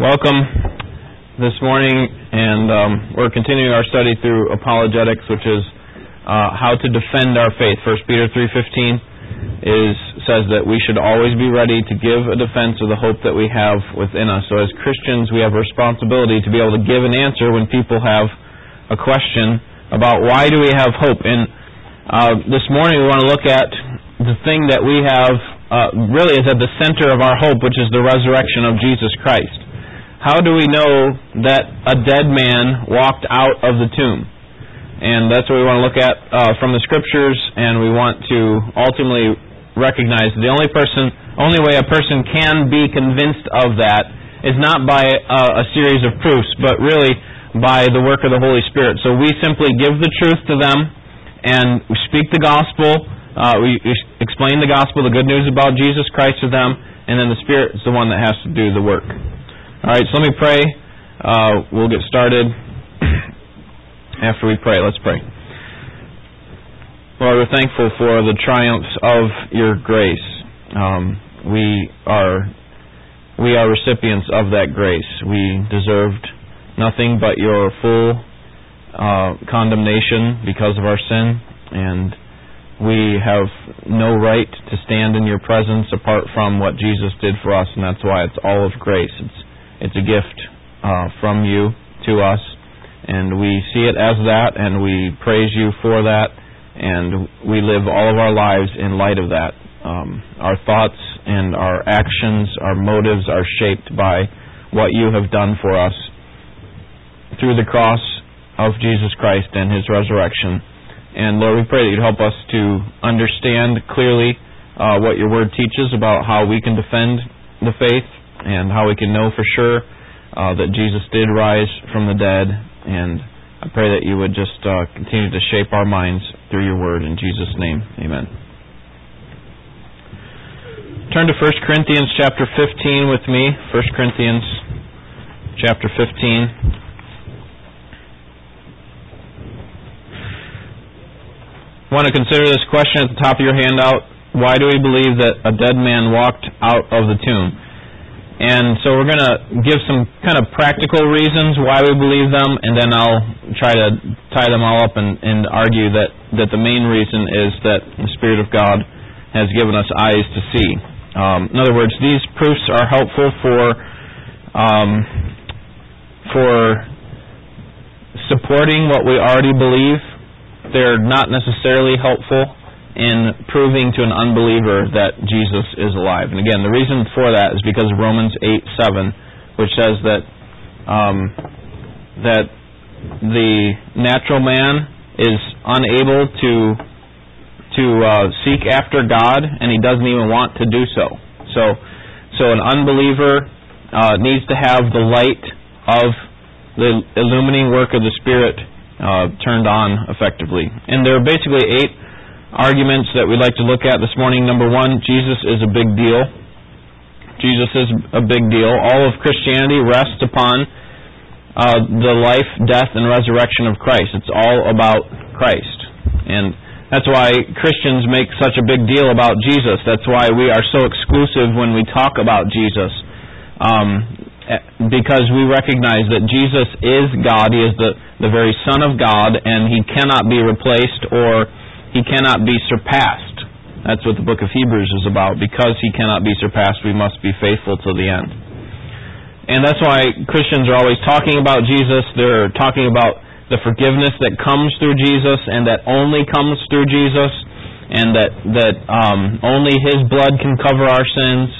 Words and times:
Welcome 0.00 0.48
this 1.36 1.52
morning, 1.60 1.92
and 1.92 2.72
um, 2.72 2.90
we're 3.20 3.28
continuing 3.28 3.68
our 3.68 3.84
study 3.84 4.16
through 4.24 4.48
apologetics, 4.48 5.20
which 5.28 5.44
is 5.44 5.60
uh, 6.24 6.56
how 6.56 6.72
to 6.72 6.88
defend 6.88 7.36
our 7.36 7.52
faith. 7.60 7.76
First 7.84 8.08
Peter 8.08 8.24
three 8.32 8.48
fifteen 8.48 8.96
is 9.60 9.92
says 10.24 10.48
that 10.56 10.64
we 10.64 10.80
should 10.88 10.96
always 10.96 11.36
be 11.36 11.52
ready 11.52 11.84
to 11.84 11.94
give 12.00 12.32
a 12.32 12.36
defense 12.40 12.80
of 12.80 12.88
the 12.88 12.96
hope 12.96 13.20
that 13.28 13.36
we 13.36 13.44
have 13.52 13.84
within 13.92 14.32
us. 14.32 14.48
So, 14.48 14.56
as 14.64 14.72
Christians, 14.80 15.28
we 15.36 15.44
have 15.44 15.52
a 15.52 15.60
responsibility 15.60 16.40
to 16.40 16.48
be 16.48 16.64
able 16.64 16.80
to 16.80 16.84
give 16.88 17.04
an 17.04 17.12
answer 17.12 17.52
when 17.52 17.68
people 17.68 18.00
have 18.00 18.32
a 18.88 18.96
question 18.96 19.60
about 19.92 20.24
why 20.24 20.48
do 20.48 20.64
we 20.64 20.72
have 20.72 20.96
hope. 20.96 21.20
And 21.28 21.44
uh, 22.08 22.40
this 22.48 22.64
morning, 22.72 23.04
we 23.04 23.06
want 23.12 23.20
to 23.20 23.28
look 23.28 23.44
at 23.44 23.68
the 24.16 24.40
thing 24.48 24.64
that 24.72 24.80
we 24.80 25.04
have 25.04 25.36
uh, 25.68 25.92
really 26.08 26.40
is 26.40 26.48
at 26.48 26.56
the 26.56 26.72
center 26.80 27.12
of 27.12 27.20
our 27.20 27.36
hope, 27.36 27.60
which 27.60 27.76
is 27.76 27.92
the 27.92 28.00
resurrection 28.00 28.64
of 28.64 28.80
Jesus 28.80 29.12
Christ. 29.20 29.59
How 30.20 30.44
do 30.44 30.52
we 30.52 30.68
know 30.68 31.16
that 31.48 31.64
a 31.88 31.96
dead 32.04 32.28
man 32.28 32.84
walked 32.92 33.24
out 33.24 33.56
of 33.64 33.80
the 33.80 33.88
tomb? 33.96 34.28
And 35.00 35.32
that's 35.32 35.48
what 35.48 35.56
we 35.56 35.64
want 35.64 35.80
to 35.80 35.84
look 35.88 35.96
at 35.96 36.12
uh, 36.28 36.52
from 36.60 36.76
the 36.76 36.82
scriptures, 36.84 37.40
and 37.56 37.80
we 37.80 37.88
want 37.88 38.20
to 38.28 38.40
ultimately 38.76 39.32
recognize 39.80 40.36
that 40.36 40.42
the 40.44 40.52
only 40.52 40.68
person, 40.68 41.08
only 41.40 41.56
way 41.64 41.80
a 41.80 41.88
person 41.88 42.20
can 42.28 42.68
be 42.68 42.92
convinced 42.92 43.48
of 43.48 43.80
that 43.80 44.12
is 44.44 44.60
not 44.60 44.84
by 44.84 45.08
uh, 45.08 45.64
a 45.64 45.64
series 45.72 46.04
of 46.04 46.12
proofs, 46.20 46.52
but 46.60 46.76
really 46.84 47.16
by 47.56 47.88
the 47.88 48.04
work 48.04 48.20
of 48.20 48.28
the 48.28 48.40
Holy 48.44 48.60
Spirit. 48.68 49.00
So 49.00 49.16
we 49.16 49.32
simply 49.40 49.72
give 49.80 49.96
the 50.04 50.12
truth 50.20 50.44
to 50.52 50.60
them, 50.60 50.84
and 51.48 51.80
we 51.88 51.96
speak 52.12 52.28
the 52.28 52.44
gospel 52.44 53.08
uh, 53.30 53.62
we 53.62 53.78
explain 54.18 54.58
the 54.58 54.66
gospel, 54.66 55.06
the 55.06 55.14
good 55.14 55.26
news 55.26 55.46
about 55.46 55.78
Jesus 55.78 56.02
Christ 56.10 56.42
to 56.42 56.50
them, 56.50 56.74
and 57.06 57.14
then 57.14 57.30
the 57.30 57.38
Spirit 57.46 57.78
is 57.78 57.82
the 57.86 57.94
one 57.94 58.10
that 58.10 58.18
has 58.18 58.34
to 58.42 58.50
do 58.50 58.74
the 58.74 58.82
work. 58.82 59.06
All 59.82 59.88
right, 59.88 60.04
so 60.12 60.20
let 60.20 60.28
me 60.28 60.36
pray. 60.36 60.60
Uh, 61.24 61.64
we'll 61.72 61.88
get 61.88 62.04
started 62.06 62.52
after 64.20 64.46
we 64.46 64.60
pray. 64.60 64.76
Let's 64.76 65.00
pray. 65.00 65.16
Lord, 67.18 67.40
we're 67.40 67.56
thankful 67.56 67.88
for 67.96 68.20
the 68.20 68.36
triumphs 68.44 68.92
of 69.00 69.56
your 69.56 69.80
grace. 69.80 70.20
Um, 70.76 71.16
we 71.48 71.88
are 72.04 72.44
we 73.40 73.56
are 73.56 73.72
recipients 73.72 74.28
of 74.28 74.52
that 74.52 74.76
grace. 74.76 75.08
We 75.24 75.64
deserved 75.72 76.28
nothing 76.76 77.16
but 77.16 77.40
your 77.40 77.72
full 77.80 78.20
uh, 78.92 79.40
condemnation 79.48 80.44
because 80.44 80.76
of 80.76 80.84
our 80.84 81.00
sin, 81.08 81.40
and 81.72 82.12
we 82.84 83.16
have 83.16 83.48
no 83.88 84.12
right 84.12 84.52
to 84.52 84.76
stand 84.84 85.16
in 85.16 85.24
your 85.24 85.40
presence 85.40 85.86
apart 85.96 86.24
from 86.34 86.60
what 86.60 86.76
Jesus 86.76 87.16
did 87.22 87.36
for 87.42 87.56
us, 87.56 87.68
and 87.74 87.82
that's 87.82 88.04
why 88.04 88.24
it's 88.24 88.36
all 88.44 88.66
of 88.66 88.72
grace. 88.78 89.08
It's 89.24 89.40
it's 89.80 89.96
a 89.96 90.04
gift 90.04 90.38
uh, 90.84 91.08
from 91.20 91.44
you 91.44 91.72
to 92.06 92.20
us, 92.20 92.40
and 93.08 93.40
we 93.40 93.48
see 93.72 93.88
it 93.88 93.96
as 93.96 94.16
that, 94.28 94.56
and 94.56 94.82
we 94.82 95.10
praise 95.24 95.50
you 95.56 95.72
for 95.80 96.04
that, 96.04 96.28
and 96.76 97.28
we 97.48 97.60
live 97.60 97.88
all 97.88 98.08
of 98.12 98.16
our 98.16 98.32
lives 98.32 98.70
in 98.76 98.96
light 98.96 99.18
of 99.18 99.30
that. 99.30 99.52
Um, 99.84 100.22
our 100.40 100.56
thoughts 100.68 101.00
and 101.24 101.56
our 101.56 101.80
actions, 101.88 102.48
our 102.60 102.76
motives 102.76 103.24
are 103.28 103.44
shaped 103.58 103.88
by 103.96 104.28
what 104.72 104.92
you 104.92 105.08
have 105.12 105.32
done 105.32 105.56
for 105.60 105.72
us 105.72 105.96
through 107.40 107.56
the 107.56 107.64
cross 107.64 108.00
of 108.58 108.76
Jesus 108.84 109.16
Christ 109.16 109.48
and 109.56 109.72
His 109.72 109.88
resurrection. 109.88 110.60
And 111.16 111.40
Lord, 111.40 111.56
we 111.56 111.64
pray 111.64 111.88
that 111.88 111.90
you'd 111.90 112.04
help 112.04 112.20
us 112.20 112.36
to 112.52 112.84
understand 113.02 113.80
clearly 113.90 114.36
uh, 114.76 115.00
what 115.00 115.16
your 115.16 115.32
word 115.32 115.48
teaches 115.56 115.90
about 115.96 116.28
how 116.28 116.44
we 116.44 116.60
can 116.60 116.76
defend 116.76 117.24
the 117.64 117.72
faith 117.80 118.06
and 118.44 118.70
how 118.70 118.88
we 118.88 118.96
can 118.96 119.12
know 119.12 119.30
for 119.34 119.44
sure 119.56 119.82
uh, 120.36 120.54
that 120.54 120.72
Jesus 120.72 121.02
did 121.12 121.28
rise 121.28 121.70
from 121.92 122.06
the 122.06 122.14
dead. 122.14 122.48
And 122.86 123.20
I 123.60 123.68
pray 123.72 123.92
that 123.92 124.06
you 124.06 124.16
would 124.16 124.32
just 124.32 124.60
uh, 124.64 124.86
continue 124.94 125.30
to 125.30 125.40
shape 125.50 125.72
our 125.72 125.84
minds 125.84 126.24
through 126.50 126.64
your 126.64 126.78
word. 126.78 127.02
In 127.02 127.16
Jesus' 127.16 127.52
name, 127.58 127.82
amen. 128.00 128.24
Turn 131.12 131.26
to 131.26 131.34
1 131.34 131.52
Corinthians 131.66 132.08
chapter 132.16 132.46
15 132.46 133.10
with 133.10 133.26
me. 133.26 133.50
1 133.74 133.82
Corinthians 133.96 134.46
chapter 135.58 135.90
15. 135.90 136.80
want 141.90 142.06
to 142.06 142.14
consider 142.14 142.46
this 142.46 142.62
question 142.70 143.02
at 143.02 143.10
the 143.10 143.20
top 143.20 143.36
of 143.36 143.44
your 143.44 143.54
handout. 143.54 144.06
Why 144.32 144.54
do 144.56 144.70
we 144.70 144.78
believe 144.78 145.18
that 145.18 145.42
a 145.42 145.50
dead 145.50 145.74
man 145.74 146.14
walked 146.14 146.46
out 146.62 146.86
of 146.94 147.10
the 147.10 147.18
tomb? 147.18 147.59
And 148.40 148.80
so 148.80 148.96
we're 148.96 149.04
going 149.04 149.20
to 149.20 149.36
give 149.68 149.84
some 149.84 150.08
kind 150.24 150.40
of 150.40 150.48
practical 150.56 151.04
reasons 151.12 151.60
why 151.60 151.84
we 151.84 151.92
believe 151.92 152.32
them, 152.32 152.56
and 152.64 152.72
then 152.72 152.88
I'll 152.96 153.20
try 153.60 153.76
to 153.76 153.88
tie 154.32 154.48
them 154.48 154.64
all 154.64 154.80
up 154.80 154.96
and, 154.96 155.20
and 155.20 155.44
argue 155.44 155.92
that, 155.92 156.08
that 156.40 156.48
the 156.48 156.56
main 156.56 156.88
reason 156.88 157.28
is 157.28 157.52
that 157.68 157.80
the 158.00 158.08
Spirit 158.16 158.40
of 158.40 158.48
God 158.48 158.80
has 159.36 159.44
given 159.52 159.76
us 159.76 159.84
eyes 159.92 160.24
to 160.24 160.40
see. 160.56 160.70
Um, 161.20 161.52
in 161.52 161.60
other 161.60 161.76
words, 161.76 161.92
these 162.00 162.24
proofs 162.40 162.64
are 162.72 162.88
helpful 162.88 163.28
for 163.44 163.62
um, 164.56 164.90
for 166.32 166.86
supporting 168.28 168.88
what 168.88 169.04
we 169.04 169.18
already 169.18 169.52
believe 169.52 170.00
they're 170.72 170.98
not 170.98 171.30
necessarily 171.30 171.94
helpful 172.00 172.56
in 173.00 173.48
proving 173.48 173.96
to 173.96 174.04
an 174.04 174.12
unbeliever 174.12 174.92
that 174.92 175.16
Jesus 175.24 175.66
is 175.80 175.96
alive. 175.96 176.28
And 176.28 176.36
again, 176.36 176.60
the 176.60 176.68
reason 176.68 177.08
for 177.16 177.32
that 177.32 177.56
is 177.56 177.64
because 177.64 177.88
of 177.88 177.96
Romans 177.96 178.36
8 178.44 178.60
7, 178.76 179.56
which 179.56 179.72
says 179.72 179.96
that 180.04 180.22
um, 180.84 181.32
that 182.20 182.44
the 183.24 183.72
natural 183.96 184.44
man 184.44 184.84
is 185.16 185.40
unable 185.64 186.28
to 186.28 186.52
to 187.80 187.84
uh, 188.02 188.26
seek 188.44 188.66
after 188.68 189.06
God, 189.06 189.40
and 189.46 189.70
he 189.70 189.78
doesn't 189.78 190.04
even 190.04 190.28
want 190.28 190.58
to 190.58 190.66
do 190.66 190.82
so. 190.90 191.16
So, 191.54 191.78
so 192.36 192.50
an 192.50 192.58
unbeliever 192.58 193.46
uh, 193.94 194.18
needs 194.18 194.42
to 194.50 194.56
have 194.58 194.90
the 194.90 195.06
light 195.06 195.44
of 195.86 196.10
the 196.76 196.90
illumining 197.14 197.70
work 197.70 197.94
of 197.94 198.02
the 198.02 198.10
Spirit 198.20 198.58
uh, 198.98 199.30
turned 199.42 199.70
on 199.70 200.10
effectively. 200.10 200.66
And 200.66 201.06
there 201.06 201.14
are 201.14 201.24
basically 201.24 201.62
eight 201.78 201.94
arguments 202.52 203.10
that 203.14 203.26
we'd 203.26 203.42
like 203.42 203.54
to 203.62 203.66
look 203.66 203.86
at 203.86 204.02
this 204.02 204.10
morning. 204.18 204.42
Number 204.46 204.66
one, 204.66 204.98
Jesus 205.06 205.38
is 205.46 205.62
a 205.62 205.70
big 205.70 205.94
deal. 205.94 206.22
Jesus 207.38 207.70
is 207.72 207.88
a 208.12 208.22
big 208.22 208.50
deal. 208.50 208.68
All 208.68 209.06
of 209.08 209.16
Christianity 209.22 209.80
rests 209.80 210.20
upon 210.20 210.66
uh, 211.56 211.78
the 211.88 212.14
life, 212.20 212.50
death, 212.68 212.90
and 212.94 213.08
resurrection 213.08 213.70
of 213.70 213.80
Christ. 213.80 214.12
It's 214.12 214.28
all 214.28 214.68
about 214.68 215.08
Christ. 215.38 215.78
And 216.26 216.52
that's 216.90 217.06
why 217.06 217.32
Christians 217.58 218.10
make 218.10 218.28
such 218.42 218.58
a 218.58 218.64
big 218.66 218.84
deal 218.86 219.14
about 219.14 219.38
Jesus. 219.46 219.78
That's 219.86 220.04
why 220.10 220.28
we 220.34 220.50
are 220.50 220.62
so 220.74 220.84
exclusive 220.84 221.54
when 221.54 221.72
we 221.72 221.86
talk 221.94 222.18
about 222.18 222.50
Jesus. 222.50 222.92
Um, 223.62 224.20
because 224.90 225.30
we 225.30 225.46
recognize 225.46 226.10
that 226.10 226.26
Jesus 226.26 226.68
is 226.82 227.06
God. 227.22 227.54
He 227.54 227.62
is 227.62 227.74
the, 227.78 227.94
the 228.18 228.30
very 228.34 228.50
Son 228.66 228.82
of 228.82 228.98
God, 228.98 229.38
and 229.38 229.70
He 229.70 229.86
cannot 229.86 230.26
be 230.26 230.42
replaced 230.42 231.06
or 231.14 231.46
He 231.92 232.02
cannot 232.06 232.46
be 232.46 232.54
surpassed. 232.70 233.38
That's 233.82 234.04
what 234.04 234.14
the 234.14 234.26
book 234.26 234.44
of 234.44 234.52
Hebrews 234.52 234.92
is 235.02 235.04
about. 235.10 235.40
Because 235.40 235.74
He 235.80 235.90
cannot 235.96 236.22
be 236.22 236.36
surpassed, 236.38 236.84
we 236.84 236.94
must 236.94 237.18
be 237.24 237.32
faithful 237.40 237.80
to 237.80 237.90
the 237.96 238.06
end. 238.06 238.30
And 239.50 239.66
that's 239.66 239.80
why 239.82 240.06
Christians 240.30 240.70
are 240.70 240.78
always 240.78 241.00
talking 241.02 241.42
about 241.42 241.66
Jesus. 241.66 242.06
They're 242.14 242.54
talking 242.54 242.86
about 242.86 243.18
the 243.50 243.58
forgiveness 243.66 244.14
that 244.22 244.38
comes 244.38 244.70
through 244.78 244.94
Jesus 244.94 245.40
and 245.50 245.66
that 245.66 245.82
only 245.90 246.22
comes 246.22 246.54
through 246.70 246.86
Jesus 246.86 247.32
and 247.90 248.14
that, 248.14 248.30
that 248.54 248.74
um, 248.86 249.42
only 249.42 249.74
His 249.90 250.06
blood 250.06 250.38
can 250.38 250.54
cover 250.54 250.86
our 250.86 251.02
sins 251.02 251.50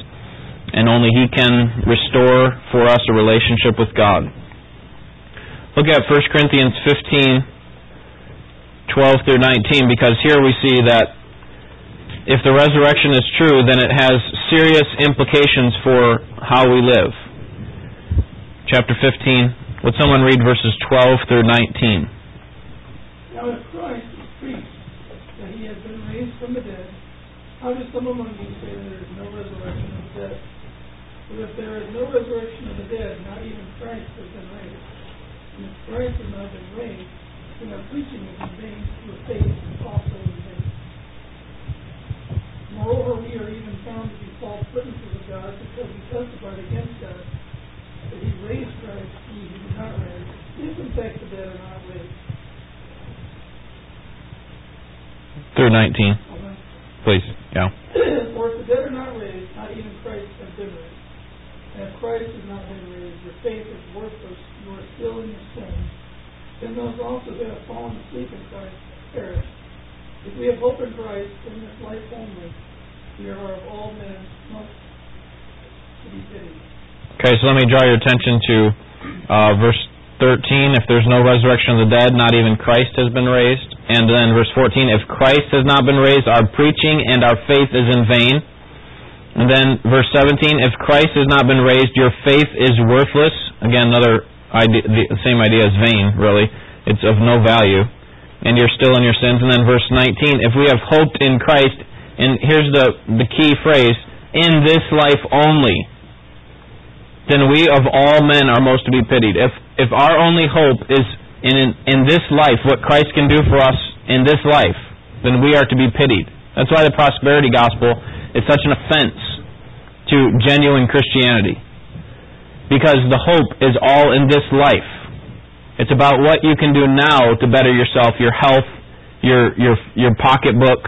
and 0.71 0.87
only 0.87 1.11
He 1.11 1.27
can 1.35 1.83
restore 1.91 2.55
for 2.71 2.87
us 2.87 3.03
a 3.11 3.15
relationship 3.15 3.75
with 3.75 3.91
God. 3.99 4.31
Look 5.75 5.91
at 5.91 6.07
1 6.07 6.31
Corinthians 6.31 6.79
15, 6.87 7.43
12 8.95 9.25
through 9.27 9.39
19, 9.39 9.89
because 9.89 10.15
here 10.23 10.43
we 10.43 10.53
see 10.63 10.83
that 10.87 11.15
if 12.27 12.43
the 12.45 12.53
resurrection 12.53 13.11
is 13.17 13.25
true, 13.41 13.65
then 13.65 13.81
it 13.81 13.91
has 13.91 14.19
serious 14.53 14.87
implications 15.01 15.73
for 15.83 16.21
how 16.43 16.69
we 16.69 16.83
live. 16.83 17.11
Chapter 18.69 18.95
15. 18.99 19.83
Would 19.83 19.97
someone 19.99 20.21
read 20.23 20.39
verses 20.45 20.77
12 20.93 21.27
through 21.27 21.49
19? 21.49 22.07
Now, 23.35 23.49
if 23.49 23.65
Christ 23.73 24.05
is 24.05 24.29
preached 24.39 24.77
that 25.41 25.51
he 25.57 25.65
has 25.67 25.79
been 25.81 26.05
raised 26.13 26.37
from 26.37 26.53
the 26.53 26.61
dead, 26.61 26.87
how 27.65 27.73
does 27.73 27.89
some 27.95 28.07
among 28.07 28.37
you 28.37 28.53
say 28.61 28.77
there 28.77 29.01
is 29.01 29.11
no 29.17 29.27
resurrection 29.33 29.91
of 29.97 30.05
the 30.05 30.21
dead? 30.21 30.37
But 31.31 31.39
if 31.47 31.53
there 31.57 31.75
is 31.81 31.89
no 31.97 32.05
resurrection 32.13 32.65
of 32.69 32.77
the 32.85 32.89
dead, 32.93 33.15
not 33.25 33.41
even 33.41 33.65
Christ 33.81 34.07
has 34.19 34.29
been 34.35 34.49
raised. 34.53 34.85
And 35.57 35.63
if 35.65 35.75
Christ 35.89 36.15
has 36.21 36.31
not 36.37 36.49
been 36.53 36.69
raised, 36.77 37.20
you 37.61 37.69
know, 37.69 37.81
preaching 37.93 38.25
is 38.25 38.41
in 38.41 38.51
vain, 38.57 38.81
your 39.05 39.21
faith 39.29 39.45
is 39.45 39.81
also 39.85 40.17
in 40.17 40.37
vain. 40.49 40.65
Moreover, 42.73 43.21
we 43.21 43.37
are 43.37 43.53
even 43.53 43.77
found 43.85 44.09
to 44.09 44.17
be 44.17 44.33
false 44.41 44.65
witnesses 44.73 45.13
of 45.21 45.25
God 45.29 45.53
because 45.61 45.93
we 45.93 46.01
testified 46.09 46.57
against 46.57 46.97
God 47.05 47.21
that 47.21 48.17
he 48.17 48.33
raised 48.49 48.73
Christ, 48.81 49.13
he 49.29 49.45
did 49.45 49.77
not 49.77 49.93
raise, 49.93 50.29
if 50.57 50.73
in 50.81 50.91
fact 50.97 51.21
the 51.21 51.29
dead 51.37 51.53
are 51.53 51.61
not 51.61 51.85
raised. 51.85 52.17
Through 55.61 55.71
19. 55.71 55.93
Uh-huh. 55.93 56.57
Please, 57.05 57.27
yeah. 57.53 57.69
For 58.41 58.57
if 58.57 58.65
the 58.65 58.67
dead 58.73 58.89
are 58.89 58.97
not 58.97 59.21
raised, 59.21 59.53
not 59.53 59.71
even 59.77 59.93
Christ 60.01 60.33
has 60.41 60.49
been 60.57 60.73
raised. 60.73 61.01
And 61.77 61.93
if 61.93 61.93
Christ 62.01 62.25
has 62.25 62.47
not 62.49 62.65
been 62.73 62.89
raised, 62.89 63.21
your 63.21 63.37
faith 63.45 63.69
is 63.69 63.85
worthless, 63.93 64.41
you 64.65 64.73
are 64.73 64.87
still 64.97 65.21
in 65.21 65.29
your 65.29 65.45
sins 65.53 66.00
then 66.61 66.77
those 66.77 67.01
also 67.01 67.33
that 67.33 67.49
have 67.49 67.65
fallen 67.67 67.97
asleep 68.05 68.29
in 68.29 68.43
Christ 68.53 68.77
perish. 69.17 69.49
If 70.29 70.37
we 70.37 70.47
have 70.53 70.61
hope 70.61 70.81
in 70.85 70.93
Christ 70.93 71.33
in 71.49 71.65
this 71.65 71.77
life 71.81 72.05
only, 72.13 72.53
we 73.19 73.33
are 73.33 73.53
of 73.57 73.63
all 73.73 73.93
men 73.97 74.21
most 74.53 74.69
to 74.69 76.07
be 76.13 76.21
pitied. 76.29 76.61
Okay, 77.17 77.33
so 77.41 77.49
let 77.49 77.57
me 77.57 77.65
draw 77.65 77.85
your 77.85 77.97
attention 77.97 78.37
to 78.45 78.57
uh, 79.29 79.53
verse 79.57 79.81
13. 80.21 80.77
If 80.77 80.85
there's 80.85 81.09
no 81.09 81.25
resurrection 81.25 81.81
of 81.81 81.89
the 81.89 81.91
dead, 81.97 82.13
not 82.13 82.37
even 82.37 82.61
Christ 82.61 82.93
has 83.01 83.09
been 83.13 83.29
raised. 83.29 83.73
And 83.89 84.05
then 84.05 84.37
verse 84.37 84.53
14, 84.53 84.93
if 84.93 85.09
Christ 85.09 85.49
has 85.57 85.65
not 85.65 85.89
been 85.89 85.97
raised, 85.97 86.29
our 86.29 86.45
preaching 86.53 87.01
and 87.09 87.25
our 87.25 87.41
faith 87.49 87.73
is 87.73 87.89
in 87.89 88.05
vain. 88.05 88.37
And 89.41 89.49
then 89.49 89.81
verse 89.89 90.09
17, 90.13 90.61
if 90.61 90.77
Christ 90.85 91.17
has 91.17 91.25
not 91.33 91.49
been 91.49 91.65
raised, 91.65 91.97
your 91.97 92.13
faith 92.29 92.49
is 92.61 92.77
worthless. 92.85 93.33
Again, 93.65 93.89
another 93.89 94.29
idea, 94.53 94.83
the 94.87 95.21
same 95.25 95.39
idea 95.41 95.67
as 95.67 95.75
vain, 95.79 96.15
really. 96.19 96.47
It's 96.87 97.03
of 97.07 97.19
no 97.23 97.43
value. 97.43 97.87
And 98.41 98.57
you're 98.57 98.73
still 98.75 98.97
in 98.97 99.05
your 99.05 99.17
sins. 99.21 99.45
And 99.45 99.53
then 99.53 99.69
verse 99.69 99.85
19, 99.93 100.41
if 100.41 100.57
we 100.57 100.67
have 100.73 100.81
hoped 100.81 101.21
in 101.21 101.39
Christ, 101.39 101.77
and 102.21 102.41
here's 102.41 102.69
the, 102.73 102.87
the 103.21 103.29
key 103.29 103.53
phrase, 103.63 103.97
in 104.33 104.65
this 104.65 104.85
life 104.95 105.21
only, 105.33 105.89
then 107.29 107.51
we 107.51 107.67
of 107.71 107.87
all 107.87 108.23
men 108.27 108.51
are 108.51 108.63
most 108.63 108.87
to 108.87 108.93
be 108.93 109.03
pitied. 109.07 109.39
If 109.39 109.55
if 109.79 109.91
our 109.95 110.19
only 110.19 110.47
hope 110.51 110.83
is 110.91 111.07
in, 111.43 111.55
in 111.57 111.69
in 111.87 111.99
this 112.07 112.23
life, 112.31 112.59
what 112.67 112.83
Christ 112.83 113.15
can 113.15 113.29
do 113.31 113.39
for 113.47 113.59
us 113.59 113.79
in 114.09 114.27
this 114.27 114.41
life, 114.47 114.79
then 115.23 115.43
we 115.43 115.55
are 115.55 115.67
to 115.67 115.77
be 115.77 115.91
pitied. 115.95 116.27
That's 116.57 116.71
why 116.71 116.83
the 116.83 116.95
prosperity 116.95 117.51
gospel 117.51 117.95
is 118.35 118.43
such 118.51 118.63
an 118.67 118.73
offense 118.75 119.19
to 120.11 120.35
genuine 120.43 120.91
Christianity. 120.91 121.59
Because 122.71 123.03
the 123.11 123.19
hope 123.19 123.51
is 123.61 123.75
all 123.83 124.15
in 124.15 124.31
this 124.31 124.47
life. 124.55 124.87
It's 125.83 125.91
about 125.91 126.23
what 126.23 126.45
you 126.47 126.55
can 126.55 126.73
do 126.73 126.87
now 126.87 127.35
to 127.35 127.45
better 127.51 127.73
yourself, 127.73 128.15
your 128.23 128.33
health, 128.33 128.69
your 129.27 129.53
your 129.59 129.77
your 129.99 130.15
pocketbook, 130.15 130.79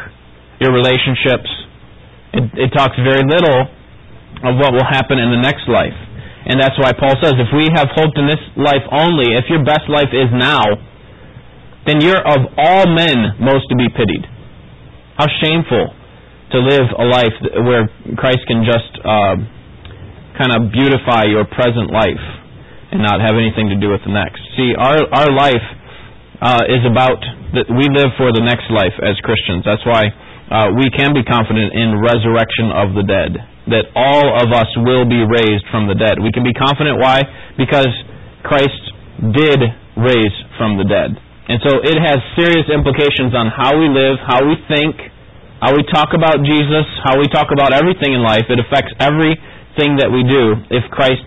your 0.62 0.70
relationships. 0.70 1.50
It, 2.32 2.44
it 2.54 2.70
talks 2.72 2.96
very 3.02 3.26
little 3.26 3.66
of 4.46 4.52
what 4.56 4.72
will 4.72 4.86
happen 4.88 5.18
in 5.18 5.34
the 5.34 5.42
next 5.42 5.68
life. 5.68 5.96
And 6.46 6.58
that's 6.58 6.74
why 6.78 6.90
Paul 6.92 7.14
says, 7.22 7.38
if 7.38 7.50
we 7.54 7.70
have 7.74 7.86
hoped 7.94 8.18
in 8.18 8.26
this 8.26 8.40
life 8.58 8.82
only, 8.90 9.36
if 9.38 9.46
your 9.46 9.62
best 9.62 9.86
life 9.86 10.10
is 10.10 10.26
now, 10.34 10.64
then 11.86 12.00
you're 12.00 12.18
of 12.18 12.50
all 12.58 12.86
men 12.86 13.38
most 13.38 13.68
to 13.70 13.76
be 13.76 13.86
pitied. 13.90 14.26
How 15.18 15.26
shameful 15.42 15.94
to 16.52 16.58
live 16.58 16.86
a 16.98 17.06
life 17.06 17.36
where 17.62 17.86
Christ 18.16 18.42
can 18.48 18.66
just 18.66 18.92
uh, 19.06 19.36
kind 20.42 20.58
of 20.58 20.74
beautify 20.74 21.30
your 21.30 21.46
present 21.46 21.94
life 21.94 22.26
and 22.90 22.98
not 22.98 23.22
have 23.22 23.38
anything 23.38 23.70
to 23.70 23.78
do 23.78 23.94
with 23.94 24.02
the 24.02 24.10
next. 24.10 24.42
See, 24.58 24.74
our 24.74 25.06
our 25.14 25.30
life 25.30 25.66
uh, 26.42 26.66
is 26.66 26.82
about 26.82 27.22
that 27.54 27.70
we 27.70 27.86
live 27.86 28.10
for 28.18 28.34
the 28.34 28.42
next 28.42 28.66
life 28.74 28.98
as 28.98 29.14
Christians. 29.22 29.62
That's 29.62 29.86
why 29.86 30.10
uh, 30.50 30.74
we 30.74 30.90
can 30.90 31.14
be 31.14 31.22
confident 31.22 31.70
in 31.78 32.02
resurrection 32.02 32.74
of 32.74 32.98
the 32.98 33.06
dead 33.06 33.38
that 33.70 33.86
all 33.94 34.26
of 34.42 34.50
us 34.50 34.66
will 34.82 35.06
be 35.06 35.22
raised 35.22 35.62
from 35.70 35.86
the 35.86 35.94
dead. 35.94 36.18
We 36.18 36.34
can 36.34 36.42
be 36.42 36.50
confident. 36.50 36.98
Why? 36.98 37.22
Because 37.54 37.94
Christ 38.42 38.82
did 39.22 39.62
raise 39.94 40.36
from 40.58 40.74
the 40.74 40.82
dead. 40.82 41.14
And 41.46 41.62
so 41.62 41.78
it 41.78 41.94
has 41.94 42.18
serious 42.34 42.66
implications 42.66 43.38
on 43.38 43.46
how 43.54 43.78
we 43.78 43.86
live, 43.86 44.18
how 44.26 44.42
we 44.42 44.58
think, 44.66 44.98
how 45.62 45.70
we 45.78 45.86
talk 45.94 46.10
about 46.10 46.42
Jesus, 46.42 46.86
how 47.06 47.14
we 47.22 47.30
talk 47.30 47.54
about 47.54 47.70
everything 47.70 48.18
in 48.18 48.22
life. 48.26 48.50
It 48.50 48.58
affects 48.58 48.90
everything 49.72 49.96
that 49.96 50.12
we 50.12 50.22
do 50.28 50.52
if 50.70 50.84
Christ 50.90 51.24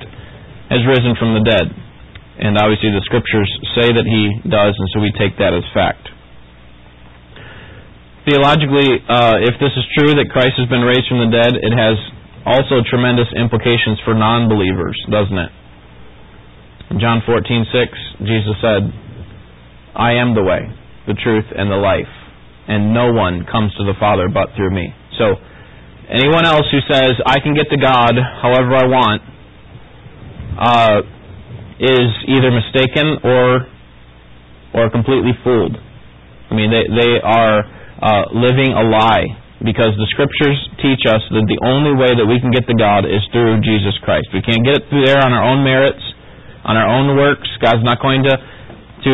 has 0.69 0.81
risen 0.86 1.15
from 1.18 1.33
the 1.33 1.44
dead. 1.45 1.65
And 2.38 2.57
obviously 2.57 2.92
the 2.92 3.01
scriptures 3.06 3.50
say 3.74 3.89
that 3.94 4.06
he 4.06 4.50
does, 4.50 4.75
and 4.77 4.88
so 4.94 5.00
we 5.00 5.12
take 5.18 5.38
that 5.39 5.53
as 5.53 5.63
fact. 5.74 6.09
Theologically, 8.27 9.01
uh, 9.07 9.38
if 9.45 9.56
this 9.62 9.71
is 9.77 9.86
true 9.97 10.13
that 10.18 10.27
Christ 10.33 10.57
has 10.57 10.68
been 10.68 10.81
raised 10.81 11.07
from 11.07 11.21
the 11.21 11.31
dead, 11.31 11.53
it 11.62 11.74
has 11.74 11.95
also 12.45 12.81
tremendous 12.89 13.30
implications 13.38 14.01
for 14.03 14.13
non-believers, 14.13 14.97
doesn't 15.09 15.38
it? 15.38 15.51
In 16.92 17.00
John 17.00 17.21
14:6, 17.21 17.97
Jesus 18.25 18.57
said, 18.62 18.92
"I 19.95 20.13
am 20.13 20.33
the 20.33 20.44
way, 20.44 20.69
the 21.06 21.13
truth, 21.13 21.45
and 21.56 21.71
the 21.71 21.77
life, 21.77 22.09
and 22.68 22.94
no 22.94 23.13
one 23.13 23.45
comes 23.45 23.74
to 23.75 23.83
the 23.83 23.94
Father 23.95 24.27
but 24.27 24.53
through 24.53 24.71
me." 24.71 24.94
So, 25.18 25.39
anyone 26.10 26.46
else 26.46 26.66
who 26.72 26.80
says, 26.92 27.13
"I 27.25 27.40
can 27.40 27.54
get 27.54 27.69
to 27.69 27.78
God 27.78 28.13
however 28.42 28.75
I 28.75 28.86
want," 28.86 29.22
uh, 30.60 31.02
is 31.80 32.10
either 32.28 32.52
mistaken 32.52 33.19
or 33.24 33.68
or 34.75 34.90
completely 34.90 35.31
fooled. 35.44 35.75
I 36.52 36.54
mean, 36.56 36.72
they 36.72 36.86
they 36.88 37.12
are 37.24 37.63
uh, 38.02 38.24
living 38.36 38.72
a 38.75 38.84
lie 38.84 39.25
because 39.63 39.96
the 39.96 40.07
scriptures 40.12 40.60
teach 40.84 41.07
us 41.07 41.24
that 41.31 41.46
the 41.48 41.60
only 41.63 41.96
way 41.96 42.12
that 42.12 42.28
we 42.28 42.38
can 42.44 42.52
get 42.52 42.68
to 42.68 42.75
God 42.75 43.07
is 43.07 43.24
through 43.31 43.63
Jesus 43.63 43.96
Christ. 44.04 44.28
We 44.36 44.44
can't 44.44 44.62
get 44.62 44.78
it 44.78 44.84
through 44.92 45.07
there 45.07 45.24
on 45.24 45.31
our 45.31 45.48
own 45.48 45.63
merits, 45.63 46.04
on 46.68 46.75
our 46.75 46.86
own 46.86 47.16
works. 47.16 47.48
God's 47.63 47.84
not 47.84 48.04
going 48.04 48.24
to 48.28 48.36
to 49.06 49.12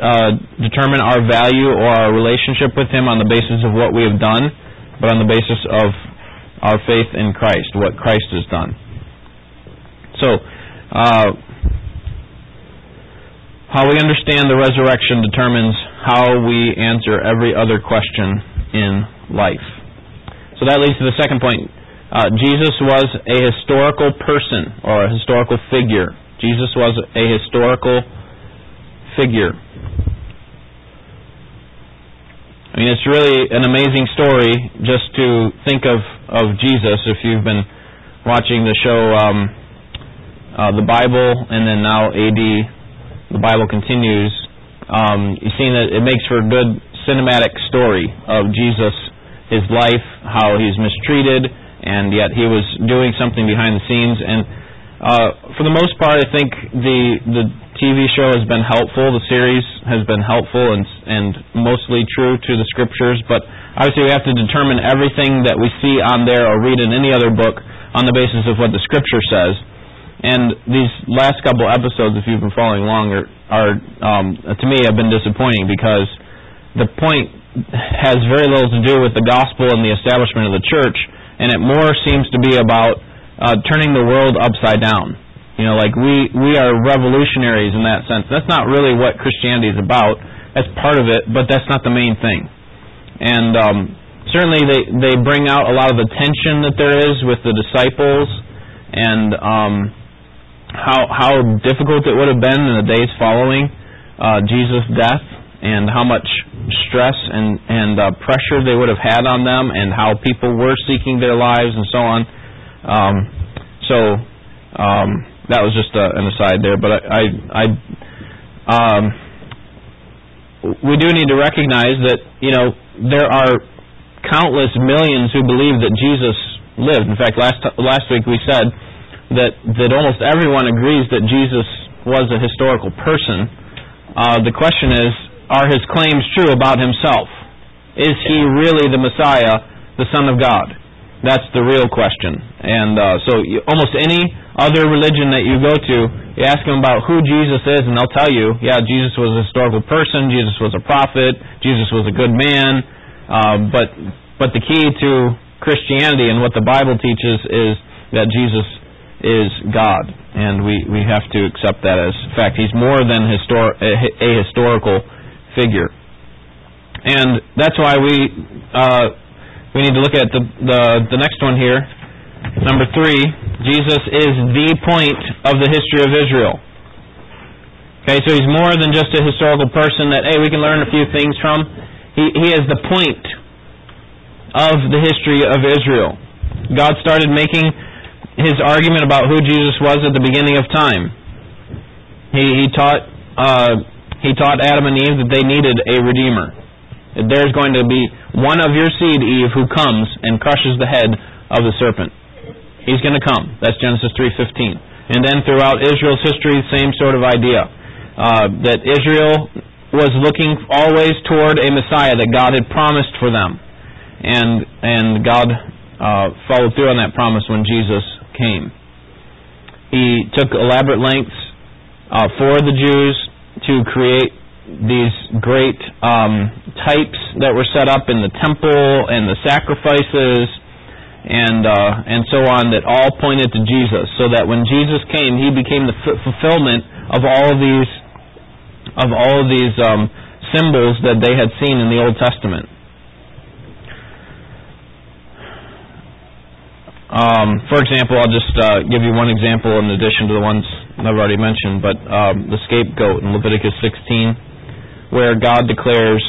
uh, 0.00 0.30
determine 0.60 1.00
our 1.00 1.24
value 1.24 1.72
or 1.72 1.88
our 1.88 2.12
relationship 2.12 2.76
with 2.76 2.88
Him 2.92 3.08
on 3.08 3.18
the 3.18 3.28
basis 3.28 3.64
of 3.64 3.72
what 3.72 3.96
we 3.96 4.04
have 4.04 4.20
done, 4.20 4.52
but 5.00 5.08
on 5.08 5.18
the 5.18 5.28
basis 5.28 5.60
of 5.68 5.90
our 6.62 6.78
faith 6.86 7.10
in 7.14 7.32
Christ, 7.32 7.72
what 7.74 7.96
Christ 7.96 8.28
has 8.32 8.44
done. 8.50 8.76
So, 10.20 10.36
uh, 10.92 11.32
how 13.70 13.86
we 13.86 13.96
understand 14.02 14.50
the 14.50 14.58
resurrection 14.58 15.22
determines 15.22 15.78
how 16.02 16.42
we 16.42 16.74
answer 16.74 17.22
every 17.22 17.54
other 17.54 17.78
question 17.78 18.42
in 18.74 19.06
life. 19.30 19.62
So 20.58 20.66
that 20.66 20.82
leads 20.82 20.98
to 20.98 21.06
the 21.06 21.16
second 21.16 21.40
point. 21.40 21.70
Uh, 22.10 22.34
Jesus 22.34 22.74
was 22.82 23.06
a 23.30 23.38
historical 23.38 24.10
person 24.18 24.74
or 24.82 25.06
a 25.06 25.10
historical 25.14 25.56
figure. 25.70 26.10
Jesus 26.42 26.74
was 26.74 26.98
a 27.14 27.24
historical 27.38 28.02
figure. 29.14 29.54
I 32.70 32.78
mean, 32.78 32.86
it's 32.94 33.02
really 33.02 33.50
an 33.50 33.66
amazing 33.66 34.06
story 34.14 34.54
just 34.86 35.10
to 35.18 35.50
think 35.66 35.82
of, 35.82 35.98
of 36.30 36.54
Jesus 36.62 37.02
if 37.10 37.18
you've 37.26 37.42
been 37.42 37.66
watching 38.22 38.62
the 38.62 38.76
show 38.86 39.10
um, 39.18 39.50
uh, 40.54 40.70
The 40.78 40.86
Bible 40.86 41.34
and 41.50 41.66
then 41.66 41.82
now 41.82 42.14
AD, 42.14 42.42
The 43.34 43.42
Bible 43.42 43.66
Continues. 43.66 44.30
Um, 44.86 45.34
you've 45.42 45.58
seen 45.58 45.74
that 45.74 45.90
it 45.90 45.98
makes 46.06 46.22
for 46.30 46.38
a 46.38 46.46
good 46.46 46.78
cinematic 47.10 47.50
story 47.66 48.06
of 48.30 48.54
Jesus 48.54 48.94
his 49.50 49.66
life, 49.66 50.06
how 50.22 50.54
he's 50.54 50.78
mistreated, 50.78 51.50
and 51.50 52.14
yet 52.14 52.30
he 52.30 52.46
was 52.46 52.62
doing 52.86 53.10
something 53.18 53.50
behind 53.50 53.82
the 53.82 53.84
scenes. 53.90 54.22
And 54.22 54.46
uh, 55.02 55.28
for 55.58 55.66
the 55.66 55.74
most 55.74 55.98
part, 55.98 56.22
I 56.22 56.28
think 56.30 56.54
the 56.70 57.18
the 57.34 57.44
TV 57.80 58.04
show 58.12 58.28
has 58.36 58.44
been 58.44 58.60
helpful. 58.60 59.08
The 59.16 59.24
series 59.32 59.64
has 59.88 60.04
been 60.04 60.20
helpful 60.20 60.76
and 60.76 60.84
and 61.08 61.32
mostly 61.56 62.04
true 62.12 62.36
to 62.36 62.52
the 62.60 62.66
scriptures. 62.76 63.24
But 63.24 63.40
obviously, 63.80 64.04
we 64.04 64.12
have 64.12 64.22
to 64.28 64.36
determine 64.36 64.84
everything 64.84 65.48
that 65.48 65.56
we 65.56 65.72
see 65.80 65.96
on 65.98 66.28
there 66.28 66.44
or 66.44 66.60
read 66.60 66.76
in 66.76 66.92
any 66.92 67.08
other 67.10 67.32
book 67.32 67.56
on 67.96 68.04
the 68.04 68.12
basis 68.12 68.44
of 68.44 68.60
what 68.60 68.70
the 68.76 68.84
scripture 68.84 69.24
says. 69.32 69.56
And 70.20 70.52
these 70.68 70.92
last 71.08 71.40
couple 71.40 71.64
episodes, 71.64 72.20
if 72.20 72.28
you've 72.28 72.44
been 72.44 72.52
following 72.52 72.84
along, 72.84 73.16
are, 73.16 73.26
are 73.48 73.72
um, 74.04 74.36
to 74.36 74.66
me 74.68 74.84
have 74.84 74.94
been 74.94 75.08
disappointing 75.08 75.64
because 75.64 76.04
the 76.76 76.86
point 77.00 77.32
has 77.80 78.20
very 78.28 78.44
little 78.44 78.68
to 78.68 78.82
do 78.84 79.00
with 79.00 79.16
the 79.16 79.24
gospel 79.24 79.72
and 79.72 79.80
the 79.80 79.96
establishment 79.96 80.52
of 80.52 80.60
the 80.60 80.64
church, 80.68 80.98
and 81.40 81.48
it 81.48 81.58
more 81.58 81.96
seems 82.04 82.28
to 82.30 82.38
be 82.44 82.60
about 82.60 83.00
uh, 83.40 83.56
turning 83.72 83.96
the 83.96 84.04
world 84.04 84.36
upside 84.36 84.84
down. 84.84 85.16
You 85.60 85.68
know, 85.68 85.76
like 85.76 85.92
we 85.92 86.32
we 86.32 86.56
are 86.56 86.72
revolutionaries 86.72 87.76
in 87.76 87.84
that 87.84 88.08
sense. 88.08 88.24
That's 88.32 88.48
not 88.48 88.64
really 88.64 88.96
what 88.96 89.20
Christianity 89.20 89.68
is 89.68 89.76
about. 89.76 90.16
That's 90.56 90.72
part 90.80 90.96
of 90.96 91.04
it, 91.12 91.28
but 91.28 91.52
that's 91.52 91.68
not 91.68 91.84
the 91.84 91.92
main 91.92 92.16
thing. 92.16 92.48
And 93.20 93.52
um, 93.60 93.78
certainly, 94.32 94.64
they 94.64 94.88
they 94.88 95.14
bring 95.20 95.52
out 95.52 95.68
a 95.68 95.74
lot 95.76 95.92
of 95.92 96.00
the 96.00 96.08
tension 96.16 96.64
that 96.64 96.80
there 96.80 96.96
is 96.96 97.20
with 97.28 97.44
the 97.44 97.52
disciples, 97.52 98.24
and 98.88 99.36
um, 99.36 99.74
how 100.72 101.04
how 101.12 101.32
difficult 101.60 102.08
it 102.08 102.16
would 102.16 102.32
have 102.32 102.40
been 102.40 102.60
in 102.64 102.74
the 102.80 102.88
days 102.88 103.12
following 103.20 103.68
uh, 104.16 104.40
Jesus' 104.48 104.88
death 104.96 105.20
and 105.60 105.92
how 105.92 106.08
much 106.08 106.24
stress 106.88 107.20
and 107.36 107.60
and 107.68 108.00
uh, 108.00 108.16
pressure 108.24 108.64
they 108.64 108.72
would 108.72 108.88
have 108.88 109.04
had 109.04 109.28
on 109.28 109.44
them, 109.44 109.68
and 109.68 109.92
how 109.92 110.16
people 110.24 110.56
were 110.56 110.72
seeking 110.88 111.20
their 111.20 111.36
lives 111.36 111.76
and 111.76 111.84
so 111.92 112.00
on. 112.00 112.20
Um, 112.80 113.14
so 113.84 113.98
um, 114.80 115.10
that 115.50 115.60
was 115.60 115.74
just 115.74 115.90
a, 115.98 116.06
an 116.14 116.24
aside 116.30 116.62
there, 116.62 116.78
but 116.78 116.90
I 116.94 116.98
I, 117.10 117.22
I 117.50 117.64
um, 118.70 119.04
we 120.62 120.94
do 121.00 121.08
need 121.16 121.28
to 121.32 121.38
recognize 121.40 121.96
that, 122.04 122.20
you 122.44 122.52
know, 122.52 122.76
there 123.08 123.24
are 123.24 123.52
countless 124.28 124.68
millions 124.76 125.32
who 125.32 125.40
believe 125.40 125.80
that 125.80 125.92
Jesus 125.96 126.36
lived. 126.76 127.08
In 127.08 127.16
fact, 127.16 127.40
last 127.40 127.58
last 127.80 128.04
week 128.12 128.28
we 128.28 128.36
said 128.44 128.68
that 129.40 129.56
that 129.80 129.90
almost 129.90 130.20
everyone 130.20 130.68
agrees 130.68 131.08
that 131.08 131.24
Jesus 131.24 131.66
was 132.04 132.28
a 132.28 132.38
historical 132.38 132.92
person. 133.00 133.48
Uh, 134.12 134.38
the 134.44 134.52
question 134.52 134.92
is, 134.92 135.12
are 135.48 135.66
his 135.66 135.80
claims 135.88 136.22
true 136.36 136.52
about 136.52 136.76
himself? 136.76 137.28
Is 137.96 138.14
he 138.28 138.38
really 138.44 138.86
the 138.92 139.00
Messiah, 139.00 139.64
the 139.96 140.06
Son 140.12 140.28
of 140.28 140.38
God? 140.38 140.76
That's 141.20 141.44
the 141.52 141.60
real 141.60 141.84
question. 141.92 142.40
And 142.64 142.96
uh, 142.96 143.20
so, 143.28 143.44
you, 143.44 143.60
almost 143.68 143.92
any 143.92 144.24
other 144.56 144.88
religion 144.88 145.28
that 145.36 145.44
you 145.44 145.60
go 145.60 145.76
to, 145.76 145.96
you 146.40 146.44
ask 146.48 146.64
them 146.64 146.80
about 146.80 147.04
who 147.04 147.20
Jesus 147.20 147.60
is, 147.64 147.84
and 147.84 147.92
they'll 147.92 148.16
tell 148.16 148.32
you, 148.32 148.56
yeah, 148.64 148.80
Jesus 148.80 149.12
was 149.20 149.36
a 149.36 149.44
historical 149.44 149.84
person, 149.84 150.32
Jesus 150.32 150.56
was 150.60 150.72
a 150.72 150.80
prophet, 150.80 151.36
Jesus 151.60 151.92
was 151.92 152.08
a 152.08 152.14
good 152.16 152.32
man. 152.32 152.80
Uh, 153.28 153.56
but 153.68 153.88
but 154.40 154.50
the 154.56 154.64
key 154.64 154.88
to 154.88 155.36
Christianity 155.60 156.32
and 156.32 156.40
what 156.40 156.56
the 156.56 156.64
Bible 156.64 156.96
teaches 156.96 157.38
is 157.46 157.76
that 158.16 158.26
Jesus 158.32 158.66
is 159.20 159.52
God, 159.68 160.08
and 160.32 160.64
we, 160.64 160.80
we 160.88 161.04
have 161.04 161.22
to 161.36 161.40
accept 161.44 161.84
that 161.84 162.00
as 162.00 162.16
fact. 162.34 162.56
He's 162.56 162.72
more 162.72 163.04
than 163.04 163.28
histor- 163.28 163.76
a, 163.76 164.30
historical 164.40 165.04
figure, 165.52 165.92
and 167.04 167.44
that's 167.60 167.76
why 167.76 168.00
we 168.00 168.16
uh, 168.72 169.12
we 169.74 169.82
need 169.86 169.94
to 169.94 170.02
look 170.02 170.14
at 170.14 170.28
the, 170.34 170.42
the 170.66 170.80
the 171.14 171.18
next 171.18 171.38
one 171.42 171.54
here. 171.54 171.82
Number 172.66 172.88
three, 172.96 173.20
Jesus 173.62 174.02
is 174.10 174.32
the 174.56 174.68
point 174.82 175.20
of 175.46 175.60
the 175.60 175.68
history 175.68 176.02
of 176.02 176.10
Israel. 176.10 176.58
Okay, 178.02 178.18
so 178.24 178.32
he's 178.32 178.48
more 178.48 178.72
than 178.74 178.90
just 178.96 179.12
a 179.12 179.22
historical 179.22 179.68
person 179.70 180.10
that 180.10 180.24
hey 180.26 180.40
we 180.40 180.48
can 180.48 180.58
learn 180.58 180.82
a 180.82 180.90
few 180.90 181.04
things 181.14 181.36
from. 181.38 181.62
He 182.16 182.26
he 182.34 182.48
is 182.50 182.64
the 182.66 182.80
point 182.88 183.24
of 184.56 184.90
the 184.90 184.98
history 184.98 185.46
of 185.46 185.62
Israel. 185.62 186.18
God 186.74 186.98
started 187.02 187.30
making 187.30 187.70
his 188.38 188.56
argument 188.58 189.04
about 189.04 189.28
who 189.28 189.38
Jesus 189.44 189.76
was 189.80 189.98
at 190.02 190.14
the 190.14 190.22
beginning 190.22 190.56
of 190.56 190.64
time. 190.72 191.12
He, 192.32 192.62
he 192.62 192.66
taught 192.74 193.02
uh, 193.36 193.74
he 194.22 194.34
taught 194.34 194.64
Adam 194.64 194.86
and 194.86 194.96
Eve 194.96 195.16
that 195.22 195.30
they 195.30 195.42
needed 195.42 195.76
a 195.86 195.96
redeemer. 196.02 196.54
There's 197.16 197.50
going 197.52 197.74
to 197.74 197.84
be 197.86 198.06
one 198.38 198.62
of 198.62 198.70
your 198.74 198.86
seed, 198.98 199.18
Eve, 199.18 199.50
who 199.50 199.66
comes 199.66 200.06
and 200.22 200.38
crushes 200.38 200.78
the 200.78 200.86
head 200.86 201.10
of 201.50 201.60
the 201.66 201.74
serpent. 201.82 202.14
He's 202.86 203.02
going 203.02 203.18
to 203.18 203.24
come. 203.24 203.58
That's 203.60 203.76
Genesis 203.82 204.14
3:15. 204.14 204.78
And 205.10 205.26
then 205.26 205.42
throughout 205.42 205.82
Israel's 205.82 206.22
history, 206.22 206.62
same 206.70 206.94
sort 206.94 207.18
of 207.18 207.26
idea 207.26 207.66
uh, 208.14 208.46
that 208.62 208.86
Israel 208.86 209.50
was 209.90 210.14
looking 210.22 210.54
always 210.70 211.18
toward 211.26 211.58
a 211.58 211.68
Messiah 211.74 212.14
that 212.14 212.30
God 212.30 212.54
had 212.54 212.70
promised 212.70 213.10
for 213.18 213.34
them 213.34 213.58
and 214.22 214.66
and 214.82 215.24
God 215.24 215.48
uh, 215.50 216.28
followed 216.48 216.72
through 216.76 216.92
on 216.92 216.98
that 217.00 217.14
promise 217.14 217.44
when 217.48 217.64
Jesus 217.64 218.04
came. 218.36 218.72
He 219.90 220.30
took 220.36 220.52
elaborate 220.52 221.00
lengths 221.00 221.34
uh, 222.12 222.28
for 222.38 222.60
the 222.60 222.72
Jews 222.76 223.16
to 223.66 223.84
create 223.90 224.32
these 224.86 225.14
great 225.42 225.78
um, 226.02 226.50
types 226.86 227.18
that 227.42 227.50
were 227.50 227.66
set 227.74 227.90
up 227.90 228.06
in 228.06 228.22
the 228.22 228.30
temple 228.38 229.10
and 229.10 229.26
the 229.26 229.36
sacrifices 229.42 230.46
and 231.20 231.68
uh, 231.68 232.00
and 232.08 232.24
so 232.32 232.48
on 232.48 232.72
that 232.72 232.86
all 232.88 233.12
pointed 233.20 233.52
to 233.52 233.60
Jesus. 233.68 234.08
So 234.16 234.32
that 234.32 234.48
when 234.48 234.64
Jesus 234.64 235.04
came, 235.12 235.36
he 235.36 235.52
became 235.52 235.84
the 235.84 235.96
f- 235.96 236.16
fulfillment 236.24 236.86
of 237.12 237.20
all 237.26 237.52
of 237.52 237.58
these 237.60 237.90
of 238.96 239.10
all 239.12 239.44
of 239.44 239.48
these 239.52 239.74
um, 239.84 240.08
symbols 240.56 240.96
that 241.04 241.20
they 241.20 241.36
had 241.36 241.52
seen 241.60 241.76
in 241.76 241.92
the 241.92 242.00
Old 242.00 242.16
Testament. 242.16 242.66
Um, 247.10 247.58
for 247.66 247.82
example, 247.82 248.16
I'll 248.22 248.30
just 248.30 248.54
uh, 248.54 248.86
give 248.86 249.02
you 249.02 249.10
one 249.10 249.28
example 249.28 249.74
in 249.82 249.90
addition 249.90 250.30
to 250.30 250.34
the 250.38 250.40
ones 250.40 250.62
I've 250.94 251.10
already 251.10 251.36
mentioned, 251.36 251.82
but 251.82 251.98
um, 252.06 252.46
the 252.46 252.58
scapegoat 252.70 253.26
in 253.26 253.34
Leviticus 253.34 253.74
16, 253.82 254.49
where 255.10 255.38
God 255.38 255.66
declares 255.66 256.22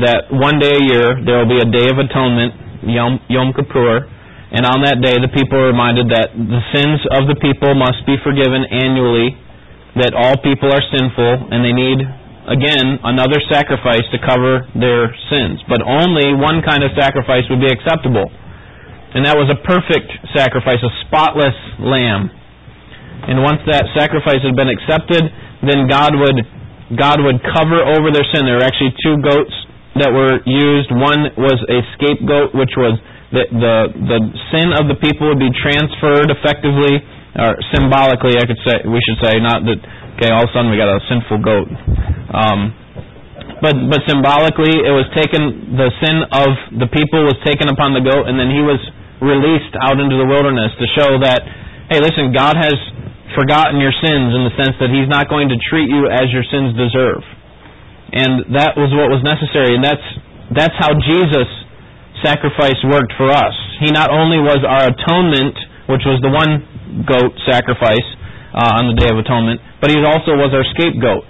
that 0.00 0.28
one 0.32 0.60
day 0.60 0.72
a 0.72 0.84
year 0.84 1.08
there 1.24 1.40
will 1.40 1.52
be 1.52 1.60
a 1.60 1.68
day 1.68 1.88
of 1.88 1.96
atonement, 1.96 2.84
Yom, 2.84 3.20
Yom 3.28 3.52
Kippur, 3.52 4.08
and 4.52 4.64
on 4.64 4.84
that 4.84 5.00
day 5.00 5.16
the 5.16 5.32
people 5.32 5.56
are 5.56 5.72
reminded 5.72 6.08
that 6.12 6.32
the 6.36 6.62
sins 6.72 7.00
of 7.16 7.28
the 7.28 7.36
people 7.40 7.72
must 7.76 8.04
be 8.04 8.16
forgiven 8.20 8.64
annually, 8.68 9.36
that 9.96 10.12
all 10.12 10.36
people 10.40 10.68
are 10.68 10.84
sinful, 10.92 11.48
and 11.52 11.64
they 11.64 11.72
need, 11.72 12.00
again, 12.48 13.00
another 13.04 13.40
sacrifice 13.48 14.04
to 14.12 14.18
cover 14.20 14.68
their 14.76 15.08
sins. 15.32 15.60
But 15.68 15.80
only 15.80 16.36
one 16.36 16.60
kind 16.60 16.84
of 16.84 16.92
sacrifice 16.96 17.48
would 17.48 17.60
be 17.60 17.72
acceptable 17.72 18.28
and 19.16 19.24
that 19.24 19.32
was 19.32 19.48
a 19.48 19.56
perfect 19.64 20.12
sacrifice, 20.36 20.76
a 20.84 20.92
spotless 21.08 21.56
lamb. 21.80 22.28
And 23.24 23.40
once 23.40 23.64
that 23.64 23.88
sacrifice 23.96 24.44
had 24.44 24.52
been 24.52 24.68
accepted, 24.68 25.24
then 25.64 25.88
God 25.88 26.12
would 26.12 26.44
God 26.94 27.18
would 27.18 27.42
cover 27.42 27.82
over 27.82 28.14
their 28.14 28.26
sin. 28.30 28.46
There 28.46 28.62
were 28.62 28.68
actually 28.68 28.94
two 29.02 29.18
goats 29.18 29.54
that 29.98 30.12
were 30.12 30.38
used. 30.46 30.92
One 30.94 31.34
was 31.34 31.58
a 31.66 31.82
scapegoat, 31.98 32.54
which 32.54 32.76
was 32.78 33.00
the 33.34 33.42
the, 33.50 33.74
the 33.90 34.18
sin 34.54 34.70
of 34.78 34.86
the 34.86 34.98
people 35.02 35.26
would 35.34 35.42
be 35.42 35.50
transferred 35.50 36.30
effectively 36.30 37.02
or 37.36 37.60
symbolically, 37.74 38.40
I 38.40 38.48
could 38.48 38.60
say 38.64 38.80
we 38.88 39.00
should 39.04 39.20
say, 39.20 39.36
not 39.44 39.60
that 39.68 39.80
okay, 40.16 40.32
all 40.32 40.48
of 40.48 40.50
a 40.50 40.52
sudden 40.56 40.72
we 40.72 40.80
got 40.80 40.88
a 40.88 41.00
sinful 41.04 41.44
goat. 41.44 41.68
Um, 42.32 42.72
but 43.60 43.76
but 43.92 44.00
symbolically, 44.08 44.72
it 44.80 44.92
was 44.92 45.08
taken. 45.12 45.76
The 45.76 45.92
sin 46.00 46.16
of 46.32 46.50
the 46.80 46.88
people 46.92 47.24
was 47.24 47.36
taken 47.44 47.68
upon 47.68 47.92
the 47.92 48.04
goat, 48.04 48.28
and 48.28 48.40
then 48.40 48.48
he 48.52 48.64
was 48.64 48.80
released 49.20 49.72
out 49.80 50.00
into 50.00 50.16
the 50.16 50.28
wilderness 50.28 50.72
to 50.76 50.86
show 50.92 51.16
that, 51.24 51.40
hey, 51.88 52.04
listen, 52.04 52.36
God 52.36 52.56
has 52.56 52.76
forgotten 53.34 53.82
your 53.82 53.94
sins 54.04 54.30
in 54.36 54.42
the 54.46 54.54
sense 54.54 54.76
that 54.78 54.92
He's 54.92 55.10
not 55.10 55.26
going 55.26 55.48
to 55.50 55.58
treat 55.66 55.90
you 55.90 56.06
as 56.06 56.30
your 56.30 56.46
sins 56.46 56.76
deserve. 56.76 57.24
And 58.14 58.54
that 58.54 58.78
was 58.78 58.94
what 58.94 59.10
was 59.10 59.24
necessary, 59.26 59.74
and 59.74 59.82
that's 59.82 60.06
that's 60.54 60.76
how 60.78 60.94
Jesus' 60.94 61.50
sacrifice 62.22 62.78
worked 62.86 63.12
for 63.18 63.28
us. 63.34 63.54
He 63.82 63.90
not 63.90 64.14
only 64.14 64.38
was 64.38 64.62
our 64.62 64.94
atonement, 64.94 65.58
which 65.90 66.06
was 66.06 66.22
the 66.22 66.30
one 66.30 67.02
goat 67.02 67.34
sacrifice 67.50 68.06
uh, 68.54 68.78
on 68.78 68.94
the 68.94 68.96
Day 68.96 69.10
of 69.10 69.18
Atonement, 69.18 69.58
but 69.82 69.90
he 69.90 69.98
also 70.06 70.38
was 70.38 70.54
our 70.54 70.64
scapegoat. 70.78 71.26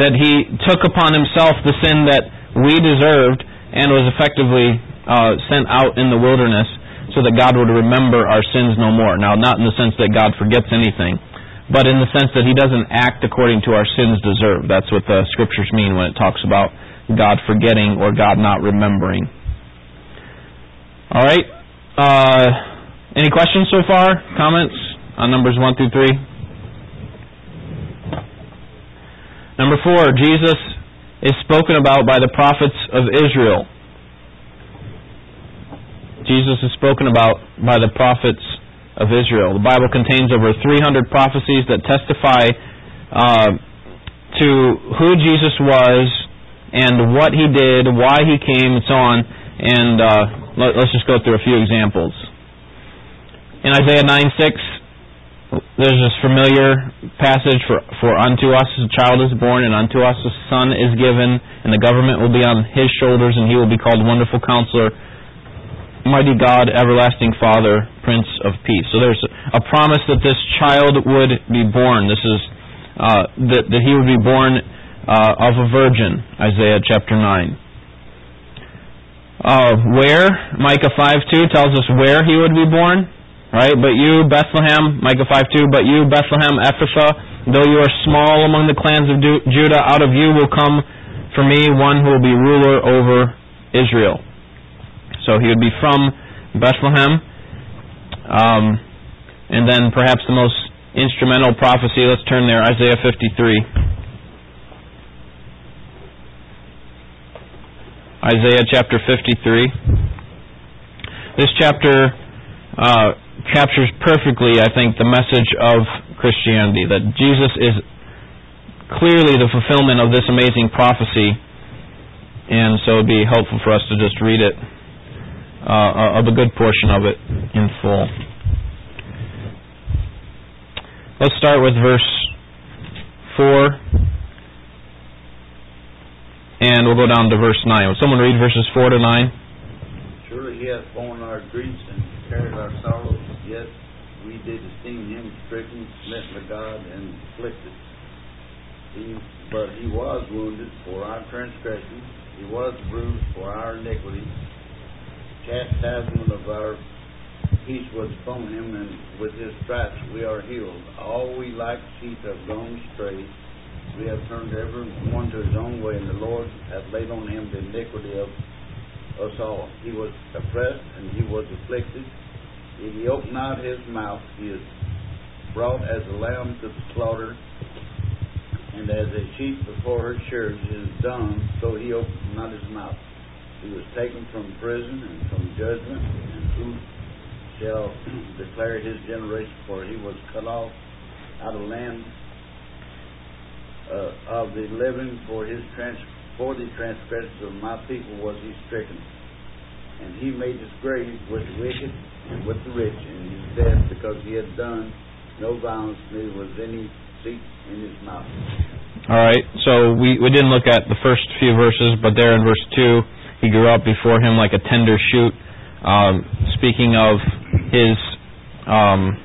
That 0.00 0.16
he 0.16 0.48
took 0.64 0.80
upon 0.88 1.12
himself 1.12 1.60
the 1.68 1.76
sin 1.84 2.08
that 2.08 2.24
we 2.56 2.80
deserved 2.80 3.44
and 3.44 3.92
was 3.92 4.08
effectively 4.16 4.80
uh, 5.04 5.36
sent 5.52 5.68
out 5.68 6.00
in 6.00 6.08
the 6.08 6.16
wilderness 6.16 6.66
so 7.14 7.22
that 7.22 7.34
God 7.34 7.58
would 7.58 7.70
remember 7.70 8.26
our 8.26 8.42
sins 8.54 8.78
no 8.78 8.90
more. 8.90 9.18
Now, 9.18 9.34
not 9.34 9.58
in 9.58 9.64
the 9.66 9.74
sense 9.74 9.94
that 9.98 10.10
God 10.14 10.34
forgets 10.38 10.70
anything, 10.70 11.18
but 11.70 11.86
in 11.86 11.98
the 11.98 12.10
sense 12.14 12.30
that 12.34 12.46
He 12.46 12.54
doesn't 12.54 12.90
act 12.90 13.22
according 13.22 13.62
to 13.66 13.74
our 13.74 13.86
sins 13.98 14.18
deserve. 14.22 14.70
That's 14.70 14.90
what 14.90 15.06
the 15.06 15.26
Scriptures 15.34 15.70
mean 15.74 15.94
when 15.94 16.10
it 16.10 16.16
talks 16.18 16.42
about 16.46 16.70
God 17.10 17.42
forgetting 17.46 17.98
or 17.98 18.14
God 18.14 18.38
not 18.38 18.62
remembering. 18.62 19.26
All 21.10 21.26
right. 21.26 21.46
Uh, 21.98 22.46
any 23.16 23.30
questions 23.30 23.66
so 23.70 23.82
far? 23.86 24.14
Comments 24.38 24.74
on 25.18 25.30
Numbers 25.30 25.58
1 25.58 25.74
through 25.74 25.90
3? 25.90 26.30
Number 29.58 29.76
4, 29.82 30.14
Jesus 30.16 30.56
is 31.22 31.34
spoken 31.44 31.76
about 31.76 32.06
by 32.06 32.16
the 32.16 32.30
prophets 32.32 32.78
of 32.94 33.10
Israel. 33.12 33.66
Jesus 36.26 36.60
is 36.62 36.72
spoken 36.76 37.08
about 37.08 37.40
by 37.60 37.80
the 37.80 37.88
prophets 37.96 38.42
of 39.00 39.08
Israel. 39.08 39.56
The 39.56 39.64
Bible 39.64 39.88
contains 39.88 40.28
over 40.28 40.52
300 40.52 41.08
prophecies 41.08 41.64
that 41.72 41.80
testify 41.88 42.52
uh, 43.08 43.50
to 44.38 44.48
who 45.00 45.10
Jesus 45.16 45.54
was 45.58 46.06
and 46.72 47.16
what 47.16 47.32
he 47.32 47.48
did, 47.48 47.88
why 47.88 48.22
he 48.22 48.36
came, 48.36 48.76
and 48.76 48.84
so 48.84 48.94
on. 48.94 49.18
And 49.60 49.96
uh, 50.00 50.24
let, 50.56 50.76
us 50.76 50.92
just 50.92 51.08
go 51.08 51.16
through 51.24 51.40
a 51.40 51.44
few 51.44 51.56
examples. 51.56 52.12
In 53.64 53.72
Isaiah 53.72 54.04
9 54.04 54.24
6, 54.40 55.60
there's 55.80 55.98
this 55.98 56.16
familiar 56.22 56.94
passage 57.18 57.60
for, 57.66 57.82
for 58.00 58.12
unto 58.14 58.54
us 58.54 58.68
a 58.78 58.88
child 58.94 59.20
is 59.24 59.34
born, 59.40 59.64
and 59.64 59.74
unto 59.74 60.00
us 60.00 60.16
a 60.22 60.32
son 60.48 60.72
is 60.72 60.94
given, 60.94 61.40
and 61.64 61.72
the 61.72 61.82
government 61.82 62.22
will 62.22 62.32
be 62.32 62.44
on 62.44 62.64
his 62.70 62.88
shoulders, 63.00 63.34
and 63.36 63.50
he 63.50 63.56
will 63.56 63.68
be 63.68 63.80
called 63.80 63.98
Wonderful 64.04 64.40
Counselor 64.40 64.94
mighty 66.06 66.36
God, 66.36 66.70
everlasting 66.70 67.32
Father, 67.40 67.88
Prince 68.04 68.28
of 68.44 68.54
Peace. 68.64 68.86
So 68.92 69.00
there's 69.00 69.20
a 69.52 69.60
promise 69.68 70.00
that 70.08 70.20
this 70.24 70.38
child 70.58 70.96
would 70.96 71.32
be 71.52 71.64
born. 71.68 72.08
This 72.08 72.22
is 72.22 72.40
uh, 72.96 73.24
that, 73.52 73.64
that 73.68 73.82
he 73.84 73.92
would 73.96 74.08
be 74.08 74.20
born 74.20 74.60
uh, 75.08 75.48
of 75.48 75.56
a 75.56 75.66
virgin, 75.72 76.20
Isaiah 76.36 76.80
chapter 76.84 77.16
9. 77.16 77.56
Uh, 79.40 79.72
where? 79.96 80.28
Micah 80.60 80.92
5 80.92 81.16
2 81.32 81.48
tells 81.48 81.72
us 81.72 81.86
where 81.96 82.20
he 82.24 82.36
would 82.36 82.52
be 82.52 82.68
born. 82.68 83.08
Right? 83.50 83.74
But 83.74 83.98
you, 83.98 84.30
Bethlehem, 84.30 85.02
Micah 85.02 85.26
5 85.26 85.42
2, 85.50 85.74
but 85.74 85.82
you, 85.82 86.06
Bethlehem, 86.06 86.62
Ephrathah, 86.62 87.50
though 87.50 87.66
you 87.66 87.82
are 87.82 87.92
small 88.06 88.46
among 88.46 88.70
the 88.70 88.78
clans 88.78 89.10
of 89.10 89.18
Judah, 89.50 89.82
out 89.90 90.06
of 90.06 90.14
you 90.14 90.30
will 90.38 90.46
come 90.46 90.86
for 91.34 91.42
me 91.42 91.66
one 91.66 91.98
who 92.04 92.14
will 92.14 92.22
be 92.22 92.30
ruler 92.30 92.78
over 92.78 93.34
Israel. 93.74 94.22
So 95.30 95.38
he 95.38 95.46
would 95.46 95.62
be 95.62 95.70
from 95.78 96.10
Bethlehem. 96.58 97.22
Um, 98.26 98.64
and 99.46 99.70
then 99.70 99.94
perhaps 99.94 100.26
the 100.26 100.34
most 100.34 100.58
instrumental 100.98 101.54
prophecy, 101.54 102.02
let's 102.02 102.26
turn 102.26 102.50
there, 102.50 102.66
Isaiah 102.66 102.98
53. 102.98 103.62
Isaiah 108.26 108.66
chapter 108.74 108.98
53. 109.06 109.70
This 111.38 111.50
chapter 111.62 112.10
uh, 112.74 113.14
captures 113.54 113.90
perfectly, 114.02 114.58
I 114.58 114.74
think, 114.74 114.98
the 114.98 115.06
message 115.06 115.46
of 115.62 115.86
Christianity 116.18 116.90
that 116.90 117.06
Jesus 117.14 117.54
is 117.54 117.74
clearly 118.98 119.38
the 119.38 119.46
fulfillment 119.46 120.02
of 120.02 120.10
this 120.10 120.26
amazing 120.26 120.74
prophecy, 120.74 121.38
and 122.50 122.82
so 122.82 122.98
it 122.98 123.06
would 123.06 123.06
be 123.06 123.22
helpful 123.22 123.62
for 123.62 123.70
us 123.70 123.82
to 123.86 123.94
just 123.94 124.20
read 124.20 124.42
it 124.42 124.58
uh, 125.66 126.18
of 126.18 126.26
a 126.26 126.32
good 126.32 126.54
portion 126.56 126.88
of 126.90 127.04
it 127.04 127.16
in 127.54 127.68
full. 127.82 128.08
Let's 131.20 131.36
start 131.36 131.60
with 131.60 131.74
verse 131.76 132.08
4, 133.36 133.68
and 136.60 136.86
we'll 136.88 136.96
go 136.96 137.06
down 137.06 137.28
to 137.28 137.36
verse 137.36 137.60
9. 137.66 137.88
Will 137.88 137.96
someone 138.00 138.20
read 138.20 138.40
verses 138.40 138.64
4 138.72 138.88
to 138.90 138.98
9? 138.98 139.32
Surely 140.28 140.58
he 140.60 140.66
hath 140.68 140.88
borne 140.94 141.20
our 141.20 141.44
griefs 141.50 141.82
and 141.92 142.00
carried 142.30 142.54
our 142.54 142.72
sorrows, 142.80 143.20
yet 143.44 143.68
we 144.24 144.40
did 144.48 144.64
esteem 144.64 145.12
him 145.12 145.32
stricken, 145.46 145.86
smitten 146.08 146.42
of 146.42 146.48
God, 146.48 146.80
and 146.88 147.14
afflicted. 147.36 147.72
He, 148.94 149.14
but 149.52 149.68
he 149.76 149.92
was 149.92 150.26
wounded 150.32 150.72
for 150.86 151.04
our 151.04 151.20
transgressions, 151.30 152.04
he 152.38 152.46
was 152.46 152.72
bruised 152.88 153.24
for 153.36 153.52
our 153.52 153.76
iniquities 153.76 154.24
chastisement 155.46 156.32
of 156.32 156.48
our 156.48 156.76
peace 157.66 157.86
was 157.94 158.10
upon 158.22 158.52
him, 158.52 158.74
and 158.74 159.20
with 159.20 159.32
his 159.34 159.52
stripes 159.64 159.96
we 160.12 160.24
are 160.24 160.40
healed. 160.42 160.82
All 160.98 161.36
we 161.38 161.52
like 161.52 161.78
sheep 162.00 162.18
have 162.20 162.46
gone 162.46 162.80
astray. 162.92 163.24
We 163.98 164.06
have 164.06 164.20
turned 164.28 164.52
every 164.54 164.88
one 165.12 165.30
to 165.30 165.38
his 165.38 165.56
own 165.56 165.82
way, 165.82 165.96
and 165.96 166.08
the 166.08 166.14
Lord 166.14 166.48
hath 166.68 166.92
laid 166.92 167.10
on 167.10 167.28
him 167.28 167.50
the 167.52 167.58
iniquity 167.58 168.18
of 168.18 168.28
us 169.20 169.36
all. 169.40 169.68
He 169.82 169.90
was 169.90 170.12
oppressed, 170.34 170.84
and 170.96 171.10
he 171.10 171.22
was 171.22 171.44
afflicted. 171.62 172.04
If 172.80 172.94
he 172.94 173.08
opened 173.08 173.34
not 173.34 173.62
his 173.62 173.78
mouth. 173.88 174.22
He 174.38 174.48
is 174.48 174.60
brought 175.52 175.82
as 175.82 176.02
a 176.08 176.16
lamb 176.16 176.58
to 176.62 176.68
the 176.68 176.94
slaughter, 176.94 177.36
and 178.74 178.88
as 178.88 179.08
a 179.08 179.36
sheep 179.36 179.58
before 179.66 180.00
her 180.00 180.16
shears 180.30 180.58
is 180.70 180.88
dumb, 181.02 181.48
so 181.60 181.76
he 181.76 181.92
opened 181.92 182.34
not 182.34 182.52
his 182.52 182.62
mouth. 182.70 182.96
He 183.62 183.68
was 183.70 183.84
taken 183.96 184.26
from 184.32 184.56
prison 184.60 185.04
and 185.04 185.18
from 185.28 185.42
judgment, 185.58 186.00
and 186.00 186.44
who 186.56 186.68
shall 187.60 187.92
declare 188.40 188.80
his 188.80 188.96
generation? 189.06 189.52
For 189.66 189.84
he 189.84 189.96
was 189.96 190.16
cut 190.32 190.44
off 190.44 190.72
out 191.42 191.54
of 191.54 191.60
the 191.60 191.66
land 191.68 192.04
uh, 193.92 194.40
of 194.40 194.54
the 194.54 194.64
living. 194.72 195.20
For 195.28 195.44
his 195.44 195.60
trans- 195.76 196.00
for 196.38 196.54
the 196.54 196.68
transgressions 196.76 197.42
of 197.44 197.52
my 197.60 197.76
people 197.84 198.16
was 198.24 198.36
he 198.40 198.52
stricken, 198.66 198.96
and 200.00 200.16
he 200.24 200.30
made 200.30 200.56
his 200.56 200.72
grave 200.80 201.20
with 201.30 201.44
the 201.44 201.56
wicked 201.60 201.92
and 202.30 202.46
with 202.46 202.56
the 202.64 202.72
rich, 202.72 202.96
and 202.96 203.28
his 203.28 203.44
death 203.60 203.80
because 203.92 204.16
he 204.24 204.32
had 204.32 204.56
done 204.56 204.92
no 205.40 205.58
violence, 205.60 205.98
neither 206.12 206.32
was 206.32 206.48
any 206.60 206.88
deceit 207.20 207.40
in 207.72 207.80
his 207.80 207.96
mouth. 208.04 208.24
All 209.08 209.16
right, 209.16 209.44
so 209.64 209.92
we, 209.96 210.20
we 210.20 210.30
didn't 210.30 210.52
look 210.52 210.68
at 210.68 210.84
the 210.88 210.96
first 211.02 211.24
few 211.40 211.56
verses, 211.56 211.98
but 212.00 212.12
there 212.16 212.36
in 212.36 212.44
verse 212.44 212.64
2, 212.76 213.00
he 213.40 213.50
grew 213.50 213.68
up 213.68 213.84
before 213.84 214.20
him 214.20 214.36
like 214.36 214.52
a 214.52 214.62
tender 214.68 214.96
shoot. 215.10 215.32
Um, 215.80 216.24
speaking 216.60 216.94
of 216.94 217.16
his 217.72 217.96
um, 218.68 219.16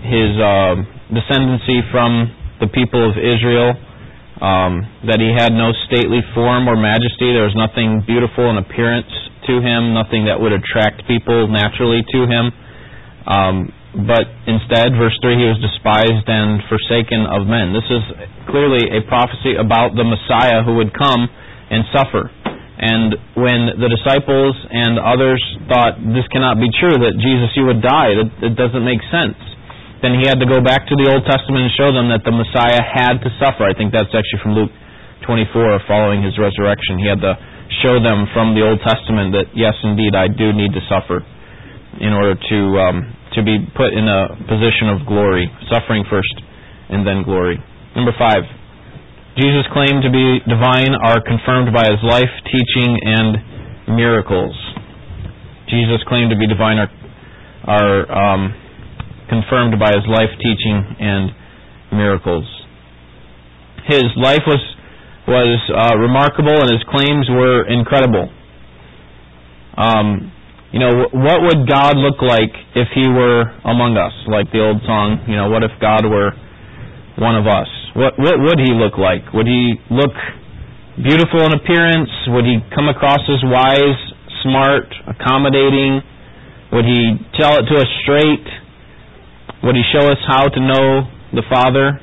his 0.00 0.32
uh, 0.40 0.74
descendancy 1.12 1.84
from 1.92 2.32
the 2.60 2.68
people 2.72 3.04
of 3.04 3.20
Israel, 3.20 3.76
um, 4.40 4.84
that 5.08 5.20
he 5.20 5.32
had 5.32 5.52
no 5.52 5.72
stately 5.88 6.24
form 6.32 6.68
or 6.68 6.76
majesty. 6.76 7.32
There 7.32 7.44
was 7.44 7.56
nothing 7.56 8.04
beautiful 8.06 8.48
in 8.48 8.56
appearance 8.56 9.08
to 9.46 9.60
him, 9.60 9.92
nothing 9.92 10.26
that 10.26 10.40
would 10.40 10.52
attract 10.52 11.04
people 11.06 11.48
naturally 11.48 12.00
to 12.00 12.20
him. 12.24 12.44
Um, 13.26 13.56
but 13.96 14.28
instead, 14.44 14.92
verse 14.92 15.16
3, 15.24 15.40
he 15.40 15.48
was 15.48 15.56
despised 15.56 16.28
and 16.28 16.60
forsaken 16.68 17.24
of 17.24 17.48
men. 17.48 17.72
This 17.72 17.88
is 17.88 18.04
clearly 18.52 18.92
a 18.92 19.00
prophecy 19.08 19.56
about 19.56 19.96
the 19.96 20.04
Messiah 20.04 20.60
who 20.60 20.76
would 20.76 20.92
come 20.92 21.24
and 21.72 21.80
suffer. 21.96 22.28
And 22.76 23.16
when 23.40 23.80
the 23.80 23.88
disciples 23.88 24.52
and 24.68 25.00
others 25.00 25.40
thought 25.64 25.96
this 26.12 26.28
cannot 26.28 26.60
be 26.60 26.68
true, 26.76 26.92
that 26.92 27.16
Jesus, 27.16 27.56
you 27.56 27.64
would 27.64 27.80
die, 27.80 28.12
that 28.12 28.52
it 28.52 28.54
doesn't 28.54 28.84
make 28.84 29.00
sense, 29.08 29.40
then 30.04 30.20
he 30.20 30.28
had 30.28 30.36
to 30.44 30.48
go 30.48 30.60
back 30.60 30.84
to 30.92 30.94
the 30.94 31.08
Old 31.08 31.24
Testament 31.24 31.66
and 31.66 31.72
show 31.72 31.88
them 31.88 32.12
that 32.12 32.20
the 32.20 32.36
Messiah 32.36 32.84
had 32.84 33.24
to 33.24 33.32
suffer. 33.40 33.64
I 33.64 33.72
think 33.72 33.96
that's 33.96 34.12
actually 34.12 34.44
from 34.44 34.52
Luke 34.52 34.72
24, 35.24 35.88
following 35.88 36.20
his 36.20 36.36
resurrection. 36.36 37.00
He 37.00 37.08
had 37.08 37.24
to 37.24 37.32
show 37.80 37.96
them 37.96 38.28
from 38.36 38.52
the 38.52 38.60
Old 38.60 38.84
Testament 38.84 39.32
that, 39.32 39.56
yes, 39.56 39.72
indeed, 39.80 40.12
I 40.12 40.28
do 40.28 40.52
need 40.52 40.76
to 40.76 40.82
suffer 40.84 41.24
in 41.96 42.12
order 42.12 42.36
to, 42.36 42.58
um, 42.76 42.96
to 43.32 43.40
be 43.40 43.56
put 43.72 43.96
in 43.96 44.04
a 44.04 44.36
position 44.44 44.92
of 44.92 45.08
glory, 45.08 45.48
suffering 45.72 46.04
first 46.12 46.44
and 46.92 47.08
then 47.08 47.24
glory. 47.24 47.56
Number 47.96 48.12
five. 48.20 48.44
Jesus' 49.36 49.68
claim 49.72 50.00
to 50.00 50.10
be 50.10 50.40
divine 50.48 50.96
are 50.96 51.20
confirmed 51.20 51.68
by 51.72 51.84
his 51.84 52.00
life, 52.02 52.32
teaching, 52.48 52.96
and 53.04 53.96
miracles. 53.96 54.56
Jesus' 55.68 56.00
claim 56.08 56.30
to 56.30 56.36
be 56.36 56.46
divine 56.46 56.78
are, 56.78 56.90
are 57.68 58.00
um, 58.08 58.54
confirmed 59.28 59.78
by 59.78 59.92
his 59.92 60.08
life, 60.08 60.32
teaching, 60.40 60.96
and 61.00 61.30
miracles. 61.92 62.48
His 63.86 64.04
life 64.16 64.42
was 64.46 64.62
was 65.28 65.58
uh, 65.74 65.98
remarkable, 65.98 66.54
and 66.54 66.70
his 66.70 66.86
claims 66.86 67.26
were 67.28 67.66
incredible. 67.66 68.30
Um, 69.76 70.32
you 70.72 70.78
know, 70.78 71.08
what 71.12 71.42
would 71.42 71.68
God 71.68 71.96
look 71.98 72.22
like 72.22 72.54
if 72.74 72.88
He 72.94 73.08
were 73.08 73.50
among 73.64 73.96
us? 73.98 74.14
Like 74.26 74.50
the 74.52 74.62
old 74.62 74.82
song, 74.86 75.24
you 75.28 75.36
know, 75.36 75.50
what 75.50 75.62
if 75.62 75.70
God 75.80 76.06
were 76.06 76.30
one 77.16 77.36
of 77.36 77.46
us? 77.48 77.68
What, 77.96 78.18
what 78.20 78.36
would 78.40 78.60
he 78.60 78.72
look 78.76 79.00
like? 79.00 79.24
Would 79.32 79.48
he 79.48 79.80
look 79.88 80.12
beautiful 81.00 81.44
in 81.48 81.52
appearance? 81.56 82.12
Would 82.28 82.44
he 82.44 82.60
come 82.72 82.88
across 82.88 83.20
as 83.28 83.40
wise, 83.44 84.00
smart, 84.44 84.88
accommodating? 85.08 86.00
Would 86.72 86.84
he 86.84 87.16
tell 87.40 87.56
it 87.56 87.64
to 87.68 87.74
us 87.80 87.90
straight? 88.04 88.46
Would 89.64 89.76
he 89.76 89.84
show 89.92 90.12
us 90.12 90.20
how 90.28 90.48
to 90.48 90.60
know 90.60 91.08
the 91.32 91.44
Father? 91.48 91.96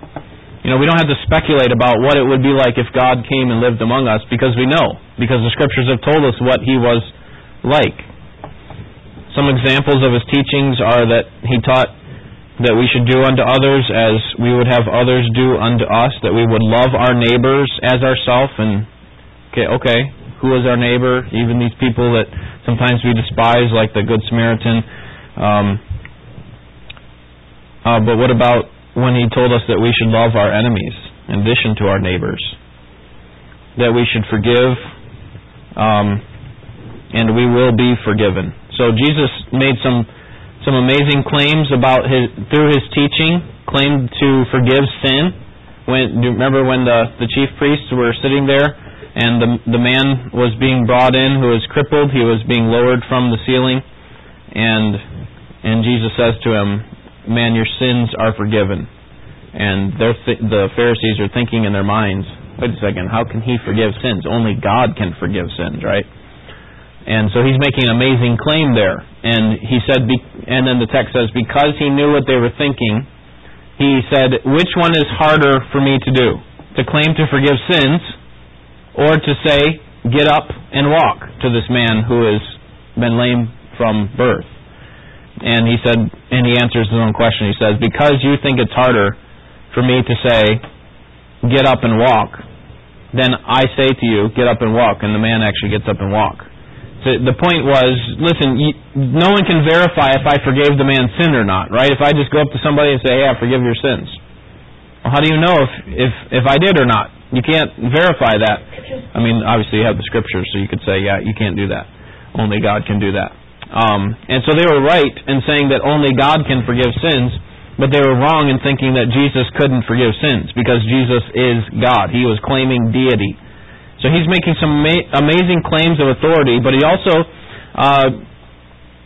You 0.65 0.71
know, 0.71 0.79
we 0.79 0.87
don't 0.87 0.97
have 0.97 1.11
to 1.11 1.19
speculate 1.27 1.75
about 1.75 1.99
what 1.99 2.17
it 2.17 2.23
would 2.23 2.41
be 2.41 2.55
like 2.55 2.79
if 2.79 2.87
God 2.95 3.21
came 3.27 3.51
and 3.51 3.59
lived 3.59 3.83
among 3.83 4.07
us 4.07 4.23
because 4.31 4.55
we 4.55 4.65
know, 4.65 4.97
because 5.19 5.43
the 5.43 5.51
Scriptures 5.51 5.91
have 5.91 6.01
told 6.01 6.23
us 6.23 6.39
what 6.39 6.63
he 6.63 6.79
was 6.79 7.03
like. 7.61 7.99
Some 9.35 9.51
examples 9.51 9.99
of 10.01 10.13
his 10.15 10.23
teachings 10.31 10.79
are 10.79 11.03
that 11.03 11.25
he 11.43 11.59
taught 11.61 11.91
that 12.61 12.77
we 12.77 12.85
should 12.93 13.09
do 13.09 13.25
unto 13.25 13.41
others 13.41 13.81
as 13.89 14.21
we 14.37 14.53
would 14.53 14.69
have 14.69 14.85
others 14.85 15.25
do 15.33 15.57
unto 15.57 15.89
us, 15.89 16.13
that 16.21 16.29
we 16.29 16.45
would 16.45 16.61
love 16.61 16.93
our 16.93 17.17
neighbors 17.17 17.65
as 17.81 17.97
ourselves. 18.05 18.53
And 18.61 18.85
okay, 19.49 19.65
okay, 19.81 19.99
who 20.37 20.53
is 20.53 20.61
our 20.69 20.77
neighbor? 20.77 21.25
Even 21.33 21.57
these 21.57 21.73
people 21.81 22.13
that 22.13 22.29
sometimes 22.69 23.01
we 23.01 23.17
despise, 23.17 23.73
like 23.73 23.89
the 23.97 24.05
Good 24.05 24.21
Samaritan. 24.29 24.85
Um, 25.33 25.67
uh, 27.81 27.99
but 28.05 28.21
what 28.21 28.29
about 28.29 28.69
when 28.93 29.17
he 29.17 29.25
told 29.33 29.49
us 29.49 29.65
that 29.65 29.81
we 29.81 29.89
should 29.97 30.13
love 30.13 30.37
our 30.37 30.53
enemies 30.53 30.93
in 31.33 31.41
addition 31.41 31.73
to 31.81 31.89
our 31.89 31.97
neighbors? 31.97 32.41
That 33.81 33.89
we 33.97 34.05
should 34.05 34.29
forgive, 34.29 34.77
um, 35.73 36.21
and 37.17 37.33
we 37.33 37.49
will 37.49 37.73
be 37.73 37.97
forgiven. 38.05 38.53
So 38.77 38.93
Jesus 38.93 39.31
made 39.49 39.73
some 39.81 40.05
some 40.65 40.75
amazing 40.75 41.23
claims 41.27 41.67
about 41.71 42.07
his 42.07 42.31
through 42.51 42.71
his 42.71 42.83
teaching, 42.95 43.43
claimed 43.67 44.09
to 44.09 44.29
forgive 44.51 44.83
sin. 45.03 45.35
When 45.85 46.19
do 46.19 46.27
you 46.27 46.33
remember 46.33 46.63
when 46.63 46.87
the 46.87 47.11
the 47.19 47.27
chief 47.27 47.51
priests 47.59 47.91
were 47.91 48.15
sitting 48.23 48.47
there 48.47 48.71
and 49.15 49.41
the 49.43 49.49
the 49.75 49.81
man 49.81 50.31
was 50.31 50.55
being 50.59 50.87
brought 50.87 51.15
in 51.15 51.39
who 51.43 51.51
was 51.51 51.63
crippled, 51.69 52.11
he 52.11 52.23
was 52.23 52.39
being 52.47 52.71
lowered 52.71 53.03
from 53.11 53.29
the 53.31 53.39
ceiling 53.45 53.83
and 54.53 54.95
and 55.63 55.83
Jesus 55.83 56.11
says 56.15 56.35
to 56.43 56.49
him, 56.53 56.69
"Man, 57.27 57.55
your 57.55 57.67
sins 57.79 58.09
are 58.19 58.33
forgiven." 58.33 58.87
And 59.53 59.93
th- 59.97 60.39
the 60.49 60.69
Pharisees 60.75 61.19
are 61.19 61.29
thinking 61.29 61.65
in 61.65 61.73
their 61.73 61.85
minds, 61.85 62.25
"Wait 62.59 62.71
a 62.71 62.79
second, 62.79 63.09
how 63.09 63.23
can 63.23 63.41
he 63.41 63.57
forgive 63.65 63.93
sins? 64.01 64.25
Only 64.25 64.55
God 64.55 64.95
can 64.95 65.13
forgive 65.19 65.51
sins, 65.57 65.83
right?" 65.83 66.05
And 67.03 67.27
so 67.35 67.43
he's 67.43 67.59
making 67.59 67.83
an 67.83 67.93
amazing 67.95 68.39
claim 68.39 68.71
there. 68.71 69.03
And 69.23 69.59
he 69.59 69.83
said, 69.83 70.07
and 70.47 70.63
then 70.63 70.79
the 70.79 70.87
text 70.87 71.11
says, 71.11 71.27
because 71.35 71.75
he 71.75 71.91
knew 71.91 72.15
what 72.15 72.23
they 72.23 72.39
were 72.39 72.51
thinking, 72.55 73.03
he 73.75 73.99
said, 74.07 74.39
which 74.47 74.71
one 74.79 74.95
is 74.95 75.07
harder 75.19 75.59
for 75.75 75.83
me 75.83 75.99
to 75.99 76.11
do? 76.15 76.39
To 76.79 76.81
claim 76.87 77.11
to 77.19 77.23
forgive 77.27 77.59
sins 77.67 77.99
or 78.95 79.19
to 79.19 79.31
say, 79.43 79.83
get 80.11 80.31
up 80.31 80.47
and 80.71 80.91
walk 80.91 81.19
to 81.43 81.47
this 81.51 81.67
man 81.67 82.07
who 82.07 82.23
has 82.23 82.43
been 82.95 83.19
lame 83.19 83.51
from 83.75 84.07
birth. 84.15 84.47
And 85.43 85.67
he 85.67 85.75
said, 85.83 85.97
and 85.97 86.43
he 86.47 86.55
answers 86.55 86.87
his 86.87 86.99
own 86.99 87.11
question. 87.11 87.51
He 87.51 87.57
says, 87.59 87.75
because 87.83 88.23
you 88.23 88.39
think 88.39 88.59
it's 88.63 88.71
harder 88.71 89.17
for 89.73 89.83
me 89.83 89.99
to 89.99 90.15
say, 90.23 90.43
get 91.51 91.65
up 91.67 91.83
and 91.83 91.99
walk, 91.99 92.39
then 93.11 93.33
I 93.33 93.67
say 93.75 93.91
to 93.91 94.05
you, 94.05 94.29
get 94.37 94.47
up 94.47 94.61
and 94.61 94.73
walk, 94.73 95.01
and 95.01 95.13
the 95.13 95.19
man 95.19 95.41
actually 95.41 95.75
gets 95.75 95.89
up 95.89 95.99
and 95.99 96.11
walk. 96.11 96.52
So 97.03 97.19
the 97.19 97.35
point 97.35 97.67
was, 97.67 97.91
listen, 98.15 98.55
you, 98.55 98.71
no 98.95 99.35
one 99.35 99.43
can 99.43 99.67
verify 99.67 100.15
if 100.15 100.23
I 100.23 100.39
forgave 100.39 100.79
the 100.79 100.87
man's 100.87 101.11
sin 101.19 101.35
or 101.35 101.43
not, 101.43 101.67
right? 101.67 101.91
If 101.91 101.99
I 101.99 102.15
just 102.15 102.31
go 102.31 102.39
up 102.39 102.51
to 102.55 102.59
somebody 102.63 102.95
and 102.95 103.01
say, 103.03 103.19
hey, 103.19 103.27
I 103.27 103.35
forgive 103.35 103.59
your 103.59 103.75
sins. 103.75 104.07
Well, 105.03 105.11
how 105.11 105.19
do 105.19 105.27
you 105.27 105.35
know 105.35 105.51
if, 105.59 105.71
if, 105.91 106.13
if 106.43 106.45
I 106.47 106.55
did 106.55 106.79
or 106.79 106.87
not? 106.87 107.11
You 107.35 107.43
can't 107.43 107.75
verify 107.91 108.39
that. 108.39 108.57
I 109.11 109.19
mean, 109.19 109.43
obviously 109.43 109.83
you 109.83 109.85
have 109.85 109.99
the 109.99 110.07
scriptures, 110.07 110.47
so 110.53 110.63
you 110.63 110.71
could 110.71 110.79
say, 110.87 111.03
yeah, 111.03 111.19
you 111.19 111.35
can't 111.35 111.59
do 111.59 111.67
that. 111.75 111.91
Only 112.39 112.63
God 112.63 112.87
can 112.87 113.03
do 113.03 113.11
that. 113.19 113.35
Um, 113.73 114.15
and 114.29 114.45
so 114.45 114.55
they 114.55 114.69
were 114.69 114.85
right 114.85 115.15
in 115.27 115.41
saying 115.49 115.73
that 115.73 115.81
only 115.81 116.13
God 116.13 116.45
can 116.45 116.61
forgive 116.63 116.93
sins, 117.01 117.33
but 117.75 117.89
they 117.89 117.99
were 117.99 118.15
wrong 118.15 118.53
in 118.53 118.61
thinking 118.61 118.93
that 118.93 119.09
Jesus 119.09 119.49
couldn't 119.57 119.83
forgive 119.89 120.13
sins 120.21 120.53
because 120.53 120.79
Jesus 120.85 121.25
is 121.33 121.59
God. 121.81 122.13
He 122.13 122.21
was 122.23 122.37
claiming 122.45 122.93
deity. 122.93 123.33
So 124.03 124.11
he's 124.11 124.27
making 124.27 124.59
some 124.59 124.83
ma- 124.83 125.07
amazing 125.15 125.63
claims 125.63 125.95
of 126.03 126.11
authority, 126.11 126.59
but 126.59 126.75
he 126.75 126.83
also 126.83 127.23
uh, 127.73 128.09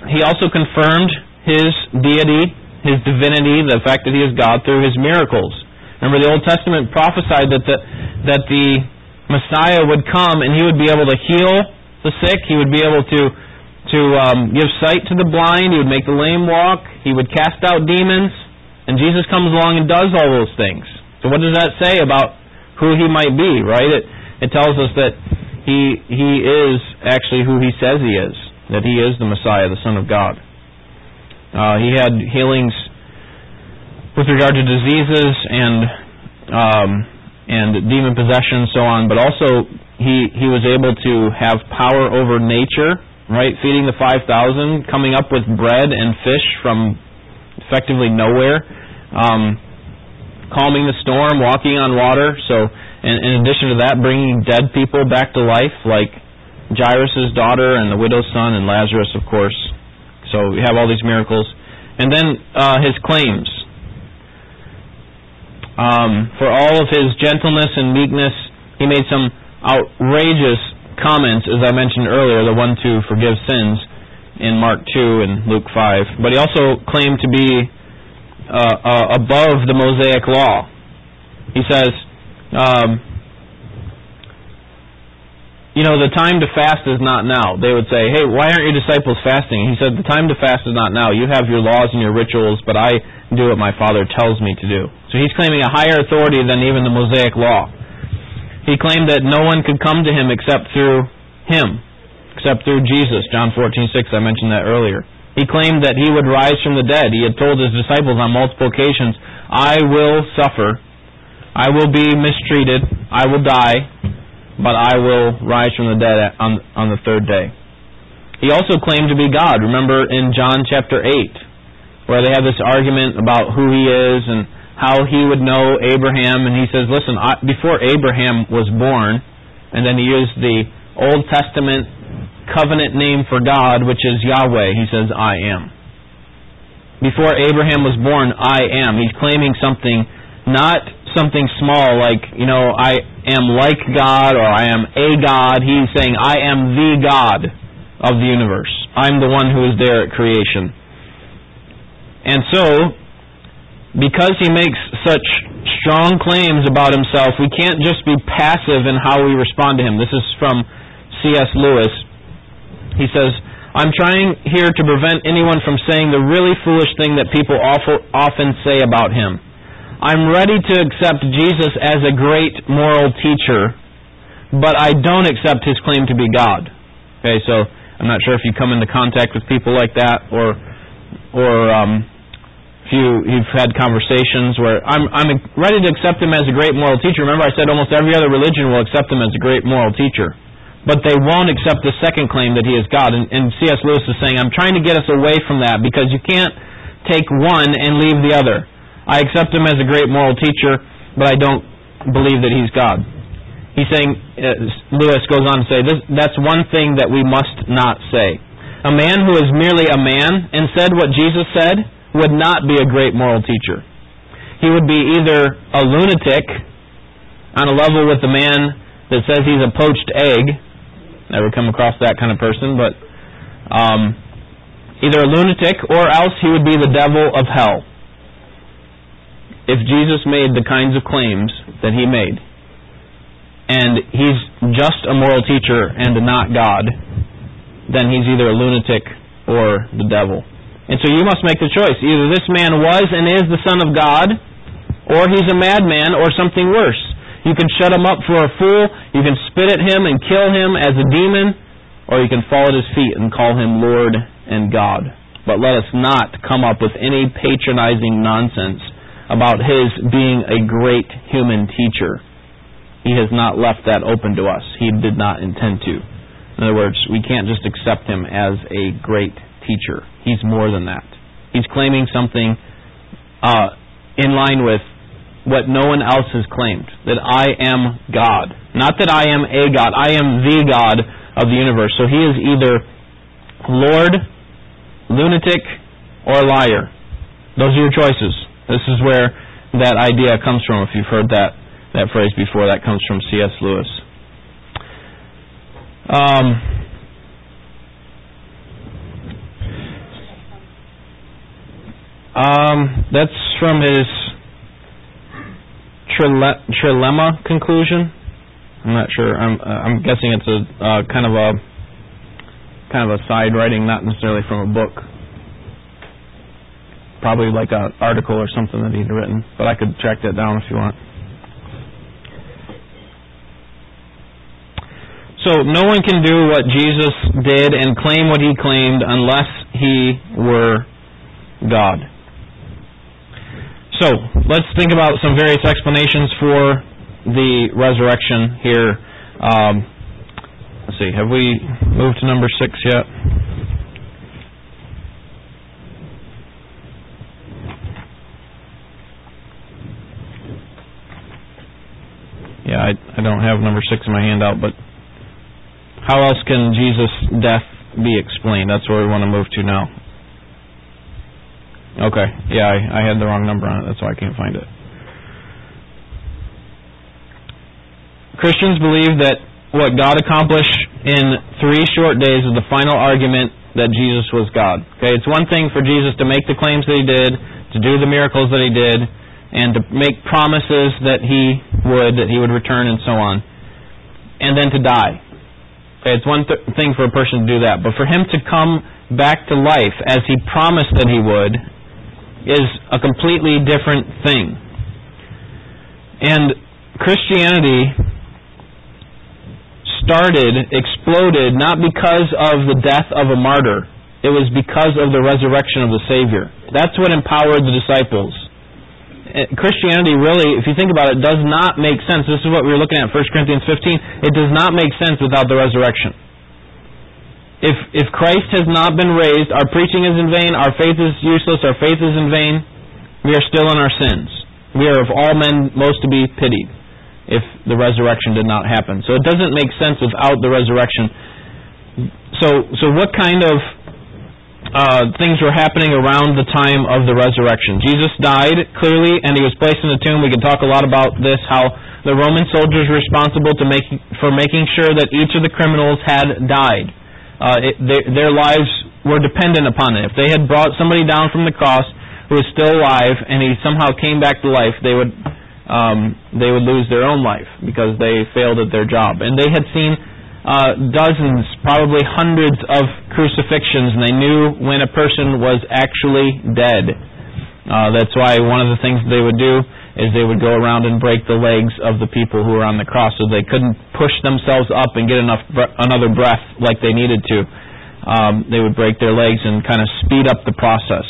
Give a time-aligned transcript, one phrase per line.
[0.09, 1.13] he also confirmed
[1.45, 2.49] his deity,
[2.81, 5.53] his divinity, the fact that he is God through his miracles.
[6.01, 7.77] Remember, the Old Testament prophesied that the
[8.25, 8.65] that the
[9.29, 11.55] Messiah would come and he would be able to heal
[12.03, 12.41] the sick.
[12.49, 13.21] He would be able to
[13.93, 15.71] to um, give sight to the blind.
[15.71, 16.83] He would make the lame walk.
[17.05, 18.33] He would cast out demons.
[18.87, 20.83] And Jesus comes along and does all those things.
[21.21, 22.39] So what does that say about
[22.79, 23.63] who he might be?
[23.63, 23.89] Right?
[23.89, 24.03] It,
[24.41, 25.13] it tells us that
[25.65, 28.35] he he is actually who he says he is,
[28.71, 30.39] that he is the Messiah, the Son of God.
[31.53, 32.73] Uh, he had healings
[34.15, 35.77] with regard to diseases and
[36.53, 36.89] um,
[37.47, 42.11] and demon possession and so on, but also he he was able to have power
[42.13, 43.53] over nature, right?
[43.61, 46.99] Feeding the five thousand, coming up with bread and fish from
[47.67, 48.63] effectively nowhere,
[49.11, 49.57] um,
[50.53, 52.37] calming the storm, walking on water.
[52.47, 52.67] So
[53.07, 56.11] and in addition to that, bringing dead people back to life, like
[56.75, 59.55] Jairus' daughter and the widow's son and Lazarus, of course.
[60.31, 61.47] So we have all these miracles.
[61.97, 63.47] And then uh, his claims.
[65.79, 68.33] Um, for all of his gentleness and meekness,
[68.77, 69.31] he made some
[69.63, 70.59] outrageous
[70.99, 73.77] comments, as I mentioned earlier, the one to forgive sins
[74.41, 76.21] in Mark 2 and Luke 5.
[76.21, 77.47] But he also claimed to be
[78.49, 80.67] uh, uh, above the Mosaic law.
[81.53, 81.89] He says,
[82.57, 82.89] um,
[85.77, 87.53] you know, the time to fast is not now.
[87.53, 89.69] They would say, hey, why aren't your disciples fasting?
[89.69, 91.13] He said, the time to fast is not now.
[91.13, 92.97] You have your laws and your rituals, but I
[93.29, 94.89] do what my Father tells me to do.
[95.13, 97.69] So he's claiming a higher authority than even the Mosaic law.
[98.65, 101.05] He claimed that no one could come to him except through
[101.45, 101.77] him,
[102.33, 103.29] except through Jesus.
[103.29, 103.93] John 14:6.
[104.11, 105.05] I mentioned that earlier.
[105.37, 107.13] He claimed that he would rise from the dead.
[107.13, 109.13] He had told his disciples on multiple occasions,
[109.45, 110.81] I will suffer
[111.57, 113.81] I will be mistreated, I will die,
[114.61, 117.49] but I will rise from the dead on, on the third day.
[118.45, 119.65] He also claimed to be God.
[119.65, 121.09] Remember in John chapter 8,
[122.05, 124.45] where they have this argument about who he is and
[124.77, 129.17] how he would know Abraham, and he says, Listen, I, before Abraham was born,
[129.73, 130.61] and then he used the
[130.93, 131.89] Old Testament
[132.53, 134.77] covenant name for God, which is Yahweh.
[134.77, 135.73] He says, I am.
[137.01, 139.01] Before Abraham was born, I am.
[139.01, 140.05] He's claiming something
[140.45, 145.61] not something small like, you know, I am like God or I am a God.
[145.61, 147.41] He's saying, I am the God
[148.01, 148.71] of the universe.
[148.95, 150.73] I'm the one who is there at creation.
[152.25, 152.63] And so,
[153.97, 155.23] because he makes such
[155.81, 159.97] strong claims about himself, we can't just be passive in how we respond to him.
[159.97, 160.61] This is from
[161.23, 161.49] C.S.
[161.55, 161.89] Lewis.
[162.99, 163.33] He says,
[163.73, 168.53] I'm trying here to prevent anyone from saying the really foolish thing that people often
[168.65, 169.41] say about him.
[169.97, 173.73] I'm ready to accept Jesus as a great moral teacher,
[174.53, 176.69] but I don't accept his claim to be God.
[177.25, 177.65] Okay, so
[177.97, 180.53] I'm not sure if you come into contact with people like that, or
[181.33, 182.05] or um,
[182.85, 186.77] if you you've had conversations where I'm I'm ready to accept him as a great
[186.77, 187.25] moral teacher.
[187.25, 190.37] Remember, I said almost every other religion will accept him as a great moral teacher,
[190.85, 193.17] but they won't accept the second claim that he is God.
[193.17, 193.81] And, and C.S.
[193.81, 196.53] Lewis is saying, I'm trying to get us away from that because you can't
[197.09, 198.69] take one and leave the other.
[199.07, 200.83] I accept him as a great moral teacher,
[201.15, 201.63] but I don't
[202.11, 202.99] believe that he's God.
[203.79, 205.79] He's saying, uh, Lewis goes on to say,
[206.11, 208.35] that's one thing that we must not say.
[208.83, 211.87] A man who is merely a man and said what Jesus said
[212.19, 213.79] would not be a great moral teacher.
[214.59, 216.45] He would be either a lunatic
[217.55, 218.75] on a level with the man
[219.13, 220.45] that says he's a poached egg.
[221.31, 222.91] Never come across that kind of person, but
[223.71, 224.15] um,
[225.05, 227.85] either a lunatic or else he would be the devil of hell
[229.67, 231.51] if Jesus made the kinds of claims
[231.83, 232.39] that he made,
[233.67, 234.39] and he's
[234.79, 236.87] just a moral teacher and not God,
[237.91, 239.03] then he's either a lunatic
[239.43, 240.39] or the devil.
[240.87, 241.99] And so you must make the choice.
[241.99, 244.39] Either this man was and is the Son of God,
[245.11, 246.99] or he's a madman or something worse.
[247.43, 250.47] You can shut him up for a fool, you can spit at him and kill
[250.47, 251.55] him as a demon,
[252.07, 255.11] or you can fall at his feet and call him Lord and God.
[255.43, 258.79] But let us not come up with any patronizing nonsense
[259.29, 262.19] about his being a great human teacher.
[263.03, 264.63] He has not left that open to us.
[264.79, 265.95] He did not intend to.
[266.57, 269.35] In other words, we can't just accept him as a great
[269.67, 270.03] teacher.
[270.23, 271.05] He's more than that.
[271.53, 272.57] He's claiming something
[273.43, 273.69] uh,
[274.17, 274.81] in line with
[275.45, 278.51] what no one else has claimed that I am God.
[278.75, 280.97] Not that I am a God, I am the God
[281.39, 281.93] of the universe.
[281.95, 282.83] So he is either
[283.69, 284.13] Lord,
[285.09, 285.63] lunatic,
[286.27, 286.91] or liar.
[287.55, 288.35] Those are your choices.
[288.67, 289.31] This is where
[289.79, 291.53] that idea comes from, if you've heard that,
[291.93, 292.67] that phrase before.
[292.67, 293.51] That comes from C.S.
[293.61, 293.87] Lewis.
[296.09, 296.45] Um,
[302.35, 304.07] um, that's from his
[306.17, 308.11] trile- trilemma conclusion.
[308.85, 309.35] I'm not sure.
[309.35, 311.51] I'm uh, I'm guessing it's a uh, kind of a
[312.91, 315.03] kind of a side writing, not necessarily from a book.
[317.21, 320.57] Probably like an article or something that he'd written, but I could track that down
[320.57, 320.95] if you want.
[325.45, 327.13] So no one can do what Jesus
[327.45, 330.85] did and claim what he claimed unless he were
[331.69, 331.99] God.
[334.01, 334.11] So
[334.49, 336.83] let's think about some various explanations for
[337.25, 338.99] the resurrection here.
[339.41, 339.87] Um,
[340.85, 341.57] let's see, have we
[341.95, 343.05] moved to number six yet?
[352.67, 354.75] Yeah, I, I don't have number six in my handout, but
[356.03, 357.63] how else can Jesus' death
[357.95, 358.69] be explained?
[358.69, 359.87] That's where we want to move to now.
[362.11, 362.27] Okay.
[362.51, 363.87] Yeah, I, I had the wrong number on it.
[363.87, 364.67] That's why I can't find it.
[368.37, 369.41] Christians believe that
[369.73, 370.77] what God accomplished
[371.07, 371.23] in
[371.57, 374.85] three short days is the final argument that Jesus was God.
[375.01, 377.31] Okay, it's one thing for Jesus to make the claims that he did,
[377.73, 379.09] to do the miracles that he did,
[379.51, 383.43] and to make promises that he would, that he would return, and so on,
[384.39, 385.21] and then to die.
[386.01, 388.37] Okay, it's one th- thing for a person to do that, but for him to
[388.49, 388.83] come
[389.15, 391.55] back to life as he promised that he would
[392.47, 394.55] is a completely different thing.
[396.21, 396.55] And
[396.99, 397.91] Christianity
[400.03, 403.83] started, exploded, not because of the death of a martyr.
[404.23, 406.49] It was because of the resurrection of the Savior.
[406.73, 408.33] That's what empowered the disciples.
[409.55, 412.25] Christianity really, if you think about it, does not make sense.
[412.25, 414.27] This is what we were looking at 1 Corinthians 15.
[414.27, 416.15] It does not make sense without the resurrection.
[417.61, 421.13] If, if Christ has not been raised, our preaching is in vain, our faith is
[421.25, 422.61] useless, our faith is in vain,
[423.25, 424.29] we are still in our sins.
[424.77, 426.69] We are of all men most to be pitied
[427.27, 429.01] if the resurrection did not happen.
[429.09, 431.09] So it doesn't make sense without the resurrection.
[432.39, 433.57] So, so what kind of
[434.73, 437.79] uh, things were happening around the time of the resurrection?
[437.85, 440.23] Jesus died clearly, and he was placed in the tomb.
[440.23, 441.39] We can talk a lot about this.
[441.47, 441.71] How
[442.03, 443.85] the Roman soldiers were responsible to make
[444.19, 446.91] for making sure that each of the criminals had died
[447.37, 448.69] uh, it, they, their lives
[449.05, 450.09] were dependent upon it.
[450.09, 451.85] If they had brought somebody down from the cross
[452.29, 455.13] who was still alive and he somehow came back to life, they would
[455.67, 459.19] um, they would lose their own life because they failed at their job.
[459.19, 459.99] And they had seen
[460.47, 466.87] uh, dozens, probably hundreds of crucifixions, and they knew when a person was actually dead.
[467.67, 469.59] Uh, that's why one of the things they would do
[469.99, 472.79] is they would go around and break the legs of the people who were on
[472.79, 476.79] the cross so they couldn't push themselves up and get enough bre- another breath like
[476.79, 477.37] they needed to.
[478.07, 481.03] Um, they would break their legs and kind of speed up the process.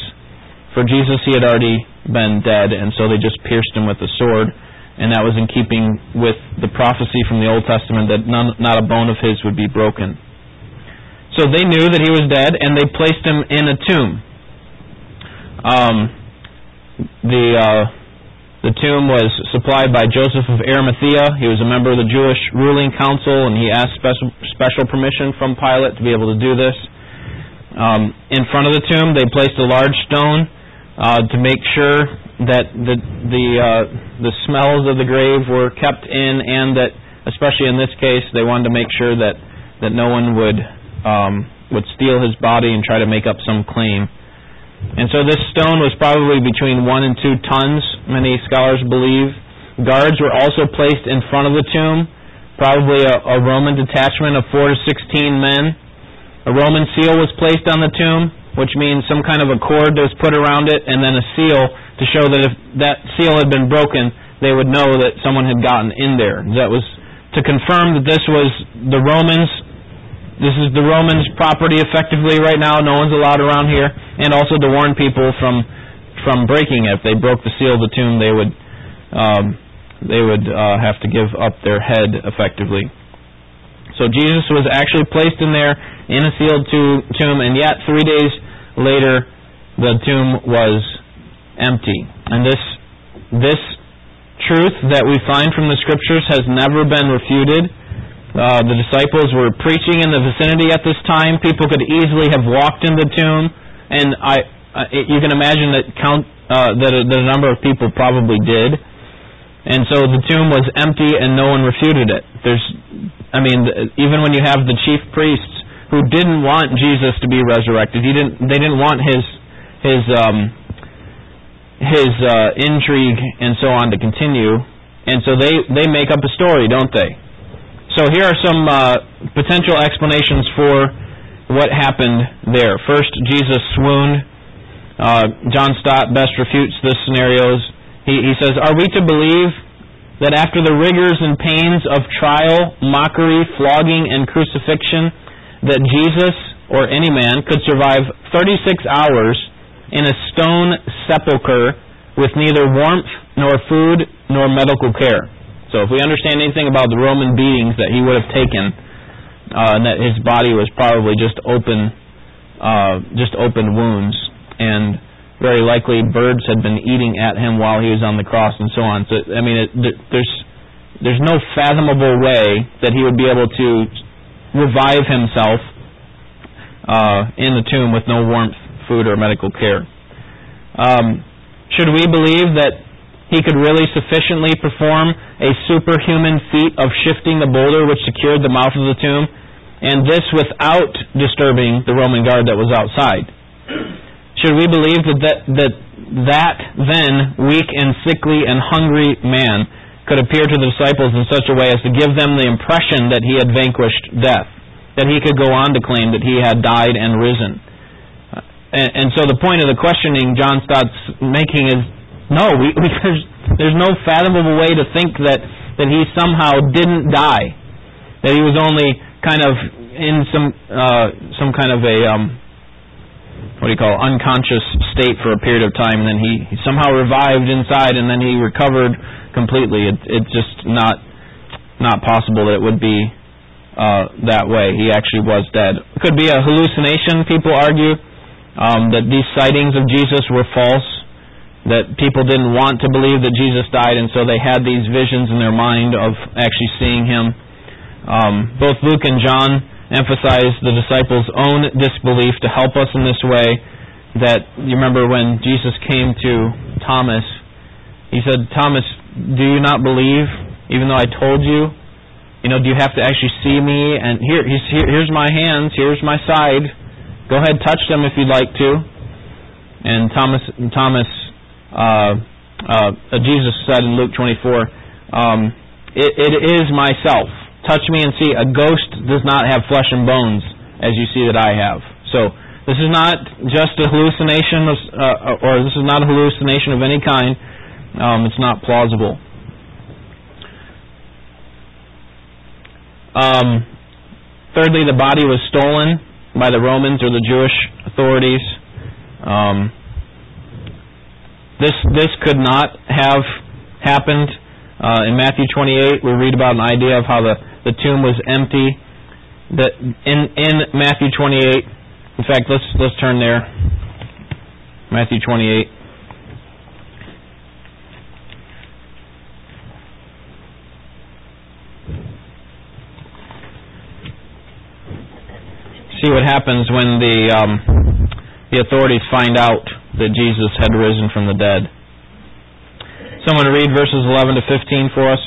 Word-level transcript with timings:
For 0.74 0.82
Jesus, 0.82 1.22
he 1.30 1.38
had 1.38 1.46
already 1.46 1.78
been 2.10 2.42
dead, 2.42 2.74
and 2.74 2.90
so 2.98 3.06
they 3.06 3.22
just 3.22 3.38
pierced 3.46 3.70
him 3.78 3.86
with 3.86 4.02
a 4.02 4.10
sword, 4.18 4.50
and 4.98 5.14
that 5.14 5.22
was 5.22 5.38
in 5.38 5.46
keeping 5.50 6.02
with 6.18 6.38
the 6.58 6.70
prophecy 6.74 7.22
from 7.30 7.40
the 7.40 7.48
Old 7.48 7.64
Testament 7.70 8.10
that 8.10 8.26
none, 8.26 8.58
not 8.58 8.82
a 8.82 8.86
bone 8.86 9.10
of 9.10 9.18
his 9.22 9.38
would 9.46 9.56
be 9.56 9.70
broken. 9.70 10.18
So 11.38 11.46
they 11.46 11.64
knew 11.66 11.86
that 11.94 12.02
he 12.02 12.10
was 12.10 12.26
dead, 12.34 12.58
and 12.58 12.74
they 12.74 12.90
placed 12.98 13.22
him 13.22 13.46
in 13.46 13.64
a 13.70 13.78
tomb. 13.78 14.12
Um, 15.62 15.96
the 17.22 17.46
uh, 17.62 17.84
the 18.66 18.74
tomb 18.74 19.06
was 19.06 19.30
supplied 19.54 19.94
by 19.94 20.10
Joseph 20.10 20.50
of 20.50 20.60
Arimathea. 20.66 21.38
He 21.38 21.46
was 21.46 21.62
a 21.62 21.70
member 21.70 21.94
of 21.94 22.02
the 22.02 22.10
Jewish 22.10 22.42
ruling 22.58 22.90
council, 22.98 23.48
and 23.48 23.54
he 23.54 23.70
asked 23.70 23.94
special, 24.02 24.34
special 24.58 24.90
permission 24.90 25.32
from 25.38 25.54
Pilate 25.54 25.94
to 25.96 26.04
be 26.04 26.10
able 26.10 26.34
to 26.34 26.40
do 26.42 26.58
this. 26.58 26.74
Um, 27.78 28.18
in 28.34 28.50
front 28.50 28.66
of 28.66 28.74
the 28.74 28.82
tomb, 28.90 29.14
they 29.14 29.30
placed 29.30 29.54
a 29.62 29.68
large 29.70 29.94
stone 30.10 30.50
uh, 30.98 31.22
to 31.30 31.38
make 31.38 31.62
sure 31.78 32.27
that 32.38 32.70
the 32.70 32.96
the 33.34 33.46
uh, 33.58 33.84
the 34.22 34.34
smells 34.46 34.86
of 34.86 35.02
the 35.02 35.08
grave 35.10 35.50
were 35.50 35.74
kept 35.74 36.06
in, 36.06 36.34
and 36.46 36.78
that, 36.78 36.94
especially 37.26 37.66
in 37.66 37.82
this 37.82 37.90
case, 37.98 38.22
they 38.30 38.46
wanted 38.46 38.70
to 38.70 38.74
make 38.74 38.86
sure 38.94 39.18
that 39.18 39.34
that 39.82 39.90
no 39.90 40.14
one 40.14 40.38
would 40.38 40.60
um, 41.02 41.50
would 41.74 41.86
steal 41.98 42.22
his 42.22 42.38
body 42.38 42.70
and 42.70 42.86
try 42.86 43.02
to 43.02 43.10
make 43.10 43.26
up 43.26 43.42
some 43.42 43.66
claim. 43.66 44.06
And 44.78 45.10
so 45.10 45.26
this 45.26 45.42
stone 45.58 45.82
was 45.82 45.90
probably 45.98 46.38
between 46.38 46.86
one 46.86 47.02
and 47.02 47.18
two 47.18 47.42
tons, 47.50 47.82
many 48.06 48.38
scholars 48.46 48.86
believe. 48.86 49.34
Guards 49.82 50.22
were 50.22 50.30
also 50.30 50.70
placed 50.70 51.10
in 51.10 51.26
front 51.34 51.50
of 51.50 51.58
the 51.58 51.66
tomb, 51.74 52.06
probably 52.62 53.02
a, 53.02 53.18
a 53.18 53.38
Roman 53.42 53.74
detachment 53.74 54.38
of 54.38 54.46
four 54.54 54.70
to 54.70 54.78
sixteen 54.86 55.42
men. 55.42 55.74
A 56.46 56.54
Roman 56.54 56.86
seal 56.94 57.18
was 57.18 57.34
placed 57.42 57.66
on 57.66 57.82
the 57.82 57.90
tomb, 57.98 58.30
which 58.62 58.78
means 58.78 59.02
some 59.10 59.26
kind 59.26 59.42
of 59.42 59.50
a 59.50 59.58
cord 59.58 59.98
was 59.98 60.14
put 60.22 60.38
around 60.38 60.70
it, 60.70 60.86
and 60.86 61.02
then 61.02 61.18
a 61.18 61.26
seal 61.34 61.66
to 61.98 62.04
show 62.14 62.26
that 62.30 62.42
if 62.46 62.54
that 62.78 63.02
seal 63.18 63.34
had 63.38 63.50
been 63.50 63.68
broken, 63.70 64.14
they 64.42 64.54
would 64.54 64.70
know 64.70 64.86
that 65.02 65.18
someone 65.26 65.50
had 65.50 65.58
gotten 65.66 65.90
in 65.94 66.18
there. 66.18 66.46
That 66.58 66.70
was 66.70 66.86
to 67.34 67.42
confirm 67.42 67.98
that 67.98 68.06
this 68.06 68.22
was 68.30 68.50
the 68.94 69.02
Romans. 69.02 69.50
This 70.38 70.54
is 70.62 70.70
the 70.78 70.86
Romans' 70.86 71.26
property 71.34 71.82
effectively 71.82 72.38
right 72.38 72.62
now. 72.62 72.78
No 72.86 73.02
one's 73.02 73.14
allowed 73.14 73.42
around 73.42 73.74
here, 73.74 73.90
and 73.90 74.30
also 74.34 74.62
to 74.62 74.70
warn 74.70 74.94
people 74.94 75.34
from 75.42 75.66
from 76.22 76.46
breaking 76.46 76.86
it. 76.86 77.02
If 77.02 77.04
they 77.04 77.18
broke 77.18 77.42
the 77.42 77.54
seal 77.58 77.78
of 77.78 77.82
the 77.82 77.90
tomb, 77.94 78.22
they 78.22 78.30
would 78.30 78.52
um, 79.18 79.46
they 80.06 80.22
would 80.22 80.46
uh, 80.46 80.78
have 80.78 81.02
to 81.02 81.10
give 81.10 81.34
up 81.34 81.58
their 81.66 81.82
head 81.82 82.14
effectively. 82.30 82.86
So 83.98 84.06
Jesus 84.14 84.46
was 84.54 84.70
actually 84.70 85.10
placed 85.10 85.42
in 85.42 85.50
there 85.50 85.74
in 86.06 86.22
a 86.22 86.32
sealed 86.38 86.70
tomb, 86.70 87.42
and 87.42 87.58
yet 87.58 87.82
three 87.90 88.06
days 88.06 88.30
later, 88.78 89.26
the 89.82 89.98
tomb 90.06 90.46
was 90.46 90.86
empty. 91.58 92.06
And 92.30 92.46
this 92.46 92.62
this 93.34 93.62
truth 94.48 94.78
that 94.94 95.04
we 95.04 95.20
find 95.28 95.52
from 95.52 95.68
the 95.68 95.78
scriptures 95.84 96.24
has 96.32 96.46
never 96.48 96.86
been 96.88 97.10
refuted. 97.12 97.68
Uh, 98.38 98.62
the 98.62 98.78
disciples 98.78 99.34
were 99.34 99.50
preaching 99.66 100.00
in 100.06 100.14
the 100.14 100.22
vicinity 100.22 100.70
at 100.70 100.86
this 100.86 100.98
time. 101.10 101.42
People 101.42 101.66
could 101.66 101.82
easily 101.82 102.30
have 102.30 102.46
walked 102.46 102.86
in 102.86 102.94
the 102.94 103.10
tomb, 103.10 103.50
and 103.90 104.14
I, 104.22 104.36
uh, 104.78 104.94
it, 104.94 105.10
you 105.10 105.18
can 105.18 105.34
imagine 105.34 105.74
that 105.74 105.90
count 105.98 106.24
uh, 106.48 106.78
that, 106.78 106.94
a, 106.94 107.02
that 107.02 107.20
a 107.20 107.28
number 107.28 107.50
of 107.50 107.58
people 107.66 107.90
probably 107.98 108.38
did. 108.46 108.78
And 109.68 109.84
so 109.92 110.06
the 110.06 110.22
tomb 110.30 110.48
was 110.54 110.64
empty, 110.80 111.18
and 111.18 111.36
no 111.36 111.52
one 111.52 111.66
refuted 111.66 112.08
it. 112.08 112.24
There's, 112.46 112.64
I 113.36 113.44
mean, 113.44 113.68
even 114.00 114.24
when 114.24 114.32
you 114.32 114.40
have 114.46 114.64
the 114.64 114.78
chief 114.86 115.02
priests 115.12 115.56
who 115.92 116.06
didn't 116.08 116.46
want 116.46 116.72
Jesus 116.80 117.20
to 117.20 117.28
be 117.28 117.42
resurrected, 117.44 118.00
he 118.00 118.14
didn't. 118.16 118.48
They 118.48 118.60
didn't 118.62 118.80
want 118.80 119.04
his 119.04 119.24
his 119.84 120.04
um, 120.16 120.54
his 121.80 122.10
uh, 122.26 122.58
intrigue 122.58 123.22
and 123.40 123.54
so 123.62 123.70
on 123.70 123.94
to 123.94 123.98
continue, 124.02 124.58
and 125.06 125.22
so 125.22 125.38
they 125.38 125.54
they 125.74 125.86
make 125.86 126.10
up 126.10 126.20
a 126.26 126.32
story, 126.34 126.66
don't 126.68 126.90
they? 126.94 127.14
So 127.96 128.10
here 128.10 128.26
are 128.26 128.38
some 128.46 128.68
uh, 128.68 128.96
potential 129.34 129.78
explanations 129.78 130.46
for 130.58 130.90
what 131.54 131.70
happened 131.72 132.54
there. 132.54 132.78
First, 132.86 133.14
Jesus 133.30 133.62
swooned. 133.78 134.26
Uh, 134.98 135.26
John 135.54 135.78
Stott 135.80 136.14
best 136.14 136.34
refutes 136.42 136.74
this 136.82 136.98
scenarios. 137.06 137.62
He, 138.06 138.18
he 138.26 138.34
says, 138.42 138.58
"Are 138.58 138.74
we 138.74 138.90
to 138.98 139.02
believe 139.06 139.54
that 140.20 140.34
after 140.34 140.66
the 140.66 140.74
rigors 140.74 141.22
and 141.22 141.38
pains 141.38 141.86
of 141.94 142.02
trial, 142.18 142.74
mockery, 142.82 143.46
flogging, 143.58 144.10
and 144.10 144.26
crucifixion, 144.26 145.14
that 145.70 145.78
Jesus 145.78 146.34
or 146.74 146.90
any 146.90 147.14
man 147.14 147.46
could 147.46 147.62
survive 147.70 148.02
36 148.34 148.66
hours?" 148.90 149.38
In 149.92 150.04
a 150.04 150.16
stone 150.36 150.76
sepulchre 151.08 151.76
with 152.18 152.34
neither 152.36 152.68
warmth 152.68 153.08
nor 153.38 153.56
food 153.70 154.04
nor 154.30 154.50
medical 154.50 154.92
care. 154.92 155.30
So 155.72 155.84
if 155.84 155.90
we 155.92 156.00
understand 156.02 156.42
anything 156.42 156.68
about 156.68 156.90
the 156.90 156.98
Roman 156.98 157.36
beatings 157.36 157.76
that 157.78 157.92
he 157.92 158.02
would 158.02 158.18
have 158.20 158.30
taken, 158.34 158.74
uh, 159.54 159.80
and 159.80 159.84
that 159.88 160.00
his 160.00 160.18
body 160.24 160.52
was 160.52 160.68
probably 160.76 161.16
just 161.16 161.40
open, 161.48 161.92
uh, 162.60 163.00
just 163.16 163.36
open 163.36 163.76
wounds, 163.76 164.16
and 164.60 165.00
very 165.40 165.62
likely 165.62 166.02
birds 166.04 166.44
had 166.50 166.60
been 166.64 166.82
eating 166.82 167.20
at 167.22 167.38
him 167.38 167.62
while 167.62 167.80
he 167.80 167.94
was 167.94 168.02
on 168.02 168.18
the 168.18 168.26
cross, 168.26 168.58
and 168.60 168.72
so 168.76 168.82
on. 168.82 169.06
So 169.08 169.16
I 169.32 169.40
mean, 169.40 169.70
it, 169.70 169.70
there's 170.12 170.34
there's 171.04 171.22
no 171.22 171.38
fathomable 171.54 172.18
way 172.20 172.66
that 172.82 172.92
he 172.92 173.06
would 173.06 173.16
be 173.16 173.30
able 173.30 173.48
to 173.48 173.70
revive 174.58 175.06
himself 175.06 175.62
uh, 176.90 177.30
in 177.38 177.54
the 177.54 177.64
tomb 177.70 177.94
with 177.94 178.04
no 178.10 178.26
warmth 178.26 178.58
food 178.88 179.08
or 179.08 179.16
medical 179.16 179.52
care. 179.52 179.86
Um, 180.78 181.24
should 181.76 181.92
we 181.92 182.08
believe 182.08 182.56
that 182.56 182.88
he 183.30 183.44
could 183.44 183.60
really 183.60 183.84
sufficiently 183.92 184.56
perform 184.56 185.12
a 185.44 185.52
superhuman 185.68 186.40
feat 186.52 186.74
of 186.80 186.88
shifting 187.04 187.44
the 187.44 187.50
boulder 187.52 187.84
which 187.84 188.00
secured 188.08 188.40
the 188.40 188.52
mouth 188.52 188.72
of 188.72 188.88
the 188.88 188.98
tomb, 189.04 189.28
and 189.84 190.08
this 190.08 190.24
without 190.32 190.90
disturbing 191.14 191.84
the 191.86 191.94
Roman 191.94 192.24
guard 192.24 192.48
that 192.48 192.56
was 192.56 192.72
outside? 192.72 193.28
Should 194.42 194.56
we 194.56 194.66
believe 194.70 195.04
that 195.04 195.20
that, 195.28 195.38
that, 195.60 195.74
that 196.30 196.58
then 196.78 197.14
weak 197.52 197.68
and 197.68 197.94
sickly 198.08 198.48
and 198.48 198.64
hungry 198.64 199.18
man 199.22 199.68
could 200.08 200.24
appear 200.24 200.48
to 200.48 200.56
the 200.56 200.72
disciples 200.72 201.12
in 201.12 201.28
such 201.28 201.52
a 201.52 201.56
way 201.58 201.68
as 201.68 201.84
to 201.84 201.92
give 201.92 202.16
them 202.16 202.40
the 202.40 202.48
impression 202.48 203.12
that 203.12 203.28
he 203.28 203.36
had 203.36 203.52
vanquished 203.52 204.08
death, 204.24 204.48
that 204.96 205.12
he 205.12 205.20
could 205.20 205.36
go 205.36 205.52
on 205.52 205.76
to 205.76 205.84
claim 205.84 206.16
that 206.16 206.24
he 206.24 206.40
had 206.40 206.64
died 206.64 206.96
and 206.96 207.20
risen? 207.20 207.60
And, 208.78 208.90
and 208.94 209.08
so 209.18 209.26
the 209.26 209.42
point 209.42 209.66
of 209.66 209.68
the 209.74 209.78
questioning 209.80 210.38
John 210.38 210.62
Stott's 210.70 211.02
making 211.18 211.66
is 211.74 211.82
no, 212.30 212.54
we, 212.60 212.76
we, 212.82 212.88
there's, 213.02 213.24
there's 213.58 213.78
no 213.78 213.90
fathomable 214.06 214.60
way 214.60 214.70
to 214.70 214.86
think 214.94 215.18
that, 215.26 215.42
that 215.82 215.88
he 215.90 216.06
somehow 216.14 216.62
didn't 216.70 217.10
die, 217.10 217.58
that 218.22 218.32
he 218.38 218.42
was 218.44 218.54
only 218.60 218.94
kind 219.26 219.42
of 219.42 219.54
in 219.98 220.16
some 220.30 220.54
uh, 220.70 221.10
some 221.42 221.50
kind 221.58 221.74
of 221.74 221.82
a 221.82 221.98
um, 222.06 222.38
what 223.58 223.70
do 223.70 223.74
you 223.74 223.82
call 223.82 223.98
it, 223.98 224.02
unconscious 224.02 224.62
state 224.94 225.18
for 225.26 225.34
a 225.34 225.40
period 225.42 225.66
of 225.66 225.74
time, 225.74 226.06
and 226.06 226.08
then 226.08 226.20
he, 226.22 226.46
he 226.54 226.58
somehow 226.62 226.94
revived 226.94 227.50
inside, 227.50 227.98
and 227.98 228.06
then 228.06 228.22
he 228.22 228.38
recovered 228.38 228.94
completely. 229.34 229.90
It, 229.90 229.98
it's 230.06 230.30
just 230.30 230.70
not 230.70 231.02
not 231.82 232.06
possible 232.06 232.46
that 232.50 232.62
it 232.62 232.64
would 232.64 232.78
be 232.78 233.10
uh, 233.74 234.14
that 234.30 234.46
way. 234.46 234.78
He 234.78 234.94
actually 234.94 235.26
was 235.26 235.46
dead. 235.54 235.82
It 235.82 236.00
could 236.06 236.18
be 236.18 236.30
a 236.30 236.38
hallucination. 236.42 237.26
People 237.26 237.54
argue 237.58 237.98
um, 238.58 238.90
that 238.90 239.06
these 239.06 239.26
sightings 239.38 239.78
of 239.78 239.86
Jesus 239.86 240.26
were 240.34 240.46
false, 240.50 240.90
that 241.70 241.94
people 242.02 242.26
didn't 242.26 242.58
want 242.58 242.82
to 242.82 242.90
believe 242.90 243.22
that 243.22 243.36
Jesus 243.38 243.70
died, 243.70 244.02
and 244.02 244.10
so 244.18 244.26
they 244.26 244.42
had 244.42 244.66
these 244.66 244.82
visions 244.90 245.30
in 245.30 245.38
their 245.38 245.54
mind 245.54 245.94
of 245.94 246.18
actually 246.34 246.72
seeing 246.82 247.06
him. 247.06 247.38
Um, 248.10 248.58
both 248.58 248.82
Luke 248.82 249.06
and 249.06 249.22
John 249.22 249.62
emphasize 249.94 250.58
the 250.66 250.74
disciples' 250.74 251.30
own 251.38 251.70
disbelief 251.78 252.34
to 252.42 252.50
help 252.50 252.74
us 252.74 252.90
in 252.98 253.06
this 253.06 253.22
way. 253.22 253.62
That 254.18 254.42
you 254.58 254.74
remember 254.74 255.06
when 255.06 255.38
Jesus 255.46 255.78
came 255.86 256.18
to 256.18 256.34
Thomas, 256.82 257.22
he 258.10 258.26
said, 258.26 258.50
Thomas, 258.58 258.88
do 259.14 259.44
you 259.46 259.62
not 259.62 259.86
believe, 259.86 260.26
even 260.74 260.90
though 260.90 260.98
I 260.98 261.06
told 261.06 261.46
you? 261.46 261.70
You 262.42 262.50
know, 262.50 262.58
do 262.58 262.74
you 262.74 262.80
have 262.80 262.96
to 262.98 263.04
actually 263.06 263.36
see 263.46 263.62
me? 263.62 264.02
And 264.02 264.18
here, 264.18 264.42
here's 264.42 265.12
my 265.14 265.30
hands, 265.30 265.78
here's 265.78 266.02
my 266.02 266.18
side 266.26 266.87
Go 267.28 267.36
ahead, 267.36 267.60
touch 267.60 267.84
them 267.92 268.08
if 268.08 268.16
you'd 268.16 268.32
like 268.32 268.48
to. 268.56 268.70
And 269.84 270.08
Thomas, 270.16 270.44
Thomas, 270.72 271.10
uh, 271.76 272.16
uh, 272.64 272.92
Jesus 273.20 273.52
said 273.68 273.84
in 273.84 274.00
Luke 274.00 274.16
24, 274.16 274.64
um, 275.12 275.52
it, 275.92 276.12
it 276.16 276.34
is 276.56 276.72
myself. 276.72 277.28
Touch 277.68 277.84
me 277.92 278.00
and 278.00 278.16
see. 278.16 278.32
A 278.32 278.48
ghost 278.48 278.88
does 279.12 279.28
not 279.28 279.44
have 279.44 279.68
flesh 279.68 279.92
and 279.92 280.08
bones, 280.08 280.40
as 280.80 280.96
you 280.96 281.04
see 281.12 281.28
that 281.28 281.36
I 281.36 281.52
have. 281.52 281.84
So 282.16 282.32
this 282.64 282.80
is 282.80 282.88
not 282.96 283.20
just 283.52 283.76
a 283.76 283.92
hallucination, 283.92 284.72
of, 284.72 284.78
uh, 284.96 285.44
or 285.44 285.68
this 285.68 285.76
is 285.76 285.84
not 285.84 286.00
a 286.00 286.08
hallucination 286.08 286.80
of 286.80 286.82
any 286.82 287.04
kind. 287.04 287.36
Um, 288.00 288.24
it's 288.24 288.40
not 288.40 288.64
plausible. 288.64 289.20
Um, 293.20 293.68
thirdly, 294.56 294.88
the 294.88 294.96
body 294.96 295.28
was 295.28 295.44
stolen 295.52 296.07
by 296.40 296.50
the 296.50 296.60
Romans 296.60 297.02
or 297.04 297.10
the 297.10 297.24
Jewish 297.26 297.54
authorities. 297.86 298.42
Um, 299.26 299.72
this 301.60 301.74
this 301.96 302.10
could 302.24 302.38
not 302.38 302.78
have 302.88 303.24
happened. 303.82 304.30
Uh, 304.78 305.10
in 305.10 305.18
Matthew 305.18 305.46
28, 305.54 306.06
we 306.06 306.12
read 306.12 306.36
about 306.36 306.54
an 306.54 306.62
idea 306.62 307.00
of 307.00 307.06
how 307.06 307.22
the, 307.22 307.34
the 307.66 307.74
tomb 307.82 308.06
was 308.06 308.14
empty. 308.30 308.78
That 309.58 309.74
in 309.82 310.20
in 310.38 310.56
Matthew 310.78 311.10
28, 311.18 311.66
in 312.20 312.26
fact, 312.26 312.46
let's 312.50 312.66
let's 312.78 312.96
turn 313.02 313.20
there. 313.20 313.42
Matthew 314.92 315.20
28. 315.20 315.77
See 326.02 326.10
what 326.12 326.24
happens 326.24 326.70
when 326.70 327.00
the 327.00 327.18
um, 327.34 327.52
the 328.52 328.64
authorities 328.64 329.04
find 329.12 329.38
out 329.38 329.66
that 329.98 330.14
Jesus 330.14 330.52
had 330.62 330.72
risen 330.72 331.10
from 331.12 331.28
the 331.28 331.36
dead. 331.36 331.68
Someone 333.28 333.52
read 333.52 333.68
verses 333.76 334.08
11 334.08 334.40
to 334.40 334.44
15 334.48 334.96
for 334.96 335.04
us. 335.04 335.20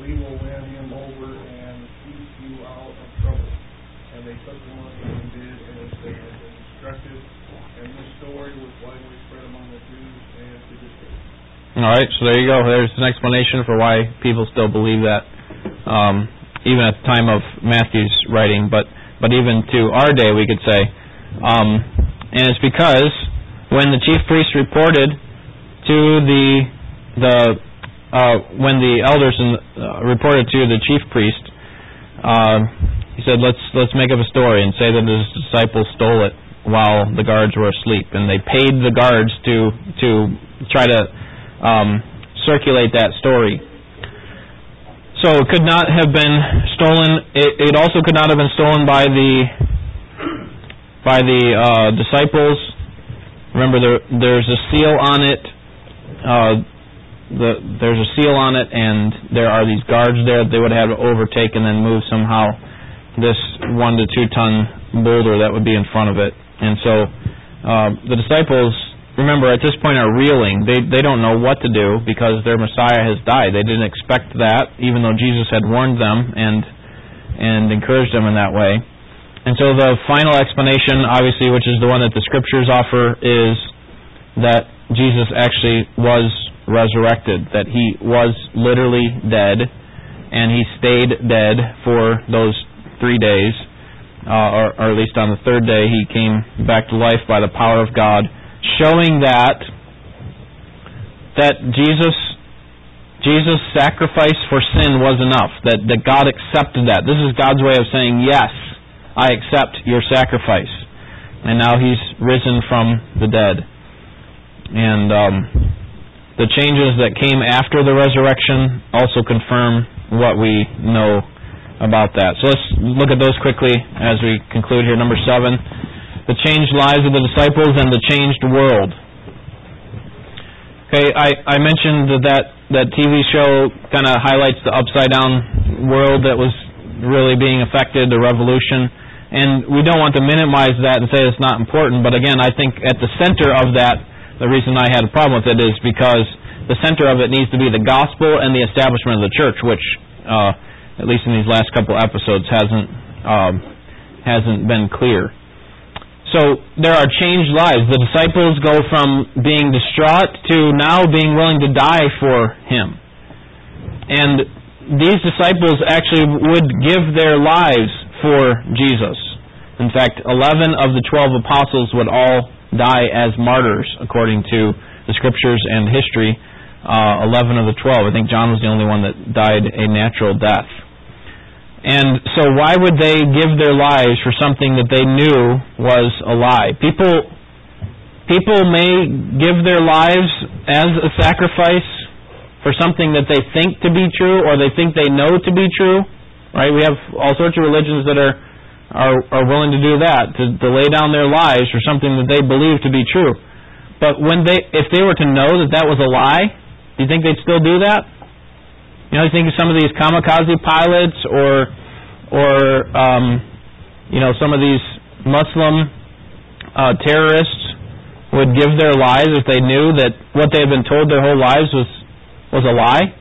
we 0.00 0.18
will 0.18 0.34
win 0.42 0.62
him 0.74 0.92
over 0.92 1.30
and 1.30 1.86
keep 2.02 2.26
you 2.42 2.64
out 2.66 2.90
of 2.90 3.08
trouble. 3.22 3.52
And 4.16 4.26
they 4.26 4.34
took 4.42 4.58
him 4.58 4.78
and 4.82 5.30
did, 5.30 5.54
instructed. 6.74 7.20
And 7.80 7.88
this 7.94 8.10
story 8.18 8.50
was 8.58 8.72
widely 8.82 9.16
spread 9.28 9.44
among 9.44 9.70
the 9.70 9.78
Jews 9.78 10.22
and. 10.42 10.58
All 11.76 11.94
right, 11.94 12.08
so 12.18 12.26
there 12.26 12.40
you 12.40 12.48
go. 12.50 12.66
There's 12.66 12.90
an 12.98 13.04
explanation 13.04 13.62
for 13.64 13.78
why 13.78 14.10
people 14.22 14.46
still 14.50 14.66
believe 14.66 15.06
that, 15.06 15.22
um, 15.86 16.26
even 16.66 16.82
at 16.82 16.98
the 16.98 17.06
time 17.06 17.30
of 17.30 17.40
Matthew's 17.62 18.10
writing. 18.28 18.68
But 18.68 18.90
but 19.20 19.32
even 19.32 19.62
to 19.70 19.94
our 19.94 20.12
day, 20.12 20.32
we 20.32 20.50
could 20.50 20.58
say, 20.66 20.82
um, 21.44 21.78
and 22.34 22.50
it's 22.50 22.58
because 22.58 23.12
when 23.70 23.90
the 23.94 24.00
chief 24.02 24.20
priest 24.26 24.50
reported 24.54 25.10
to 25.86 25.98
the 26.26 26.46
the 27.16 27.36
uh, 28.10 28.36
when 28.58 28.82
the 28.82 29.06
elders 29.06 29.38
and, 29.38 29.54
uh, 29.78 30.02
reported 30.02 30.50
to 30.50 30.66
the 30.66 30.78
chief 30.82 31.02
priest, 31.14 31.42
uh, 32.22 32.66
he 33.14 33.22
said, 33.22 33.38
"Let's 33.38 33.62
let's 33.74 33.94
make 33.94 34.10
up 34.10 34.18
a 34.18 34.28
story 34.30 34.66
and 34.66 34.74
say 34.74 34.90
that 34.90 35.06
his 35.06 35.26
disciples 35.46 35.86
stole 35.94 36.26
it 36.26 36.34
while 36.66 37.06
the 37.14 37.22
guards 37.22 37.54
were 37.56 37.70
asleep, 37.70 38.10
and 38.12 38.26
they 38.26 38.42
paid 38.42 38.74
the 38.82 38.90
guards 38.90 39.30
to 39.46 39.70
to 40.02 40.10
try 40.74 40.90
to 40.90 41.00
um, 41.62 42.02
circulate 42.46 42.90
that 42.98 43.14
story." 43.22 43.62
So 45.22 45.36
it 45.36 45.46
could 45.52 45.62
not 45.62 45.86
have 45.86 46.10
been 46.16 46.36
stolen. 46.74 47.10
It, 47.36 47.70
it 47.70 47.74
also 47.76 48.00
could 48.02 48.16
not 48.16 48.32
have 48.32 48.38
been 48.40 48.50
stolen 48.56 48.86
by 48.86 49.04
the 49.04 49.32
by 51.04 51.22
the 51.22 51.42
uh, 51.54 51.90
disciples. 51.94 52.58
Remember, 53.54 53.80
there, 53.80 53.98
there's 54.20 54.48
a 54.48 54.58
seal 54.70 54.94
on 54.94 55.20
it. 55.26 55.42
Uh, 56.20 56.54
the, 57.30 57.50
there's 57.78 58.00
a 58.02 58.08
seal 58.18 58.34
on 58.34 58.58
it, 58.58 58.68
and 58.70 59.34
there 59.34 59.50
are 59.50 59.62
these 59.66 59.82
guards 59.86 60.18
there. 60.26 60.42
That 60.42 60.50
they 60.50 60.58
would 60.58 60.74
have 60.74 60.90
to 60.90 60.98
overtake 60.98 61.54
and 61.54 61.62
then 61.62 61.82
move 61.82 62.02
somehow 62.10 62.54
this 63.18 63.38
one 63.74 63.98
to 63.98 64.06
two 64.06 64.26
ton 64.30 65.02
boulder 65.02 65.38
that 65.42 65.50
would 65.50 65.64
be 65.64 65.74
in 65.74 65.86
front 65.90 66.10
of 66.10 66.18
it. 66.18 66.34
And 66.34 66.74
so 66.82 66.94
uh, 67.66 67.88
the 68.06 68.16
disciples 68.18 68.74
remember 69.18 69.52
at 69.52 69.60
this 69.62 69.74
point 69.82 69.98
are 69.98 70.10
reeling. 70.10 70.64
They 70.64 70.80
they 70.86 71.02
don't 71.02 71.20
know 71.20 71.38
what 71.38 71.60
to 71.62 71.68
do 71.70 72.00
because 72.06 72.42
their 72.42 72.58
Messiah 72.58 73.02
has 73.04 73.18
died. 73.26 73.52
They 73.52 73.66
didn't 73.66 73.86
expect 73.86 74.34
that, 74.38 74.78
even 74.78 75.02
though 75.02 75.14
Jesus 75.14 75.46
had 75.50 75.66
warned 75.66 76.00
them 76.00 76.32
and 76.34 76.64
and 77.40 77.72
encouraged 77.72 78.14
them 78.14 78.26
in 78.26 78.34
that 78.34 78.52
way. 78.52 78.80
And 79.46 79.56
so 79.56 79.72
the 79.72 79.96
final 80.06 80.36
explanation, 80.36 81.04
obviously, 81.08 81.48
which 81.50 81.64
is 81.64 81.80
the 81.80 81.88
one 81.88 82.04
that 82.04 82.12
the 82.12 82.20
scriptures 82.28 82.68
offer, 82.68 83.16
is 83.24 83.56
that 84.44 84.68
Jesus 84.92 85.32
actually 85.32 85.88
was 85.96 86.28
resurrected, 86.68 87.48
that 87.52 87.66
he 87.66 87.96
was 88.04 88.36
literally 88.54 89.08
dead, 89.26 89.64
and 90.30 90.52
he 90.52 90.62
stayed 90.78 91.10
dead 91.26 91.56
for 91.82 92.20
those 92.30 92.54
three 93.00 93.18
days, 93.18 93.54
uh, 94.28 94.30
or, 94.30 94.64
or 94.76 94.86
at 94.92 94.96
least 94.96 95.16
on 95.16 95.32
the 95.32 95.40
third 95.42 95.64
day 95.66 95.88
he 95.88 96.04
came 96.12 96.66
back 96.68 96.86
to 96.92 96.96
life 96.96 97.24
by 97.26 97.40
the 97.40 97.48
power 97.48 97.80
of 97.80 97.94
God 97.96 98.28
showing 98.78 99.20
that 99.24 99.56
that 101.40 101.56
Jesus 101.72 102.16
Jesus' 103.24 103.60
sacrifice 103.76 104.36
for 104.48 104.60
sin 104.80 105.00
was 105.00 105.20
enough. 105.20 105.52
That 105.64 105.80
that 105.88 106.00
God 106.04 106.24
accepted 106.28 106.88
that. 106.88 107.04
This 107.04 107.20
is 107.20 107.36
God's 107.36 107.60
way 107.60 107.76
of 107.76 107.84
saying, 107.92 108.24
"Yes, 108.24 108.52
I 109.16 109.32
accept 109.32 109.86
your 109.86 110.02
sacrifice." 110.10 110.70
And 111.44 111.58
now 111.58 111.78
He's 111.80 112.00
risen 112.20 112.60
from 112.68 113.00
the 113.18 113.28
dead. 113.28 113.56
And 114.70 115.08
um, 115.10 115.34
the 116.38 116.46
changes 116.52 117.00
that 117.00 117.16
came 117.18 117.42
after 117.42 117.82
the 117.82 117.96
resurrection 117.96 118.84
also 118.92 119.24
confirm 119.26 119.86
what 120.20 120.38
we 120.38 120.68
know 120.84 121.22
about 121.80 122.12
that. 122.14 122.36
So 122.38 122.52
let's 122.52 122.66
look 122.78 123.10
at 123.10 123.18
those 123.18 123.34
quickly 123.40 123.72
as 123.98 124.20
we 124.22 124.38
conclude 124.52 124.84
here. 124.84 124.96
Number 125.00 125.16
seven 125.26 125.58
the 126.30 126.38
changed 126.46 126.70
lives 126.78 127.02
of 127.02 127.10
the 127.10 127.24
disciples 127.26 127.74
and 127.74 127.90
the 127.90 127.98
changed 128.06 128.38
world. 128.46 128.94
Okay, 130.86 131.10
I, 131.10 131.34
I 131.42 131.56
mentioned 131.58 132.22
that 132.22 132.44
that 132.70 132.86
TV 132.94 133.26
show 133.34 133.66
kind 133.90 134.06
of 134.06 134.14
highlights 134.22 134.62
the 134.62 134.70
upside 134.70 135.10
down 135.10 135.90
world 135.90 136.22
that 136.22 136.38
was 136.38 136.54
really 137.02 137.34
being 137.34 137.66
affected, 137.66 138.14
the 138.14 138.22
revolution. 138.22 138.86
And 139.30 139.70
we 139.70 139.86
don't 139.86 140.02
want 140.02 140.18
to 140.18 140.22
minimize 140.26 140.74
that 140.82 140.98
and 140.98 141.06
say 141.14 141.22
it's 141.22 141.38
not 141.38 141.62
important, 141.62 142.02
but 142.02 142.18
again, 142.18 142.42
I 142.42 142.50
think 142.50 142.74
at 142.82 142.98
the 142.98 143.06
center 143.22 143.54
of 143.54 143.78
that, 143.78 144.02
the 144.42 144.50
reason 144.50 144.74
I 144.74 144.90
had 144.90 145.06
a 145.06 145.10
problem 145.14 145.38
with 145.38 145.46
it 145.46 145.60
is 145.62 145.78
because 145.86 146.26
the 146.66 146.74
center 146.82 147.06
of 147.06 147.22
it 147.22 147.30
needs 147.30 147.46
to 147.54 147.58
be 147.58 147.70
the 147.70 147.82
gospel 147.82 148.42
and 148.42 148.50
the 148.50 148.66
establishment 148.66 149.22
of 149.22 149.30
the 149.30 149.34
church, 149.38 149.58
which, 149.62 149.84
uh, 150.26 150.50
at 150.98 151.06
least 151.06 151.22
in 151.30 151.38
these 151.38 151.46
last 151.46 151.70
couple 151.70 151.94
episodes, 151.94 152.46
hasn't 152.50 152.90
um, 153.22 153.54
hasn't 154.26 154.66
been 154.66 154.88
clear. 154.90 155.30
So 156.32 156.62
there 156.78 156.94
are 156.94 157.06
changed 157.06 157.50
lives. 157.50 157.90
The 157.90 157.98
disciples 158.06 158.58
go 158.62 158.78
from 158.86 159.42
being 159.42 159.74
distraught 159.74 160.30
to 160.50 160.72
now 160.78 161.06
being 161.06 161.34
willing 161.34 161.58
to 161.66 161.70
die 161.74 162.06
for 162.22 162.54
him. 162.70 162.94
And 164.10 164.46
these 164.98 165.18
disciples 165.22 165.78
actually 165.86 166.26
would 166.30 166.68
give 166.86 167.14
their 167.18 167.38
lives 167.38 167.90
for 168.22 168.60
Jesus. 168.76 169.18
In 169.80 169.88
fact, 169.90 170.20
11 170.24 170.76
of 170.76 170.92
the 170.92 171.02
12 171.08 171.40
apostles 171.44 171.88
would 171.96 172.08
all 172.08 172.52
die 172.76 173.08
as 173.08 173.32
martyrs, 173.40 173.88
according 174.00 174.44
to 174.52 174.72
the 175.08 175.14
scriptures 175.16 175.60
and 175.68 175.88
history. 175.88 176.36
Uh, 176.80 177.28
11 177.28 177.60
of 177.60 177.66
the 177.68 177.76
12. 177.76 178.08
I 178.08 178.12
think 178.12 178.32
John 178.32 178.56
was 178.56 178.60
the 178.64 178.68
only 178.72 178.88
one 178.88 179.04
that 179.04 179.36
died 179.36 179.68
a 179.68 179.84
natural 179.88 180.32
death. 180.32 180.68
And 181.84 182.20
so 182.36 182.52
why 182.56 182.76
would 182.76 182.96
they 183.00 183.20
give 183.20 183.56
their 183.56 183.72
lives 183.72 184.20
for 184.20 184.32
something 184.36 184.76
that 184.76 184.88
they 184.92 185.04
knew 185.04 185.60
was 185.80 186.12
a 186.24 186.36
lie? 186.36 186.76
People 186.76 187.24
people 188.28 188.68
may 188.68 189.08
give 189.40 189.64
their 189.64 189.80
lives 189.80 190.28
as 190.68 190.88
a 190.92 191.10
sacrifice 191.18 191.88
for 192.62 192.72
something 192.76 193.16
that 193.16 193.26
they 193.26 193.40
think 193.56 193.80
to 193.80 193.90
be 193.90 194.06
true 194.12 194.44
or 194.44 194.60
they 194.60 194.68
think 194.76 194.94
they 194.94 195.08
know 195.08 195.40
to 195.40 195.52
be 195.52 195.66
true. 195.72 196.04
Right? 196.54 196.70
We 196.74 196.82
have 196.82 196.98
all 197.14 197.34
sorts 197.38 197.54
of 197.56 197.62
religions 197.62 198.06
that 198.06 198.18
are 198.18 198.34
are, 198.90 199.22
are 199.30 199.46
willing 199.46 199.70
to 199.70 199.78
do 199.78 200.02
that, 200.02 200.34
to, 200.34 200.42
to 200.58 200.68
lay 200.74 200.90
down 200.90 201.14
their 201.14 201.30
lives 201.30 201.70
for 201.70 201.78
something 201.86 202.10
that 202.18 202.26
they 202.26 202.42
believe 202.42 202.82
to 202.82 202.90
be 202.90 203.06
true. 203.06 203.38
But 204.02 204.18
when 204.18 204.42
they 204.42 204.58
if 204.74 204.90
they 204.90 205.02
were 205.04 205.14
to 205.14 205.28
know 205.28 205.62
that 205.62 205.70
that 205.78 205.86
was 205.86 206.00
a 206.02 206.08
lie, 206.10 206.50
do 206.96 207.04
you 207.04 207.08
think 207.08 207.22
they'd 207.22 207.38
still 207.44 207.62
do 207.62 207.84
that? 207.86 208.02
You 209.12 209.18
know, 209.18 209.24
you 209.28 209.32
think 209.34 209.46
of 209.46 209.54
some 209.54 209.70
of 209.70 209.76
these 209.78 209.92
kamikaze 209.94 210.56
pilots 210.64 211.18
or 211.28 211.70
or 212.34 212.50
um, 212.96 213.24
you 214.10 214.18
know 214.18 214.32
some 214.40 214.56
of 214.56 214.58
these 214.58 214.82
Muslim 215.22 215.86
uh, 216.74 216.94
terrorists 217.04 217.62
would 218.32 218.56
give 218.56 218.72
their 218.78 218.94
lives 218.94 219.34
if 219.36 219.44
they 219.46 219.60
knew 219.60 219.92
that 219.98 220.14
what 220.32 220.48
they 220.54 220.62
had 220.62 220.70
been 220.70 220.86
told 220.86 221.10
their 221.10 221.22
whole 221.22 221.38
lives 221.38 221.68
was 221.76 221.90
was 222.56 222.64
a 222.64 222.74
lie. 222.74 223.19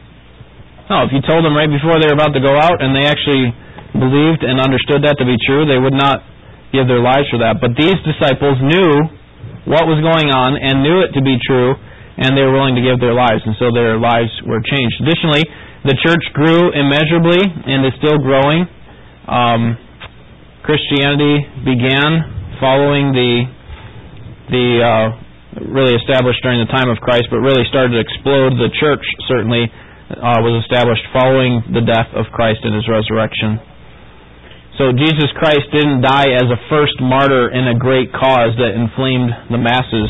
No, 0.90 1.06
if 1.06 1.14
you 1.14 1.22
told 1.22 1.46
them 1.46 1.54
right 1.54 1.70
before 1.70 2.02
they 2.02 2.10
were 2.10 2.18
about 2.18 2.34
to 2.34 2.42
go 2.42 2.58
out 2.58 2.82
and 2.82 2.98
they 2.98 3.06
actually 3.06 3.54
believed 3.94 4.42
and 4.42 4.58
understood 4.58 5.06
that 5.06 5.22
to 5.22 5.26
be 5.26 5.38
true, 5.46 5.70
they 5.70 5.78
would 5.78 5.94
not 5.94 6.26
give 6.74 6.90
their 6.90 7.02
lives 7.02 7.30
for 7.30 7.38
that. 7.46 7.62
But 7.62 7.78
these 7.78 7.98
disciples 8.02 8.58
knew 8.58 9.06
what 9.70 9.86
was 9.86 10.02
going 10.02 10.34
on 10.34 10.58
and 10.58 10.82
knew 10.82 11.06
it 11.06 11.14
to 11.14 11.22
be 11.22 11.38
true, 11.46 11.78
and 12.18 12.34
they 12.34 12.42
were 12.42 12.58
willing 12.58 12.74
to 12.74 12.82
give 12.82 12.98
their 12.98 13.14
lives, 13.14 13.46
and 13.46 13.54
so 13.62 13.70
their 13.70 14.02
lives 14.02 14.34
were 14.50 14.62
changed. 14.66 14.98
Additionally, 15.06 15.46
the 15.86 15.96
church 16.02 16.26
grew 16.34 16.74
immeasurably 16.74 17.40
and 17.40 17.86
is 17.86 17.94
still 18.02 18.18
growing. 18.18 18.66
Um, 19.30 19.78
Christianity 20.66 21.46
began 21.70 22.58
following 22.58 23.14
the 23.14 23.46
the 24.50 24.68
uh, 24.82 25.08
really 25.70 25.94
established 25.94 26.42
during 26.42 26.66
the 26.66 26.72
time 26.74 26.90
of 26.90 26.98
Christ, 26.98 27.30
but 27.30 27.40
really 27.46 27.62
started 27.70 27.94
to 27.94 28.02
explode. 28.02 28.58
The 28.58 28.74
church 28.82 29.06
certainly 29.30 29.70
uh, 30.10 30.42
was 30.42 30.66
established 30.66 31.06
following 31.14 31.62
the 31.70 31.86
death 31.86 32.10
of 32.18 32.26
Christ 32.34 32.66
and 32.66 32.74
his 32.74 32.90
resurrection. 32.90 33.62
So 34.82 34.96
Jesus 34.96 35.28
Christ 35.36 35.68
didn't 35.76 36.02
die 36.02 36.34
as 36.34 36.48
a 36.48 36.60
first 36.72 36.98
martyr 37.04 37.52
in 37.52 37.68
a 37.68 37.76
great 37.76 38.16
cause 38.16 38.56
that 38.58 38.74
inflamed 38.74 39.30
the 39.52 39.60
masses. 39.60 40.10